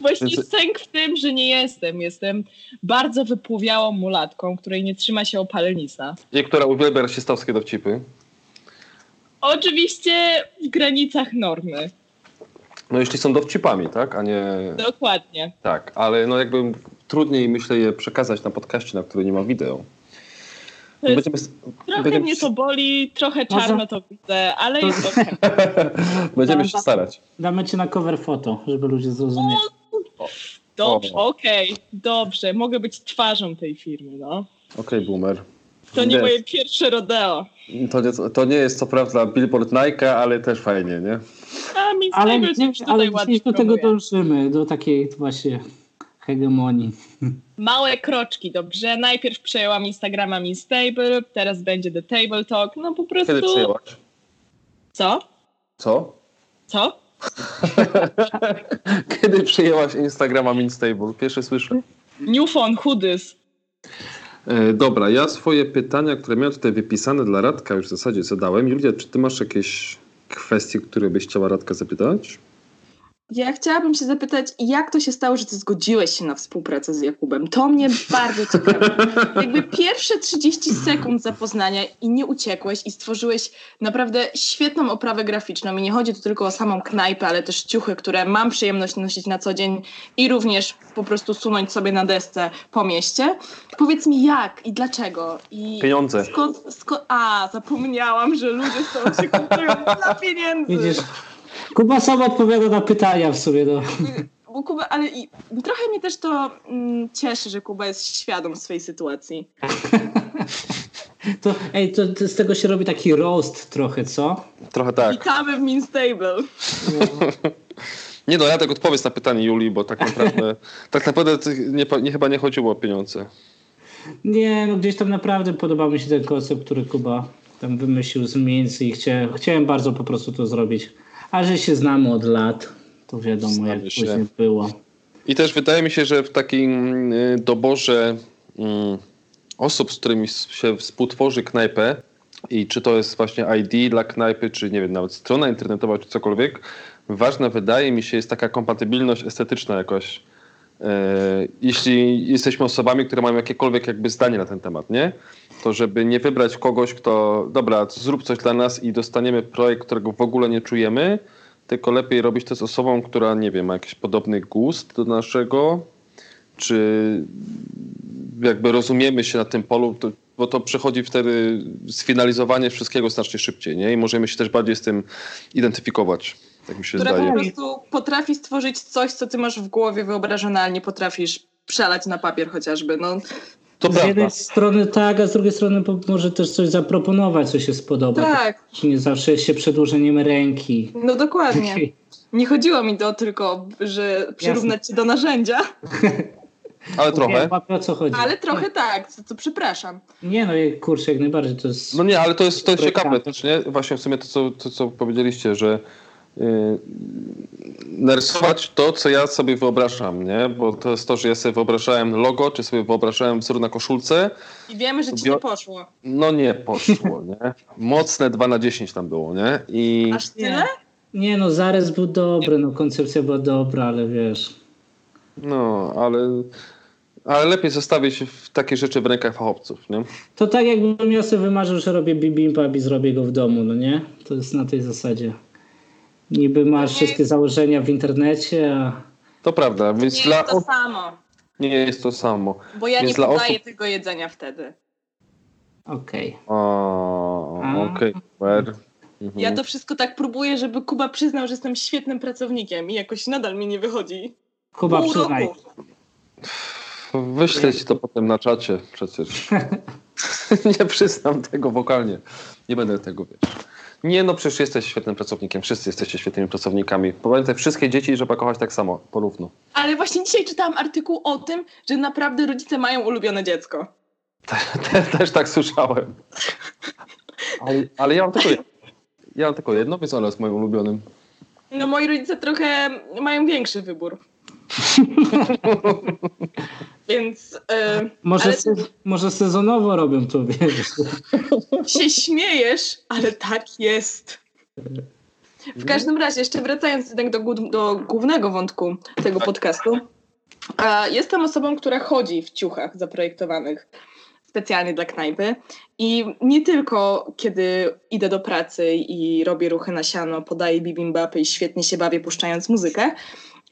Właśnie 0.00 0.36
Więc- 0.36 0.48
sęk 0.48 0.78
w 0.78 0.86
tym, 0.88 1.16
że 1.16 1.32
nie 1.32 1.48
jestem. 1.48 2.00
Jestem 2.00 2.44
bardzo 2.82 3.24
wypłowiałą 3.24 3.92
mulatką, 3.92 4.56
której 4.56 4.84
nie 4.84 4.94
trzyma 4.94 5.24
się 5.24 5.40
opalenisa. 5.40 6.14
I 6.32 6.44
która 6.44 6.64
uwielbia 6.64 7.02
rasistowskie 7.02 7.52
dowcipy. 7.52 8.00
Oczywiście 9.40 10.44
w 10.64 10.68
granicach 10.68 11.32
normy. 11.32 11.90
No 12.90 12.98
jeśli 12.98 13.18
są 13.18 13.32
dowcipami, 13.32 13.88
tak? 13.88 14.14
A 14.14 14.22
nie... 14.22 14.44
Dokładnie. 14.76 15.52
Tak, 15.62 15.92
ale 15.94 16.26
no 16.26 16.38
jakby 16.38 16.72
trudniej 17.08 17.48
myślę 17.48 17.78
je 17.78 17.92
przekazać 17.92 18.42
na 18.42 18.50
podcaście, 18.50 18.98
na 18.98 19.04
który 19.04 19.24
nie 19.24 19.32
ma 19.32 19.44
wideo. 19.44 19.84
Będziemy, 21.02 21.38
trochę 21.86 22.02
będziemy, 22.02 22.24
mnie 22.24 22.36
to 22.36 22.50
boli, 22.50 23.10
trochę 23.10 23.46
Może- 23.50 23.66
czarno 23.66 23.86
to 23.86 24.02
widzę, 24.10 24.56
ale 24.56 24.80
jest 24.80 25.06
okej. 25.06 25.24
będziemy 26.36 26.68
się 26.68 26.78
starać. 26.78 27.20
Damy 27.38 27.64
cię 27.64 27.76
na 27.76 27.86
cover 27.86 28.18
foto, 28.18 28.60
żeby 28.66 28.88
ludzie 28.88 29.10
zrozumieli. 29.10 29.60
Dobrze, 30.76 31.14
okej, 31.14 31.76
dobrze. 31.92 32.52
Mogę 32.52 32.80
być 32.80 33.00
twarzą 33.00 33.56
tej 33.56 33.74
firmy, 33.74 34.18
no. 34.18 34.44
Okej, 34.76 35.00
boomer. 35.00 35.42
To 35.94 36.04
nie 36.04 36.10
Wiesz, 36.10 36.22
moje 36.22 36.42
pierwsze 36.42 36.90
rodeo. 36.90 37.46
To 37.90 38.00
nie, 38.00 38.30
to 38.30 38.44
nie 38.44 38.56
jest 38.56 38.78
co 38.78 38.86
prawda 38.86 39.26
billboard 39.26 39.72
Nike, 39.72 40.16
ale 40.16 40.40
też 40.40 40.60
fajnie, 40.60 41.00
nie? 41.00 41.18
A 41.76 41.94
mi 41.94 42.10
Ale, 42.12 42.40
tutaj 42.40 42.80
ale 42.86 43.10
gdzieś 43.10 43.40
do 43.40 43.52
tego 43.52 43.76
dążymy, 43.76 44.50
do 44.50 44.66
takiej 44.66 45.10
właśnie 45.18 45.60
hegemonii. 46.20 46.92
Małe 47.58 47.96
kroczki, 47.96 48.50
dobrze? 48.50 48.96
Najpierw 48.96 49.40
przejęłam 49.40 49.84
Instagrama 49.84 50.40
Miss 50.40 50.66
Table, 50.66 51.22
teraz 51.22 51.62
będzie 51.62 51.90
The 51.90 52.02
Table 52.02 52.44
Talk. 52.44 52.76
No 52.76 52.94
po 52.94 53.04
prostu... 53.04 53.32
Kiedy 53.32 53.46
przyjęłaś? 53.46 53.96
Co? 54.92 55.20
Co? 55.78 56.12
Co? 56.66 57.00
Kiedy 59.22 59.42
przyjęłaś 59.42 59.94
Instagrama 59.94 60.54
Minstable? 60.54 61.14
Pierwszy 61.20 61.42
słyszę. 61.42 61.80
New 62.20 62.50
phone, 62.50 62.76
who 62.84 62.96
this? 62.96 63.36
E, 63.84 63.88
dobra, 64.74 65.10
ja 65.10 65.28
swoje 65.28 65.64
pytania, 65.64 66.16
które 66.16 66.36
miałem 66.36 66.52
tutaj 66.52 66.72
wypisane 66.72 67.24
dla 67.24 67.40
Radka 67.40 67.74
już 67.74 67.86
w 67.86 67.90
zasadzie 67.90 68.22
zadałem. 68.22 68.68
Julia, 68.68 68.92
czy 68.92 69.08
ty 69.08 69.18
masz 69.18 69.40
jakieś 69.40 69.98
kwestie, 70.28 70.80
które 70.80 71.10
byś 71.10 71.26
chciała 71.26 71.48
Radka 71.48 71.74
zapytać? 71.74 72.38
Ja 73.30 73.52
chciałabym 73.52 73.94
się 73.94 74.04
zapytać, 74.04 74.46
jak 74.58 74.90
to 74.90 75.00
się 75.00 75.12
stało, 75.12 75.36
że 75.36 75.46
ty 75.46 75.56
zgodziłeś 75.56 76.18
się 76.18 76.24
na 76.24 76.34
współpracę 76.34 76.94
z 76.94 77.00
Jakubem? 77.00 77.48
To 77.48 77.68
mnie 77.68 77.88
bardzo 78.10 78.46
ciekawi. 78.52 78.86
Jakby 79.36 79.62
pierwsze 79.62 80.18
30 80.18 80.74
sekund 80.74 81.22
zapoznania 81.22 81.82
i 82.00 82.10
nie 82.10 82.26
uciekłeś 82.26 82.80
i 82.86 82.90
stworzyłeś 82.90 83.50
naprawdę 83.80 84.28
świetną 84.34 84.90
oprawę 84.90 85.24
graficzną 85.24 85.76
i 85.76 85.82
nie 85.82 85.92
chodzi 85.92 86.14
tu 86.14 86.20
tylko 86.20 86.46
o 86.46 86.50
samą 86.50 86.82
knajpę, 86.82 87.26
ale 87.26 87.42
też 87.42 87.62
ciuchy, 87.62 87.96
które 87.96 88.24
mam 88.24 88.50
przyjemność 88.50 88.96
nosić 88.96 89.26
na 89.26 89.38
co 89.38 89.54
dzień 89.54 89.82
i 90.16 90.28
również 90.28 90.74
po 90.94 91.04
prostu 91.04 91.34
sunąć 91.34 91.72
sobie 91.72 91.92
na 91.92 92.04
desce 92.06 92.50
po 92.70 92.84
mieście. 92.84 93.38
Powiedz 93.78 94.06
mi 94.06 94.24
jak 94.24 94.66
i 94.66 94.72
dlaczego? 94.72 95.38
I 95.50 95.78
Pieniądze. 95.82 96.24
skąd, 96.24 96.56
skąd... 96.70 97.02
A, 97.08 97.48
zapomniałam, 97.52 98.34
że 98.34 98.50
ludzie 98.50 98.84
tobą 98.92 99.14
się 99.22 99.28
kupują 99.28 99.74
dla 100.04 100.14
pieniędzy. 100.14 100.76
Widzisz, 100.76 101.04
Kuba 101.74 102.00
sam 102.00 102.22
odpowiada 102.22 102.68
na 102.68 102.80
pytania 102.80 103.32
w 103.32 103.38
sobie. 103.38 103.64
No. 103.64 103.82
Bo 104.52 104.62
Kuba, 104.62 104.88
ale 104.88 105.08
i, 105.08 105.28
trochę 105.64 105.88
mnie 105.88 106.00
też 106.00 106.16
to 106.16 106.50
mm, 106.68 107.08
cieszy, 107.12 107.50
że 107.50 107.60
Kuba 107.60 107.86
jest 107.86 108.16
świadom 108.16 108.56
swojej 108.56 108.80
sytuacji. 108.80 109.48
To, 111.40 111.54
ej, 111.74 111.92
to, 111.92 112.06
to 112.06 112.28
z 112.28 112.34
tego 112.34 112.54
się 112.54 112.68
robi 112.68 112.84
taki 112.84 113.16
roast 113.16 113.70
trochę, 113.70 114.04
co? 114.04 114.44
Trochę 114.72 114.92
tak. 114.92 115.12
Witamy 115.12 115.56
w 115.56 115.60
Minstable. 115.60 116.36
Nie 118.28 118.38
no, 118.38 118.48
Radek 118.48 118.70
odpowiedz 118.70 119.04
na 119.04 119.10
pytanie 119.10 119.44
Julii, 119.44 119.70
bo 119.70 119.84
tak 119.84 120.00
naprawdę, 120.00 120.56
tak 120.90 121.06
naprawdę 121.06 121.38
nie, 121.70 121.86
nie, 122.02 122.12
chyba 122.12 122.28
nie 122.28 122.38
chodziło 122.38 122.72
o 122.72 122.74
pieniądze. 122.74 123.26
Nie, 124.24 124.66
no 124.66 124.76
gdzieś 124.76 124.96
tam 124.96 125.08
naprawdę 125.08 125.52
podobał 125.52 125.90
mi 125.90 126.00
się 126.00 126.08
ten 126.08 126.24
koncept, 126.24 126.64
który 126.64 126.84
Kuba 126.84 127.28
tam 127.60 127.78
wymyślił 127.78 128.26
z 128.26 128.36
miejsc 128.36 128.80
i 128.80 128.92
chciałem, 128.92 129.32
chciałem 129.32 129.66
bardzo 129.66 129.92
po 129.92 130.04
prostu 130.04 130.32
to 130.32 130.46
zrobić. 130.46 130.92
A 131.30 131.44
że 131.44 131.58
się 131.58 131.76
znamy 131.76 132.12
od 132.12 132.24
lat, 132.24 132.68
to 133.06 133.20
wiadomo 133.20 133.52
Znamy 133.54 133.82
jak 133.82 133.92
się. 133.92 134.00
później 134.00 134.26
było. 134.38 134.70
I 135.26 135.34
też 135.34 135.52
wydaje 135.54 135.82
mi 135.82 135.90
się, 135.90 136.04
że 136.04 136.22
w 136.22 136.30
takim 136.30 137.12
y, 137.12 137.36
doborze 137.44 138.16
mm, 138.58 138.98
osób, 139.58 139.92
z 139.92 139.96
którymi 139.98 140.28
się 140.28 140.76
współtworzy 140.76 141.42
knajpę 141.42 141.96
i 142.50 142.66
czy 142.66 142.80
to 142.80 142.96
jest 142.96 143.16
właśnie 143.16 143.46
ID 143.58 143.90
dla 143.90 144.04
knajpy, 144.04 144.50
czy 144.50 144.70
nie 144.70 144.80
wiem, 144.80 144.92
nawet 144.92 145.12
strona 145.12 145.48
internetowa, 145.48 145.98
czy 145.98 146.08
cokolwiek, 146.08 146.60
ważna 147.08 147.48
wydaje 147.48 147.92
mi 147.92 148.02
się 148.02 148.16
jest 148.16 148.30
taka 148.30 148.48
kompatybilność 148.48 149.24
estetyczna 149.24 149.76
jakoś. 149.76 150.22
E, 150.80 151.46
jeśli 151.62 152.26
jesteśmy 152.26 152.64
osobami, 152.64 153.06
które 153.06 153.22
mają 153.22 153.36
jakiekolwiek 153.36 153.86
jakby 153.86 154.10
zdanie 154.10 154.38
na 154.38 154.44
ten 154.44 154.60
temat, 154.60 154.90
nie? 154.90 155.12
To 155.62 155.72
żeby 155.72 156.04
nie 156.04 156.20
wybrać 156.20 156.58
kogoś, 156.58 156.94
kto, 156.94 157.46
dobra, 157.52 157.86
zrób 157.90 158.22
coś 158.22 158.38
dla 158.38 158.54
nas 158.54 158.84
i 158.84 158.92
dostaniemy 158.92 159.42
projekt, 159.42 159.84
którego 159.84 160.12
w 160.12 160.20
ogóle 160.20 160.48
nie 160.48 160.60
czujemy, 160.60 161.18
tylko 161.66 161.90
lepiej 161.90 162.22
robić 162.22 162.44
to 162.46 162.56
z 162.56 162.62
osobą, 162.62 163.02
która, 163.02 163.34
nie 163.34 163.50
wiem, 163.50 163.66
ma 163.66 163.72
jakiś 163.72 163.94
podobny 163.94 164.40
gust 164.40 164.94
do 164.96 165.04
naszego, 165.04 165.80
czy 166.56 167.24
jakby 168.42 168.72
rozumiemy 168.72 169.24
się 169.24 169.38
na 169.38 169.44
tym 169.44 169.62
polu, 169.62 169.94
to, 169.94 170.10
bo 170.36 170.46
to 170.46 170.60
przechodzi 170.60 171.02
wtedy 171.02 171.64
sfinalizowanie 171.90 172.70
wszystkiego 172.70 173.10
znacznie 173.10 173.38
szybciej, 173.38 173.76
nie? 173.76 173.92
I 173.92 173.96
możemy 173.96 174.28
się 174.28 174.36
też 174.36 174.48
bardziej 174.48 174.76
z 174.76 174.80
tym 174.80 175.02
identyfikować. 175.54 176.36
Tak 176.66 176.78
mi 176.78 176.84
się 176.84 176.98
Która 176.98 177.12
zdaje. 177.12 177.32
po 177.32 177.38
prostu 177.38 177.80
potrafi 177.90 178.34
stworzyć 178.34 178.80
coś, 178.80 179.12
co 179.12 179.26
ty 179.26 179.38
masz 179.38 179.60
w 179.60 179.68
głowie 179.68 180.04
wyobrażone, 180.04 180.60
ale 180.60 180.72
nie 180.72 180.80
potrafisz 180.80 181.40
przelać 181.66 182.06
na 182.06 182.18
papier 182.18 182.50
chociażby. 182.50 182.96
No, 182.96 183.16
To 183.80 183.88
z 183.88 183.90
prawda. 183.90 184.08
jednej 184.08 184.30
strony 184.30 184.86
tak, 184.86 185.20
a 185.20 185.26
z 185.26 185.32
drugiej 185.32 185.52
strony 185.52 185.82
może 186.08 186.30
też 186.32 186.50
coś 186.50 186.68
zaproponować, 186.68 187.50
co 187.50 187.60
się 187.60 187.74
spodoba. 187.74 188.22
tak, 188.22 188.64
Czy 188.72 188.86
nie 188.86 188.98
zawsze 188.98 189.32
jest 189.32 189.44
się 189.44 189.54
przedłużeniem 189.54 190.18
ręki. 190.18 190.92
no 191.04 191.14
dokładnie. 191.16 191.74
Nie 192.32 192.46
chodziło 192.46 192.82
mi 192.82 192.96
to 192.98 193.14
tylko, 193.14 193.66
że 193.80 194.32
przyrównać 194.36 194.86
cię 194.86 194.94
do 194.94 195.04
narzędzia, 195.04 195.58
Ale 196.96 197.12
trochę. 197.12 197.32
Nie, 197.32 197.48
łapię, 197.50 197.74
o 197.74 197.78
co 197.78 197.94
chodzi. 197.94 198.16
ale 198.18 198.36
trochę 198.36 198.70
tak, 198.70 199.08
co, 199.08 199.24
co 199.24 199.34
przepraszam. 199.34 200.00
Nie 200.22 200.46
no, 200.46 200.52
kurczę, 200.80 201.12
jak 201.12 201.20
najbardziej 201.20 201.56
to 201.56 201.68
jest... 201.68 201.94
No 201.94 202.04
nie, 202.04 202.20
ale 202.20 202.34
to 202.34 202.44
jest, 202.44 202.66
to 202.66 202.72
jest 202.72 202.84
ciekawe, 202.84 203.20
też 203.20 203.44
nie? 203.44 203.60
Właśnie 203.60 203.96
w 203.96 204.00
sumie 204.00 204.18
to, 204.18 204.26
co, 204.26 204.50
to, 204.50 204.70
co 204.70 204.88
powiedzieliście, 204.88 205.54
że 205.54 205.78
narysować 207.86 208.70
to, 208.74 208.92
co 208.92 209.08
ja 209.08 209.26
sobie 209.26 209.56
wyobrażam, 209.56 210.22
nie? 210.24 210.48
Bo 210.48 210.72
to 210.72 210.90
jest 210.90 211.08
to, 211.08 211.16
że 211.16 211.28
ja 211.28 211.34
sobie 211.34 211.52
wyobrażałem 211.52 212.16
logo, 212.16 212.50
czy 212.50 212.62
sobie 212.62 212.84
wyobrażałem 212.84 213.40
wzór 213.40 213.60
na 213.60 213.68
koszulce, 213.68 214.30
I 214.68 214.76
wiemy, 214.76 215.02
że 215.02 215.12
ci 215.12 215.24
Bio- 215.24 215.34
nie 215.34 215.40
poszło. 215.40 215.86
no 216.04 216.30
nie 216.32 216.54
poszło, 216.54 217.22
nie? 217.26 217.54
Mocne 217.78 218.30
2 218.30 218.48
na 218.48 218.58
10 218.58 218.92
tam 218.92 219.08
było, 219.08 219.34
nie? 219.34 219.60
I 219.68 220.12
Aż 220.14 220.28
tyle? 220.28 220.64
Nie 221.14 221.36
no, 221.38 221.50
zarys 221.50 221.90
był 221.90 222.06
dobry, 222.06 222.58
no 222.58 222.70
koncepcja 222.70 223.22
była 223.22 223.38
dobra, 223.38 223.84
ale 223.84 224.08
wiesz... 224.08 224.54
no, 225.36 225.92
ale, 225.96 226.18
ale 227.24 227.44
lepiej 227.44 227.70
zostawić 227.70 228.18
w 228.26 228.50
takie 228.50 228.76
rzeczy 228.76 229.00
w 229.00 229.06
rękach 229.06 229.34
fachowców, 229.34 229.90
nie? 229.90 230.02
To 230.36 230.46
tak 230.46 230.66
jakbym 230.66 231.12
ja 231.12 231.22
sobie 231.22 231.42
wymarzył, 231.42 231.78
że 231.78 231.92
robię 231.92 232.14
bibimbap 232.14 232.76
i 232.76 232.80
zrobię 232.80 233.14
go 233.14 233.22
w 233.24 233.30
domu, 233.32 233.64
no 233.64 233.74
nie? 233.74 234.00
To 234.24 234.34
jest 234.34 234.54
na 234.54 234.64
tej 234.64 234.82
zasadzie. 234.82 235.32
Niby 236.30 236.64
masz 236.66 236.94
wszystkie 236.94 237.24
założenia 237.26 237.80
w 237.80 237.88
internecie, 237.88 238.74
a... 238.76 238.92
To 239.42 239.52
prawda, 239.52 239.94
więc 239.94 240.16
Nie 240.16 240.22
dla 240.22 240.36
jest 240.38 240.50
to 240.50 240.60
samo, 240.60 241.12
nie 241.60 241.68
jest 241.74 242.02
to 242.02 242.12
samo. 242.12 242.58
bo 242.74 242.88
ja 242.88 243.02
Więc 243.02 243.18
nie 243.18 243.24
podaję 243.26 243.50
osób- 243.54 243.64
tego 243.64 243.84
jedzenia 243.84 244.28
wtedy. 244.28 244.72
Okej. 245.84 246.36
O, 246.46 247.60
A. 247.62 247.76
okej, 247.82 248.12
super. 248.32 248.74
Mhm. 249.22 249.40
Ja 249.40 249.52
to 249.52 249.64
wszystko 249.64 249.96
tak 249.96 250.16
próbuję, 250.16 250.58
żeby 250.58 250.82
Kuba 250.82 251.08
przyznał, 251.08 251.46
że 251.46 251.52
jestem 251.52 251.76
świetnym 251.76 252.20
pracownikiem 252.20 252.90
i 252.90 252.94
jakoś 252.94 253.26
nadal 253.26 253.54
mi 253.56 253.66
nie 253.66 253.78
wychodzi. 253.78 254.34
Kuba, 254.72 255.02
Pół 255.02 255.10
przyznaj. 255.10 255.44
roku. 255.44 255.60
Wyślę 257.14 257.72
ci 257.72 257.84
to 257.84 257.96
potem 257.96 258.26
na 258.26 258.38
czacie 258.38 258.78
przecież. 258.92 259.48
nie 260.78 260.86
przyznam 260.86 261.42
tego 261.42 261.70
wokalnie. 261.70 262.18
Nie 262.68 262.76
będę 262.76 262.98
tego 262.98 263.24
wiesz. 263.24 263.52
Nie 264.04 264.22
no, 264.22 264.34
przecież 264.34 264.60
jesteś 264.60 264.86
świetnym 264.86 265.16
pracownikiem. 265.16 265.62
Wszyscy 265.62 265.88
jesteście 265.88 266.18
świetnymi 266.18 266.48
pracownikami. 266.48 267.12
Pamiętaj, 267.12 267.54
wszystkie 267.54 267.90
dzieci 267.90 268.16
trzeba 268.16 268.36
kochać 268.36 268.58
tak 268.58 268.72
samo, 268.72 269.00
porówno. 269.10 269.50
Ale 269.74 269.96
właśnie 269.96 270.24
dzisiaj 270.24 270.44
czytałam 270.44 270.78
artykuł 270.78 271.20
o 271.24 271.38
tym, 271.38 271.64
że 271.88 271.96
naprawdę 271.96 272.46
rodzice 272.46 272.78
mają 272.78 273.00
ulubione 273.00 273.44
dziecko. 273.44 273.86
Te, 274.90 275.02
też 275.18 275.30
tak 275.30 275.48
słyszałem. 275.48 276.14
Ale, 277.60 277.82
ale 277.96 278.14
ja 278.14 278.22
mam 278.22 278.32
tylko 278.32 278.48
jedno. 278.48 278.64
Ja 279.36 279.46
mam 279.46 279.54
tylko 279.54 279.74
jedno, 279.74 279.98
więc 279.98 280.14
ono 280.14 280.26
jest 280.26 280.40
moim 280.40 280.54
ulubionym. 280.54 281.00
No 281.70 281.86
moi 281.86 282.06
rodzice 282.06 282.36
trochę 282.36 282.90
mają 283.20 283.46
większy 283.46 283.82
wybór. 283.82 284.18
Więc 287.10 287.60
e, 287.72 288.10
Może, 288.22 288.44
Ale- 288.44 288.56
se, 288.56 288.74
może 289.04 289.30
sezonowo 289.30 289.96
robią 289.96 290.26
to, 290.26 290.44
wiesz. 290.44 290.86
się 291.98 292.10
śmiejesz, 292.10 292.98
ale 293.08 293.32
tak 293.32 293.64
jest. 293.78 294.38
W 295.76 295.84
każdym 295.84 296.16
razie, 296.16 296.40
jeszcze 296.40 296.62
wracając 296.62 297.08
jednak 297.08 297.30
do, 297.30 297.54
do 297.54 297.96
głównego 298.08 298.50
wątku 298.50 298.96
tego 299.22 299.40
podcastu. 299.40 299.98
a, 300.76 301.08
Jestem 301.08 301.40
osobą, 301.44 301.76
która 301.76 301.98
chodzi 301.98 302.42
w 302.42 302.50
ciuchach 302.50 302.96
zaprojektowanych 302.98 303.86
specjalnie 304.46 304.94
dla 304.94 305.04
knajpy. 305.04 305.54
I 305.98 306.24
nie 306.40 306.62
tylko 306.62 307.32
kiedy 307.36 307.94
idę 308.10 308.28
do 308.28 308.40
pracy 308.40 308.94
i 308.94 309.44
robię 309.44 309.68
ruchy 309.68 309.92
na 309.92 310.02
siano, 310.02 310.42
podaję 310.42 310.80
bibimbapy 310.80 311.40
i 311.40 311.46
świetnie 311.46 311.82
się 311.82 311.98
bawię 311.98 312.20
puszczając 312.20 312.68
muzykę, 312.68 313.10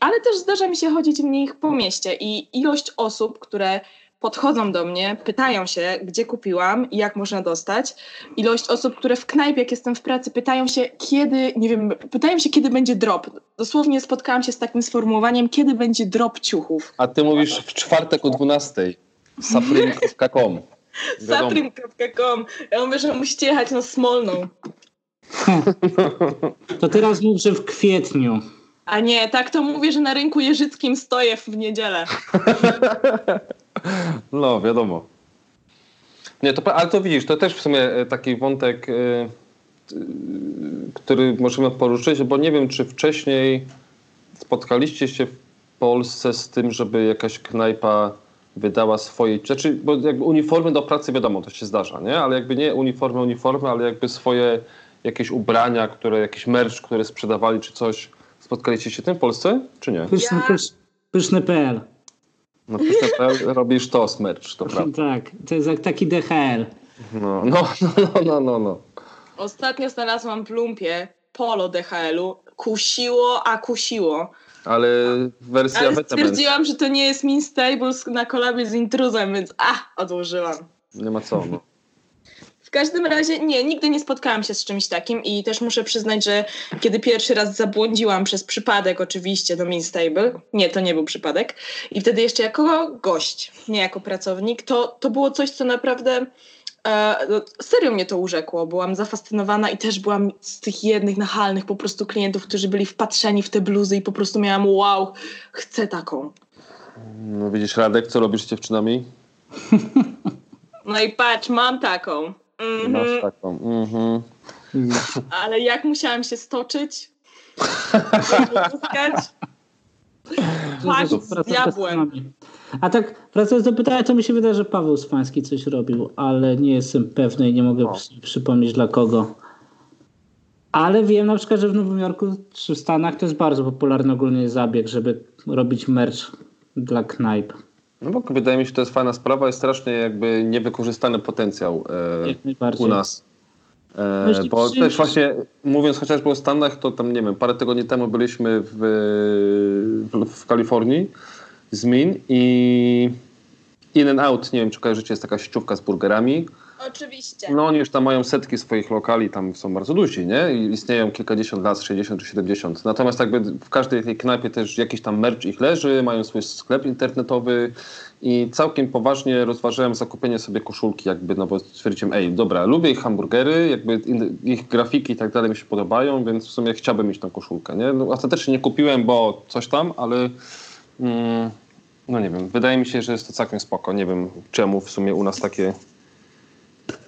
ale 0.01 0.21
też 0.21 0.37
zdarza 0.37 0.69
mi 0.69 0.77
się 0.77 0.91
chodzić 0.91 1.23
w 1.23 1.25
nich 1.25 1.57
po 1.57 1.71
mieście 1.71 2.15
i 2.21 2.59
ilość 2.59 2.93
osób, 2.97 3.39
które 3.39 3.81
podchodzą 4.21 4.73
do 4.73 4.85
mnie, 4.85 5.17
pytają 5.25 5.67
się, 5.67 6.01
gdzie 6.03 6.25
kupiłam 6.25 6.91
i 6.91 6.97
jak 6.97 7.17
można 7.17 7.43
dostać. 7.43 7.95
Ilość 8.37 8.69
osób, 8.69 8.97
które 8.97 9.17
w 9.17 9.27
knajpie, 9.27 9.61
jak 9.61 9.71
jestem 9.71 9.95
w 9.95 10.01
pracy, 10.01 10.31
pytają 10.31 10.69
się, 10.69 10.89
kiedy, 11.09 11.53
nie 11.57 11.69
wiem, 11.69 11.95
pytają 12.11 12.39
się, 12.39 12.51
kiedy 12.51 12.71
będzie 12.71 12.97
drop. 12.97 13.31
Dosłownie 13.57 14.01
spotkałam 14.01 14.43
się 14.43 14.53
z 14.53 14.59
takim 14.59 14.83
sformułowaniem, 14.83 15.49
kiedy 15.49 15.75
będzie 15.75 16.07
drop 16.07 16.41
ciuchów. 16.41 16.95
A 16.99 17.09
ty 17.09 17.25
mówisz 17.25 17.59
w 17.59 17.75
czwartek 17.75 18.25
o 18.25 18.31
12. 18.31 18.95
Saprim.com. 19.41 20.61
Wiadomo. 21.21 21.51
Saprim.com. 21.51 22.47
Ja 22.71 22.87
mówię, 22.87 22.99
że 22.99 23.15
musicie 23.15 23.47
jechać 23.47 23.71
na 23.71 23.83
Smolną. 23.83 24.49
To 26.81 26.89
teraz 26.89 27.23
mów, 27.23 27.41
że 27.41 27.53
w 27.53 27.65
kwietniu. 27.65 28.41
A 28.89 29.01
nie, 29.01 29.29
tak 29.29 29.51
to 29.51 29.63
mówię, 29.63 29.93
że 29.93 30.01
na 30.01 30.15
rynku 30.15 30.41
jeżyckim 30.41 30.97
stoję 30.97 31.37
w 31.37 31.49
niedzielę. 31.49 32.05
No, 34.33 34.61
wiadomo. 34.61 35.07
Nie, 36.43 36.53
to, 36.53 36.75
ale 36.75 36.91
to 36.91 37.01
widzisz, 37.01 37.27
to 37.27 37.37
też 37.37 37.55
w 37.55 37.61
sumie 37.61 37.81
e, 37.81 38.07
taki 38.07 38.37
wątek, 38.37 38.89
e, 38.89 38.93
e, 38.93 39.29
który 40.95 41.37
możemy 41.41 41.71
poruszyć, 41.71 42.23
bo 42.23 42.37
nie 42.37 42.53
wiem, 42.53 42.69
czy 42.69 42.85
wcześniej 42.85 43.67
spotkaliście 44.39 45.09
się 45.09 45.27
w 45.27 45.37
Polsce 45.79 46.33
z 46.33 46.49
tym, 46.49 46.71
żeby 46.71 47.05
jakaś 47.05 47.39
knajpa 47.39 48.13
wydała 48.57 48.99
swoje, 48.99 49.39
znaczy, 49.47 49.79
bo 49.85 49.97
jakby 49.97 50.25
uniformy 50.25 50.73
do 50.73 50.83
pracy 50.83 51.13
wiadomo, 51.13 51.43
to 51.43 51.51
się 51.51 51.67
zdarza, 51.67 52.01
nie? 52.01 52.19
Ale 52.19 52.37
jakby 52.37 52.57
nie 52.57 52.75
uniformy, 52.75 53.21
uniformy, 53.21 53.69
ale 53.69 53.85
jakby 53.85 54.09
swoje 54.09 54.61
jakieś 55.05 55.31
ubrania, 55.31 55.89
które, 55.89 56.19
jakiś 56.19 56.47
merch, 56.47 56.83
które 56.83 57.05
sprzedawali, 57.05 57.61
czy 57.61 57.73
coś. 57.73 58.09
Spotkaliście 58.49 58.91
się 58.91 59.03
tym 59.03 59.15
w 59.15 59.19
Polsce, 59.19 59.61
czy 59.81 59.93
nie? 59.93 60.01
Pyszny, 60.05 60.39
Ja- 60.39 60.47
pysz, 60.47 60.69
pyszny.pl. 61.11 61.81
No, 62.69 62.79
PL 62.79 63.39
robisz 63.45 63.89
to 63.91 64.07
merch, 64.21 64.55
to 64.57 64.65
prawda. 64.67 64.97
Tak, 65.09 65.31
to 65.47 65.55
jest 65.55 65.67
jak 65.67 65.81
taki 65.81 66.07
DHL. 66.07 66.67
No, 67.13 67.43
no, 67.45 67.69
no, 67.97 68.21
no, 68.25 68.41
no, 68.41 68.59
no. 68.59 68.79
Ostatnio 69.37 69.91
znalazłam 69.91 70.45
w 70.45 70.51
lumpie 70.51 71.09
polo 71.33 71.69
DHL-u. 71.69 72.37
Kusiło, 72.57 73.43
a 73.47 73.59
kusiło. 73.59 74.31
Ale 74.65 74.89
wersja 75.41 75.81
Ale 75.81 76.05
stwierdziłam, 76.05 76.65
że 76.65 76.75
to 76.75 76.89
nie 76.89 77.07
jest 77.07 77.25
Mean 77.25 77.43
Stables 77.43 78.07
na 78.07 78.27
kolabie 78.27 78.67
z 78.67 78.75
intruzem, 78.75 79.35
więc 79.35 79.55
a, 79.59 80.03
odłożyłam. 80.03 80.57
nie 80.95 81.11
ma 81.11 81.21
co. 81.21 81.45
No. 81.51 81.61
W 82.69 82.71
każdym 82.71 83.07
razie 83.07 83.39
nie, 83.39 83.65
nigdy 83.65 83.91
nie 83.91 84.01
spotkałam 84.01 84.43
się 84.43 84.55
z 84.55 84.65
czymś 84.65 84.89
takim 84.89 85.25
i 85.25 85.45
też 85.45 85.61
muszę 85.61 85.85
przyznać, 85.85 86.25
że 86.25 86.45
kiedy 86.81 87.01
pierwszy 87.01 87.35
raz 87.35 87.57
zabłądziłam 87.57 88.25
przez 88.25 88.45
przypadek 88.45 89.01
oczywiście 89.01 89.57
do 89.57 89.65
Mean 89.65 89.83
Stable, 89.83 90.41
nie, 90.53 90.69
to 90.69 90.81
nie 90.81 90.95
był 90.95 91.05
przypadek, 91.05 91.55
i 91.91 92.01
wtedy 92.01 92.23
jeszcze 92.23 92.43
jako 92.43 92.91
gość, 93.03 93.53
nie 93.69 93.81
jako 93.81 94.01
pracownik, 94.01 94.63
to, 94.63 94.97
to 95.01 95.11
było 95.11 95.31
coś, 95.31 95.51
co 95.51 95.65
naprawdę 95.65 96.27
e, 96.89 97.17
no, 97.29 97.41
serio 97.63 97.91
mnie 97.91 98.07
to 98.07 98.19
urzekło. 98.19 98.67
Byłam 98.67 98.95
zafascynowana 98.95 99.71
i 99.71 99.79
też 99.79 100.01
byłam 100.01 100.33
z 100.41 100.61
tych 100.61 100.85
jednych 100.85 101.17
nachalnych 101.17 101.67
po 101.67 101.77
prostu 101.77 102.07
klientów, 102.07 102.43
którzy 102.43 102.69
byli 102.69 102.87
wpatrzeni 102.87 103.43
w 103.43 103.51
te 103.51 103.61
bluzy 103.61 103.97
i 103.97 104.03
po 104.03 104.13
prostu 104.13 104.41
miałam 104.41 104.69
wow, 104.69 105.13
chcę 105.53 105.87
taką. 105.87 106.33
no 107.19 107.51
widzisz, 107.51 107.77
Radek, 107.77 108.07
co 108.07 108.21
robisz 108.21 108.43
z 108.43 108.47
dziewczynami? 108.47 109.05
No 110.85 111.01
i 111.01 111.13
patrz, 111.13 111.49
mam 111.49 111.81
taką. 111.81 112.35
Mhm. 112.59 112.93
Masz 112.93 113.23
taką. 113.23 113.59
Mhm. 113.59 114.23
Ale 115.31 115.61
jak 115.61 115.85
musiałam 115.85 116.25
się 116.25 116.37
stoczyć? 116.37 117.11
uzyskać? 118.67 119.25
Z 121.21 121.47
diabłem. 121.47 122.11
A 122.81 122.91
tak 122.91 123.15
wracając 123.35 123.65
do 123.65 123.73
pytania, 123.73 124.03
to 124.03 124.15
mi 124.15 124.23
się 124.23 124.33
wydaje, 124.33 124.55
że 124.55 124.65
Paweł 124.65 124.97
Spański 124.97 125.43
coś 125.43 125.67
robił, 125.67 126.11
ale 126.17 126.57
nie 126.57 126.75
jestem 126.75 127.11
pewny 127.11 127.51
i 127.51 127.55
nie 127.55 127.63
mogę 127.63 127.93
przy, 127.93 128.21
przypomnieć 128.21 128.73
dla 128.73 128.89
kogo. 128.89 129.35
Ale 130.73 131.05
wiem 131.05 131.27
na 131.27 131.37
przykład, 131.37 131.61
że 131.61 131.69
w 131.69 131.75
Nowym 131.75 131.99
Jorku 131.99 132.37
czy 132.53 132.75
w 132.75 132.79
Stanach 132.79 133.17
to 133.17 133.27
jest 133.27 133.37
bardzo 133.37 133.65
popularny 133.65 134.13
ogólnie 134.13 134.49
zabieg, 134.49 134.89
żeby 134.89 135.25
robić 135.47 135.89
merch 135.89 136.37
dla 136.77 137.05
knajp. 137.05 137.53
No 138.03 138.11
bo 138.11 138.21
wydaje 138.31 138.59
mi 138.59 138.65
się, 138.65 138.69
że 138.69 138.75
to 138.75 138.83
jest 138.83 138.93
fajna 138.93 139.13
sprawa 139.13 139.49
i 139.49 139.53
strasznie 139.53 139.93
jakby 139.93 140.45
niewykorzystany 140.45 141.19
potencjał 141.19 141.85
e, 142.61 142.75
u 142.79 142.89
nas. 142.89 143.25
E, 143.99 144.33
no 144.33 144.49
bo 144.51 144.71
też 144.71 144.97
właśnie 144.97 145.35
mówiąc 145.65 145.99
chociażby 145.99 146.29
o 146.29 146.35
Stanach, 146.35 146.77
to 146.77 146.91
tam 146.91 147.13
nie 147.13 147.23
wiem, 147.23 147.35
parę 147.35 147.55
tygodni 147.55 147.85
temu 147.85 148.09
byliśmy 148.09 148.61
w, 148.61 148.71
w, 150.13 150.25
w 150.25 150.47
Kalifornii 150.47 151.11
z 151.71 151.85
Min 151.85 152.21
i 152.29 153.11
In 153.95 154.09
and 154.09 154.21
Out, 154.21 154.53
nie 154.53 154.61
wiem 154.61 154.71
czy 154.71 154.81
kojarzycie, 154.81 155.13
jest 155.13 155.23
taka 155.23 155.39
sieciówka 155.39 155.77
z 155.77 155.81
burgerami. 155.81 156.47
Oczywiście. 156.87 157.47
No 157.51 157.67
oni 157.67 157.79
już 157.79 157.91
tam 157.91 158.05
mają 158.05 158.25
setki 158.25 158.59
swoich 158.59 158.91
lokali, 158.91 159.31
tam 159.31 159.55
są 159.55 159.75
bardzo 159.75 159.95
duzi, 159.95 160.27
nie? 160.27 160.55
I 160.55 160.73
istnieją 160.73 161.11
kilkadziesiąt 161.11 161.63
lat, 161.63 161.83
60 161.83 162.21
czy 162.21 162.27
70. 162.27 162.85
Natomiast 162.85 163.21
jakby 163.21 163.41
w 163.41 163.69
każdej 163.69 164.03
tej 164.03 164.17
knajpie 164.17 164.51
też 164.51 164.79
jakiś 164.79 165.03
tam 165.03 165.19
merch 165.19 165.45
ich 165.45 165.61
leży, 165.61 166.03
mają 166.03 166.25
swój 166.25 166.43
sklep 166.43 166.87
internetowy 166.87 167.73
i 168.23 168.49
całkiem 168.53 168.89
poważnie 168.89 169.45
rozważyłem 169.45 169.95
zakupienie 169.95 170.39
sobie 170.39 170.61
koszulki 170.61 171.09
jakby, 171.09 171.35
no 171.35 171.47
bo 171.47 171.59
stwierdziłem, 171.59 172.13
ej, 172.13 172.33
dobra, 172.33 172.65
lubię 172.65 172.91
ich 172.91 173.01
hamburgery, 173.01 173.69
jakby 173.69 174.01
ich 174.45 174.69
grafiki 174.69 175.13
i 175.13 175.17
tak 175.17 175.33
dalej 175.33 175.51
mi 175.51 175.57
się 175.57 175.65
podobają, 175.65 176.25
więc 176.25 176.47
w 176.47 176.51
sumie 176.51 176.75
chciałbym 176.75 177.09
mieć 177.09 177.19
tą 177.19 177.31
koszulkę, 177.31 177.77
nie? 177.77 177.93
No, 177.93 178.09
ostatecznie 178.09 178.53
nie 178.53 178.59
kupiłem, 178.59 179.05
bo 179.05 179.43
coś 179.49 179.69
tam, 179.69 179.93
ale... 179.97 180.17
Mm, 181.01 181.51
no 182.09 182.21
nie 182.21 182.31
wiem, 182.31 182.49
wydaje 182.49 182.79
mi 182.79 182.87
się, 182.87 183.03
że 183.03 183.13
jest 183.13 183.27
to 183.27 183.33
całkiem 183.33 183.61
spoko. 183.61 183.93
Nie 183.93 184.07
wiem 184.07 184.31
czemu 184.53 184.81
w 184.81 184.91
sumie 184.91 185.15
u 185.15 185.25
nas 185.25 185.41
takie 185.41 185.73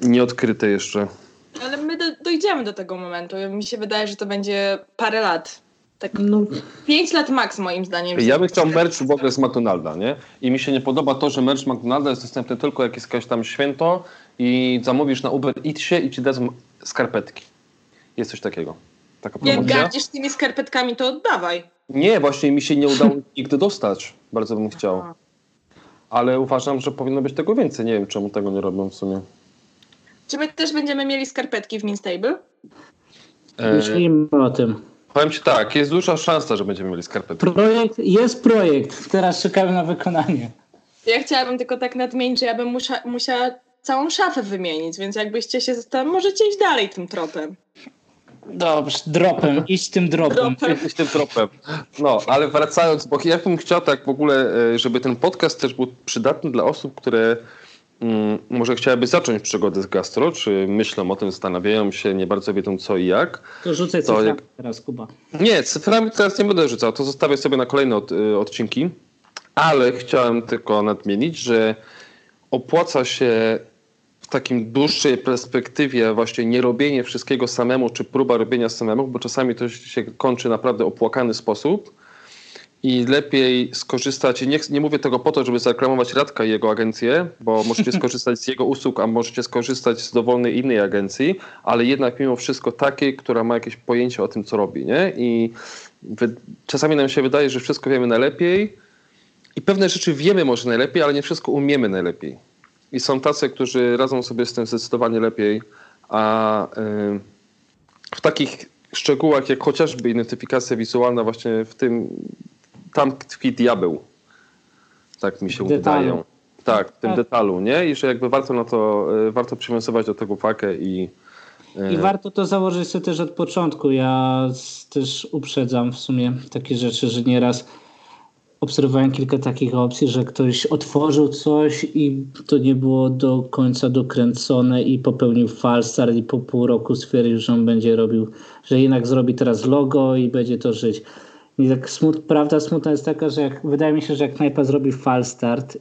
nieodkryte 0.00 0.68
jeszcze. 0.68 1.06
Ale 1.62 1.76
my 1.76 1.96
do, 1.96 2.04
dojdziemy 2.24 2.64
do 2.64 2.72
tego 2.72 2.96
momentu. 2.96 3.36
Mi 3.50 3.62
się 3.62 3.78
wydaje, 3.78 4.06
że 4.06 4.16
to 4.16 4.26
będzie 4.26 4.78
parę 4.96 5.20
lat. 5.20 5.62
Tak 5.98 6.12
no. 6.18 6.40
5 6.86 7.12
lat 7.12 7.28
maks 7.28 7.58
moim 7.58 7.84
zdaniem. 7.84 8.20
Ja 8.20 8.38
bym 8.38 8.48
chciał 8.48 8.66
merch 8.66 9.02
w 9.02 9.10
ogóle 9.10 9.32
z 9.32 9.38
McDonalda, 9.38 9.96
nie? 9.96 10.16
I 10.42 10.50
mi 10.50 10.58
się 10.58 10.72
nie 10.72 10.80
podoba 10.80 11.14
to, 11.14 11.30
że 11.30 11.42
merch 11.42 11.66
McDonalda 11.66 12.10
jest 12.10 12.22
dostępny 12.22 12.56
tylko 12.56 12.82
jak 12.82 12.94
jest 12.94 13.12
jakieś 13.12 13.28
tam 13.28 13.44
święto 13.44 14.04
i 14.38 14.80
zamówisz 14.82 15.22
na 15.22 15.30
Uber 15.30 15.54
Eatsie 15.66 15.94
i 15.94 16.10
ci 16.10 16.22
dadzą 16.22 16.48
skarpetki. 16.84 17.44
Jest 18.16 18.30
coś 18.30 18.40
takiego. 18.40 18.74
Taka 19.20 19.38
jak 19.42 19.66
gardzisz 19.66 20.06
tymi 20.06 20.30
skarpetkami, 20.30 20.96
to 20.96 21.08
oddawaj. 21.08 21.62
Nie, 21.88 22.20
właśnie 22.20 22.52
mi 22.52 22.62
się 22.62 22.76
nie 22.76 22.88
udało 22.88 23.10
nigdy 23.36 23.58
dostać. 23.58 24.14
Bardzo 24.32 24.56
bym 24.56 24.70
chciał. 24.70 25.02
Ale 26.10 26.40
uważam, 26.40 26.80
że 26.80 26.92
powinno 26.92 27.22
być 27.22 27.34
tego 27.34 27.54
więcej. 27.54 27.86
Nie 27.86 27.92
wiem, 27.92 28.06
czemu 28.06 28.30
tego 28.30 28.50
nie 28.50 28.60
robią 28.60 28.88
w 28.88 28.94
sumie. 28.94 29.20
Czy 30.30 30.38
my 30.38 30.48
też 30.48 30.72
będziemy 30.72 31.06
mieli 31.06 31.26
skarpetki 31.26 31.80
w 31.80 31.84
Minstable? 31.84 32.38
Myślimy 33.58 34.28
o 34.30 34.50
tym. 34.50 34.82
Powiem 35.14 35.30
Ci 35.30 35.40
tak, 35.40 35.74
jest 35.74 35.90
duża 35.90 36.16
szansa, 36.16 36.56
że 36.56 36.64
będziemy 36.64 36.90
mieli 36.90 37.02
skarpetki. 37.02 37.52
Projekt, 37.52 37.98
jest 37.98 38.42
projekt, 38.42 39.10
teraz 39.10 39.42
czekamy 39.42 39.72
na 39.72 39.84
wykonanie. 39.84 40.50
Ja 41.06 41.22
chciałabym 41.22 41.58
tylko 41.58 41.76
tak 41.76 41.96
nadmienić, 41.96 42.40
że 42.40 42.46
ja 42.46 42.54
bym 42.54 42.68
musza, 42.68 43.00
musiała 43.04 43.50
całą 43.82 44.10
szafę 44.10 44.42
wymienić, 44.42 44.98
więc 44.98 45.16
jakbyście 45.16 45.60
się 45.60 45.74
zastanawiali, 45.74 46.12
możecie 46.12 46.48
iść 46.48 46.58
dalej 46.58 46.88
tym 46.88 47.08
tropem. 47.08 47.56
Dobrze, 48.46 48.98
dropem, 49.06 49.64
iść 49.68 49.90
tym 49.90 50.08
dropem. 50.08 50.56
Iść 50.86 50.96
tym 50.96 51.06
dropem. 51.06 51.48
No, 51.98 52.18
ale 52.26 52.48
wracając, 52.48 53.06
bo 53.06 53.18
ja 53.24 53.38
bym 53.38 53.56
chciał 53.56 53.80
tak 53.80 54.04
w 54.04 54.08
ogóle, 54.08 54.54
e, 54.74 54.78
żeby 54.78 55.00
ten 55.00 55.16
podcast 55.16 55.60
też 55.60 55.74
był 55.74 55.86
przydatny 56.04 56.50
dla 56.50 56.64
osób, 56.64 56.94
które 56.94 57.36
może 58.50 58.74
chciałyby 58.74 59.06
zacząć 59.06 59.42
przygodę 59.42 59.82
z 59.82 59.86
gastro, 59.86 60.32
czy 60.32 60.66
myślą 60.68 61.10
o 61.10 61.16
tym, 61.16 61.30
zastanawiają 61.30 61.92
się, 61.92 62.14
nie 62.14 62.26
bardzo 62.26 62.54
wiedzą 62.54 62.78
co 62.78 62.96
i 62.96 63.06
jak. 63.06 63.42
To 63.64 63.74
rzucę 63.74 64.02
cyframi 64.02 64.28
jak... 64.28 64.42
teraz, 64.56 64.80
Kuba. 64.80 65.06
Nie, 65.40 65.62
cyframi 65.62 66.10
teraz 66.10 66.38
nie 66.38 66.44
będę 66.44 66.68
rzucał, 66.68 66.92
to 66.92 67.04
zostawię 67.04 67.36
sobie 67.36 67.56
na 67.56 67.66
kolejne 67.66 67.96
od, 67.96 68.12
y, 68.12 68.38
odcinki, 68.38 68.90
ale 69.54 69.92
chciałem 69.92 70.42
tylko 70.42 70.82
nadmienić, 70.82 71.38
że 71.38 71.74
opłaca 72.50 73.04
się 73.04 73.58
takim 74.30 74.72
dłuższej 74.72 75.18
perspektywie 75.18 76.14
właśnie 76.14 76.46
nie 76.46 76.60
robienie 76.60 77.04
wszystkiego 77.04 77.48
samemu, 77.48 77.90
czy 77.90 78.04
próba 78.04 78.36
robienia 78.36 78.68
samemu, 78.68 79.08
bo 79.08 79.18
czasami 79.18 79.54
to 79.54 79.68
się 79.68 80.04
kończy 80.04 80.48
naprawdę 80.48 80.84
opłakany 80.84 81.34
sposób 81.34 81.99
i 82.82 83.04
lepiej 83.04 83.70
skorzystać, 83.74 84.42
nie, 84.42 84.60
nie 84.70 84.80
mówię 84.80 84.98
tego 84.98 85.18
po 85.18 85.32
to, 85.32 85.44
żeby 85.44 85.58
zareklamować 85.58 86.14
Radka 86.14 86.44
i 86.44 86.50
jego 86.50 86.70
agencję, 86.70 87.26
bo 87.40 87.62
możecie 87.68 87.92
skorzystać 87.92 88.38
z 88.40 88.48
jego 88.48 88.64
usług, 88.64 89.00
a 89.00 89.06
możecie 89.06 89.42
skorzystać 89.42 90.00
z 90.00 90.12
dowolnej 90.12 90.58
innej 90.58 90.80
agencji, 90.80 91.34
ale 91.64 91.84
jednak 91.84 92.20
mimo 92.20 92.36
wszystko 92.36 92.72
takiej, 92.72 93.16
która 93.16 93.44
ma 93.44 93.54
jakieś 93.54 93.76
pojęcie 93.76 94.22
o 94.22 94.28
tym, 94.28 94.44
co 94.44 94.56
robi, 94.56 94.86
nie? 94.86 95.12
I 95.16 95.52
wy, 96.02 96.34
czasami 96.66 96.96
nam 96.96 97.08
się 97.08 97.22
wydaje, 97.22 97.50
że 97.50 97.60
wszystko 97.60 97.90
wiemy 97.90 98.06
najlepiej 98.06 98.76
i 99.56 99.60
pewne 99.60 99.88
rzeczy 99.88 100.14
wiemy 100.14 100.44
może 100.44 100.68
najlepiej, 100.68 101.02
ale 101.02 101.14
nie 101.14 101.22
wszystko 101.22 101.52
umiemy 101.52 101.88
najlepiej. 101.88 102.36
I 102.92 103.00
są 103.00 103.20
tacy, 103.20 103.50
którzy 103.50 103.96
radzą 103.96 104.22
sobie 104.22 104.46
z 104.46 104.52
tym 104.52 104.66
zdecydowanie 104.66 105.20
lepiej, 105.20 105.62
a 106.08 106.66
w 108.14 108.20
takich 108.20 108.66
szczegółach 108.94 109.48
jak 109.48 109.62
chociażby 109.62 110.10
identyfikacja 110.10 110.76
wizualna 110.76 111.24
właśnie 111.24 111.64
w 111.64 111.74
tym, 111.74 112.08
tam 112.94 113.12
tkwi 113.12 113.52
diabeł. 113.52 114.00
Tak 115.20 115.42
mi 115.42 115.52
się 115.52 115.66
wydaje. 115.66 116.22
Tak, 116.64 116.92
w 116.92 116.98
tym 116.98 117.10
tak. 117.10 117.16
detalu, 117.16 117.60
nie? 117.60 117.86
I 117.86 117.94
że 117.94 118.06
jakby 118.06 118.28
warto 118.28 118.54
na 118.54 118.64
to, 118.64 119.08
e, 119.28 119.30
warto 119.30 119.56
przywiązywać 119.56 120.06
do 120.06 120.14
tego 120.14 120.34
uwagę 120.34 120.74
i 120.74 121.08
i 121.92 121.96
warto 121.96 122.30
to 122.30 122.46
założyć 122.46 122.88
sobie 122.88 123.04
też 123.04 123.20
od 123.20 123.30
początku. 123.30 123.90
Ja 123.90 124.48
też 124.90 125.28
uprzedzam 125.32 125.92
w 125.92 125.98
sumie 125.98 126.32
takie 126.50 126.76
rzeczy, 126.76 127.08
że 127.08 127.22
nieraz 127.22 127.68
obserwowałem 128.60 129.12
kilka 129.12 129.38
takich 129.38 129.74
opcji, 129.74 130.08
że 130.08 130.24
ktoś 130.24 130.66
otworzył 130.66 131.28
coś 131.28 131.86
i 131.94 132.24
to 132.46 132.58
nie 132.58 132.74
było 132.74 133.10
do 133.10 133.42
końca 133.42 133.88
dokręcone 133.88 134.82
i 134.82 134.98
popełnił 134.98 135.48
falstart 135.48 136.14
i 136.14 136.22
po 136.22 136.38
pół 136.38 136.66
roku 136.66 136.94
stwierdził, 136.94 137.38
że 137.38 137.52
on 137.52 137.66
będzie 137.66 137.96
robił, 137.96 138.30
że 138.64 138.80
jednak 138.80 139.06
zrobi 139.06 139.34
teraz 139.34 139.66
logo 139.66 140.16
i 140.16 140.28
będzie 140.28 140.58
to 140.58 140.72
żyć. 140.72 141.02
I 141.60 141.68
tak 141.68 141.90
smut, 141.90 142.24
prawda 142.24 142.60
smutna 142.60 142.90
jest 142.90 143.04
taka, 143.04 143.28
że 143.28 143.42
jak, 143.42 143.66
wydaje 143.66 143.92
mi 143.92 144.02
się, 144.02 144.16
że 144.16 144.24
jak 144.24 144.34
knajpa 144.34 144.64
zrobi 144.64 144.92
falstart 144.92 145.78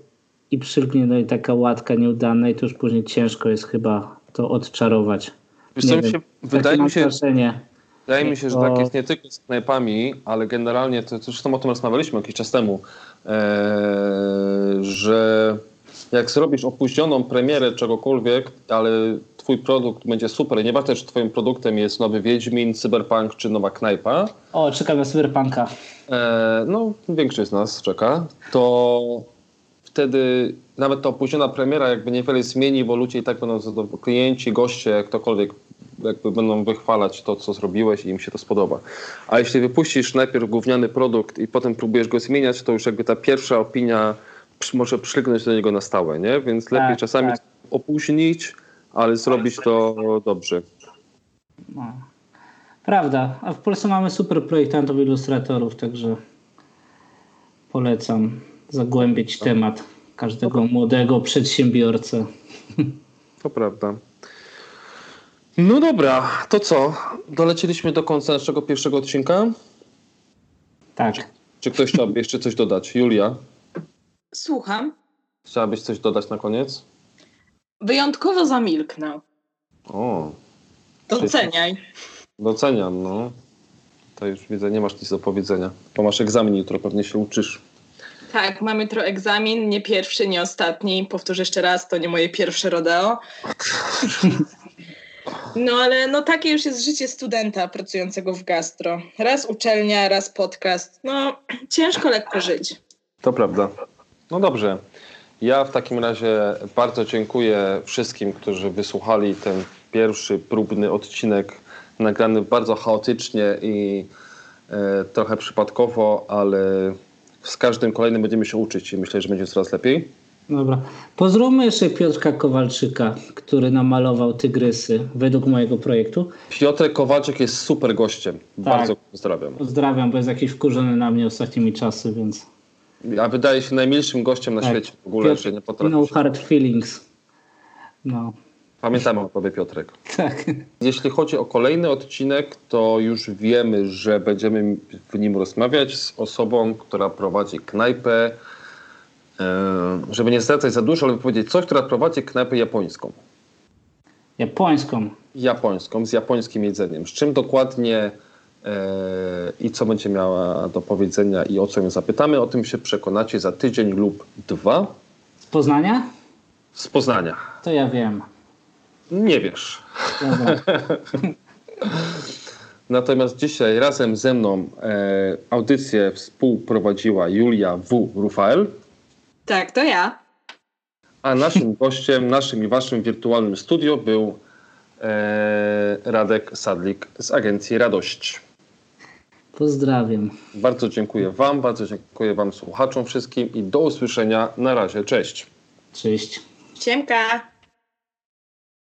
i 0.51 0.57
przylgnie 0.57 1.07
do 1.07 1.15
niej 1.15 1.25
taka 1.25 1.53
łatka 1.53 1.95
nieudana 1.95 2.49
i 2.49 2.55
to 2.55 2.65
już 2.65 2.73
później 2.73 3.03
ciężko 3.03 3.49
jest 3.49 3.67
chyba 3.67 4.19
to 4.33 4.49
odczarować. 4.49 5.31
Wiesz, 5.75 5.85
co 5.85 5.97
mi 5.97 6.11
się, 6.11 6.21
wydaje 6.43 6.77
mi 6.77 6.91
się, 6.91 7.01
wrażenie. 7.01 7.59
Wydaje 8.07 8.25
mi 8.25 8.37
się, 8.37 8.49
że 8.49 8.55
tak 8.55 8.79
jest 8.79 8.93
nie 8.93 9.03
tylko 9.03 9.31
z 9.31 9.39
knajpami, 9.39 10.13
ale 10.25 10.47
generalnie, 10.47 11.03
to, 11.03 11.19
to 11.19 11.25
zresztą 11.25 11.53
o 11.53 11.59
tym 11.59 11.69
rozmawialiśmy 11.69 12.19
jakiś 12.19 12.35
czas 12.35 12.51
temu, 12.51 12.79
e, 13.25 13.29
że 14.81 15.57
jak 16.11 16.31
zrobisz 16.31 16.65
opóźnioną 16.65 17.23
premierę 17.23 17.71
czegokolwiek, 17.71 18.51
ale 18.69 18.89
twój 19.39 19.57
produkt 19.57 20.07
będzie 20.07 20.29
super 20.29 20.63
nieważne, 20.63 20.95
czy 20.95 21.05
twoim 21.05 21.29
produktem 21.29 21.77
jest 21.77 21.99
nowy 21.99 22.21
Wiedźmin, 22.21 22.73
Cyberpunk 22.73 23.35
czy 23.35 23.49
nowa 23.49 23.69
knajpa. 23.69 24.29
O, 24.53 24.71
czekam 24.71 24.97
na 24.97 25.05
Cyberpunka. 25.05 25.67
E, 26.09 26.63
no, 26.67 26.93
większość 27.09 27.49
z 27.49 27.53
nas 27.53 27.81
czeka. 27.81 28.25
To 28.51 29.23
wtedy 29.83 30.53
nawet 30.77 31.01
ta 31.01 31.09
opóźniona 31.09 31.49
premiera 31.49 31.89
jakby 31.89 32.11
niewiele 32.11 32.43
zmieni, 32.43 32.85
bo 32.85 32.95
ludzie 32.95 33.19
i 33.19 33.23
tak 33.23 33.39
będą 33.39 33.87
klienci, 34.01 34.51
goście, 34.51 35.03
ktokolwiek 35.03 35.53
jakby 36.03 36.31
będą 36.31 36.63
wychwalać 36.63 37.21
to, 37.21 37.35
co 37.35 37.53
zrobiłeś 37.53 38.05
i 38.05 38.09
im 38.09 38.19
się 38.19 38.31
to 38.31 38.37
spodoba. 38.37 38.79
A 39.27 39.39
jeśli 39.39 39.61
wypuścisz 39.61 40.13
najpierw 40.13 40.49
gówniany 40.49 40.89
produkt 40.89 41.39
i 41.39 41.47
potem 41.47 41.75
próbujesz 41.75 42.07
go 42.07 42.19
zmieniać, 42.19 42.61
to 42.61 42.71
już 42.71 42.85
jakby 42.85 43.03
ta 43.03 43.15
pierwsza 43.15 43.59
opinia 43.59 44.15
może 44.73 44.99
przygnąć 44.99 45.45
do 45.45 45.53
niego 45.53 45.71
na 45.71 45.81
stałe, 45.81 46.19
nie? 46.19 46.41
Więc 46.41 46.71
lepiej 46.71 46.89
tak, 46.89 46.99
czasami 46.99 47.27
tak. 47.27 47.41
opóźnić, 47.71 48.53
ale 48.93 49.17
zrobić 49.17 49.55
to 49.55 49.95
dobrze. 50.25 50.61
No. 51.75 51.93
Prawda. 52.85 53.39
A 53.41 53.53
w 53.53 53.59
Polsce 53.59 53.87
mamy 53.87 54.09
super 54.09 54.47
projektantów, 54.47 54.97
ilustratorów, 54.97 55.75
także 55.75 56.15
polecam 57.71 58.39
zagłębić 58.69 59.39
temat 59.39 59.83
każdego 60.15 60.63
młodego 60.63 61.21
przedsiębiorcę. 61.21 62.25
To 63.43 63.49
prawda. 63.49 63.95
No 65.57 65.79
dobra, 65.79 66.29
to 66.49 66.59
co? 66.59 66.93
Dolecieliśmy 67.29 67.91
do 67.91 68.03
końca 68.03 68.33
naszego 68.33 68.61
pierwszego 68.61 68.97
odcinka? 68.97 69.45
Tak. 70.95 71.15
Czy, 71.15 71.21
czy 71.59 71.71
ktoś 71.71 71.91
chciałby 71.91 72.19
jeszcze 72.19 72.39
coś 72.39 72.55
dodać? 72.55 72.95
Julia? 72.95 73.35
Słucham. 74.35 74.93
Chciałabyś 75.45 75.81
coś 75.81 75.99
dodać 75.99 76.29
na 76.29 76.37
koniec? 76.37 76.85
Wyjątkowo 77.81 78.45
zamilknę. 78.45 79.19
O. 79.87 80.31
Doceniaj. 81.07 81.77
Doceniam, 82.39 83.03
no. 83.03 83.31
To 84.15 84.27
już 84.27 84.39
widzę, 84.49 84.71
nie 84.71 84.81
masz 84.81 84.93
nic 84.93 85.09
do 85.09 85.19
powiedzenia. 85.19 85.69
Bo 85.95 86.03
masz 86.03 86.21
egzamin 86.21 86.55
jutro, 86.55 86.79
pewnie 86.79 87.03
się 87.03 87.17
uczysz. 87.17 87.61
Tak, 88.33 88.61
mamy 88.61 88.83
jutro 88.83 89.03
egzamin, 89.05 89.69
nie 89.69 89.81
pierwszy, 89.81 90.27
nie 90.27 90.41
ostatni. 90.41 91.05
Powtórzę 91.05 91.41
jeszcze 91.41 91.61
raz, 91.61 91.87
to 91.87 91.97
nie 91.97 92.09
moje 92.09 92.29
pierwsze 92.29 92.69
rodeo. 92.69 93.17
No 95.55 95.73
ale 95.73 96.07
no 96.07 96.21
takie 96.21 96.51
już 96.51 96.65
jest 96.65 96.85
życie 96.85 97.07
studenta 97.07 97.67
pracującego 97.67 98.33
w 98.33 98.43
gastro. 98.43 99.01
Raz 99.17 99.45
uczelnia, 99.45 100.09
raz 100.09 100.29
podcast. 100.29 100.99
No 101.03 101.39
ciężko 101.69 102.09
lekko 102.09 102.41
żyć. 102.41 102.75
To 103.21 103.33
prawda. 103.33 103.69
No 104.31 104.39
dobrze. 104.39 104.77
Ja 105.41 105.63
w 105.63 105.71
takim 105.71 105.99
razie 105.99 106.39
bardzo 106.75 107.05
dziękuję 107.05 107.81
wszystkim, 107.85 108.33
którzy 108.33 108.69
wysłuchali 108.69 109.35
ten 109.35 109.63
pierwszy 109.91 110.39
próbny 110.39 110.91
odcinek 110.91 111.53
nagrany 111.99 112.41
bardzo 112.41 112.75
chaotycznie 112.75 113.57
i 113.61 114.05
e, 114.69 115.05
trochę 115.13 115.37
przypadkowo, 115.37 116.25
ale 116.27 116.59
z 117.43 117.57
każdym 117.57 117.91
kolejnym 117.91 118.21
będziemy 118.21 118.45
się 118.45 118.57
uczyć 118.57 118.93
i 118.93 118.97
myślę, 118.97 119.21
że 119.21 119.29
będzie 119.29 119.47
coraz 119.47 119.71
lepiej. 119.71 120.07
Dobra. 120.49 120.81
Pozdrówmy 121.15 121.65
jeszcze 121.65 121.89
Piotrka 121.89 122.31
Kowalczyka, 122.31 123.15
który 123.35 123.71
namalował 123.71 124.33
tygrysy 124.33 125.07
według 125.15 125.45
mojego 125.45 125.77
projektu. 125.77 126.29
Piotr 126.49 126.93
Kowalczyk 126.93 127.39
jest 127.39 127.57
super 127.57 127.95
gościem. 127.95 128.39
Tak. 128.39 128.65
Bardzo 128.65 128.95
pozdrawiam. 129.11 129.53
Pozdrawiam, 129.53 130.11
bo 130.11 130.17
jest 130.17 130.29
jakiś 130.29 130.51
wkurzony 130.51 130.95
na 130.95 131.11
mnie 131.11 131.25
ostatnimi 131.25 131.73
czasy, 131.73 132.13
więc... 132.13 132.45
A 133.21 133.27
wydaje 133.27 133.61
się 133.61 133.75
najmilszym 133.75 134.23
gościem 134.23 134.55
na 134.55 134.61
tak. 134.61 134.69
świecie 134.69 134.91
w 135.03 135.07
ogóle, 135.07 135.29
Piotr, 135.29 135.41
że 135.41 135.51
nie 135.51 135.61
potrafi. 135.61 135.91
No 135.91 136.05
hard 136.05 136.37
feelings. 136.37 137.05
No. 138.05 138.33
Pamiętamy 138.81 139.19
o 139.19 139.29
tobie, 139.29 139.51
Piotrek. 139.51 139.91
Tak. 140.17 140.45
Jeśli 140.81 141.09
chodzi 141.09 141.37
o 141.37 141.45
kolejny 141.45 141.89
odcinek, 141.89 142.55
to 142.69 142.99
już 142.99 143.29
wiemy, 143.29 143.89
że 143.89 144.19
będziemy 144.19 144.75
w 145.09 145.19
nim 145.19 145.37
rozmawiać 145.37 145.97
z 145.97 146.13
osobą, 146.17 146.73
która 146.73 147.09
prowadzi 147.09 147.59
knajpę, 147.59 148.31
e, 149.39 150.01
żeby 150.11 150.31
nie 150.31 150.41
zwracać 150.41 150.73
za 150.73 150.81
dużo, 150.81 151.05
ale 151.05 151.17
powiedzieć 151.17 151.51
coś, 151.51 151.65
która 151.65 151.81
prowadzi 151.81 152.23
knajpę 152.23 152.57
japońską. 152.57 153.11
Japońską? 154.37 155.09
Japońską, 155.35 156.05
z 156.05 156.13
japońskim 156.13 156.63
jedzeniem. 156.63 157.07
Z 157.07 157.09
czym 157.09 157.33
dokładnie 157.33 158.11
i 159.59 159.71
co 159.71 159.85
będzie 159.85 160.09
miała 160.09 160.67
do 160.67 160.81
powiedzenia 160.81 161.43
i 161.43 161.59
o 161.59 161.67
co 161.67 161.81
ją 161.81 161.89
zapytamy, 161.89 162.41
o 162.41 162.47
tym 162.47 162.65
się 162.65 162.77
przekonacie 162.77 163.39
za 163.39 163.51
tydzień 163.51 163.91
lub 163.91 164.25
dwa. 164.47 164.87
Z 165.39 165.45
Poznania? 165.45 166.03
Z 166.73 166.87
Poznania. 166.87 167.35
To 167.63 167.71
ja 167.71 167.89
wiem. 167.89 168.21
Nie 169.11 169.39
wiesz. 169.39 169.77
Natomiast 172.89 173.37
dzisiaj 173.37 173.79
razem 173.79 174.15
ze 174.15 174.33
mną 174.33 174.69
e, 174.81 175.37
audycję 175.49 176.11
współprowadziła 176.11 177.29
Julia 177.29 177.77
W. 177.77 178.11
Rufael. 178.15 178.67
Tak, 179.45 179.71
to 179.71 179.83
ja. 179.83 180.19
A 181.21 181.35
naszym 181.35 181.73
gościem, 181.81 182.27
naszym 182.27 182.63
i 182.63 182.67
waszym 182.67 183.01
wirtualnym 183.01 183.57
studio 183.57 183.97
był 183.97 184.39
e, 185.01 185.97
Radek 186.05 186.51
Sadlik 186.53 187.07
z 187.19 187.31
agencji 187.31 187.77
Radość. 187.77 188.41
Pozdrawiam. 189.59 190.29
Bardzo 190.55 190.89
dziękuję 190.89 191.31
wam, 191.31 191.61
bardzo 191.61 191.85
dziękuję 191.85 192.33
wam 192.33 192.53
słuchaczom 192.53 193.05
wszystkim 193.05 193.53
i 193.53 193.63
do 193.63 193.79
usłyszenia. 193.79 194.49
Na 194.57 194.73
razie, 194.73 195.03
cześć. 195.03 195.47
Cześć. 195.93 196.41
Siemka. 196.79 197.41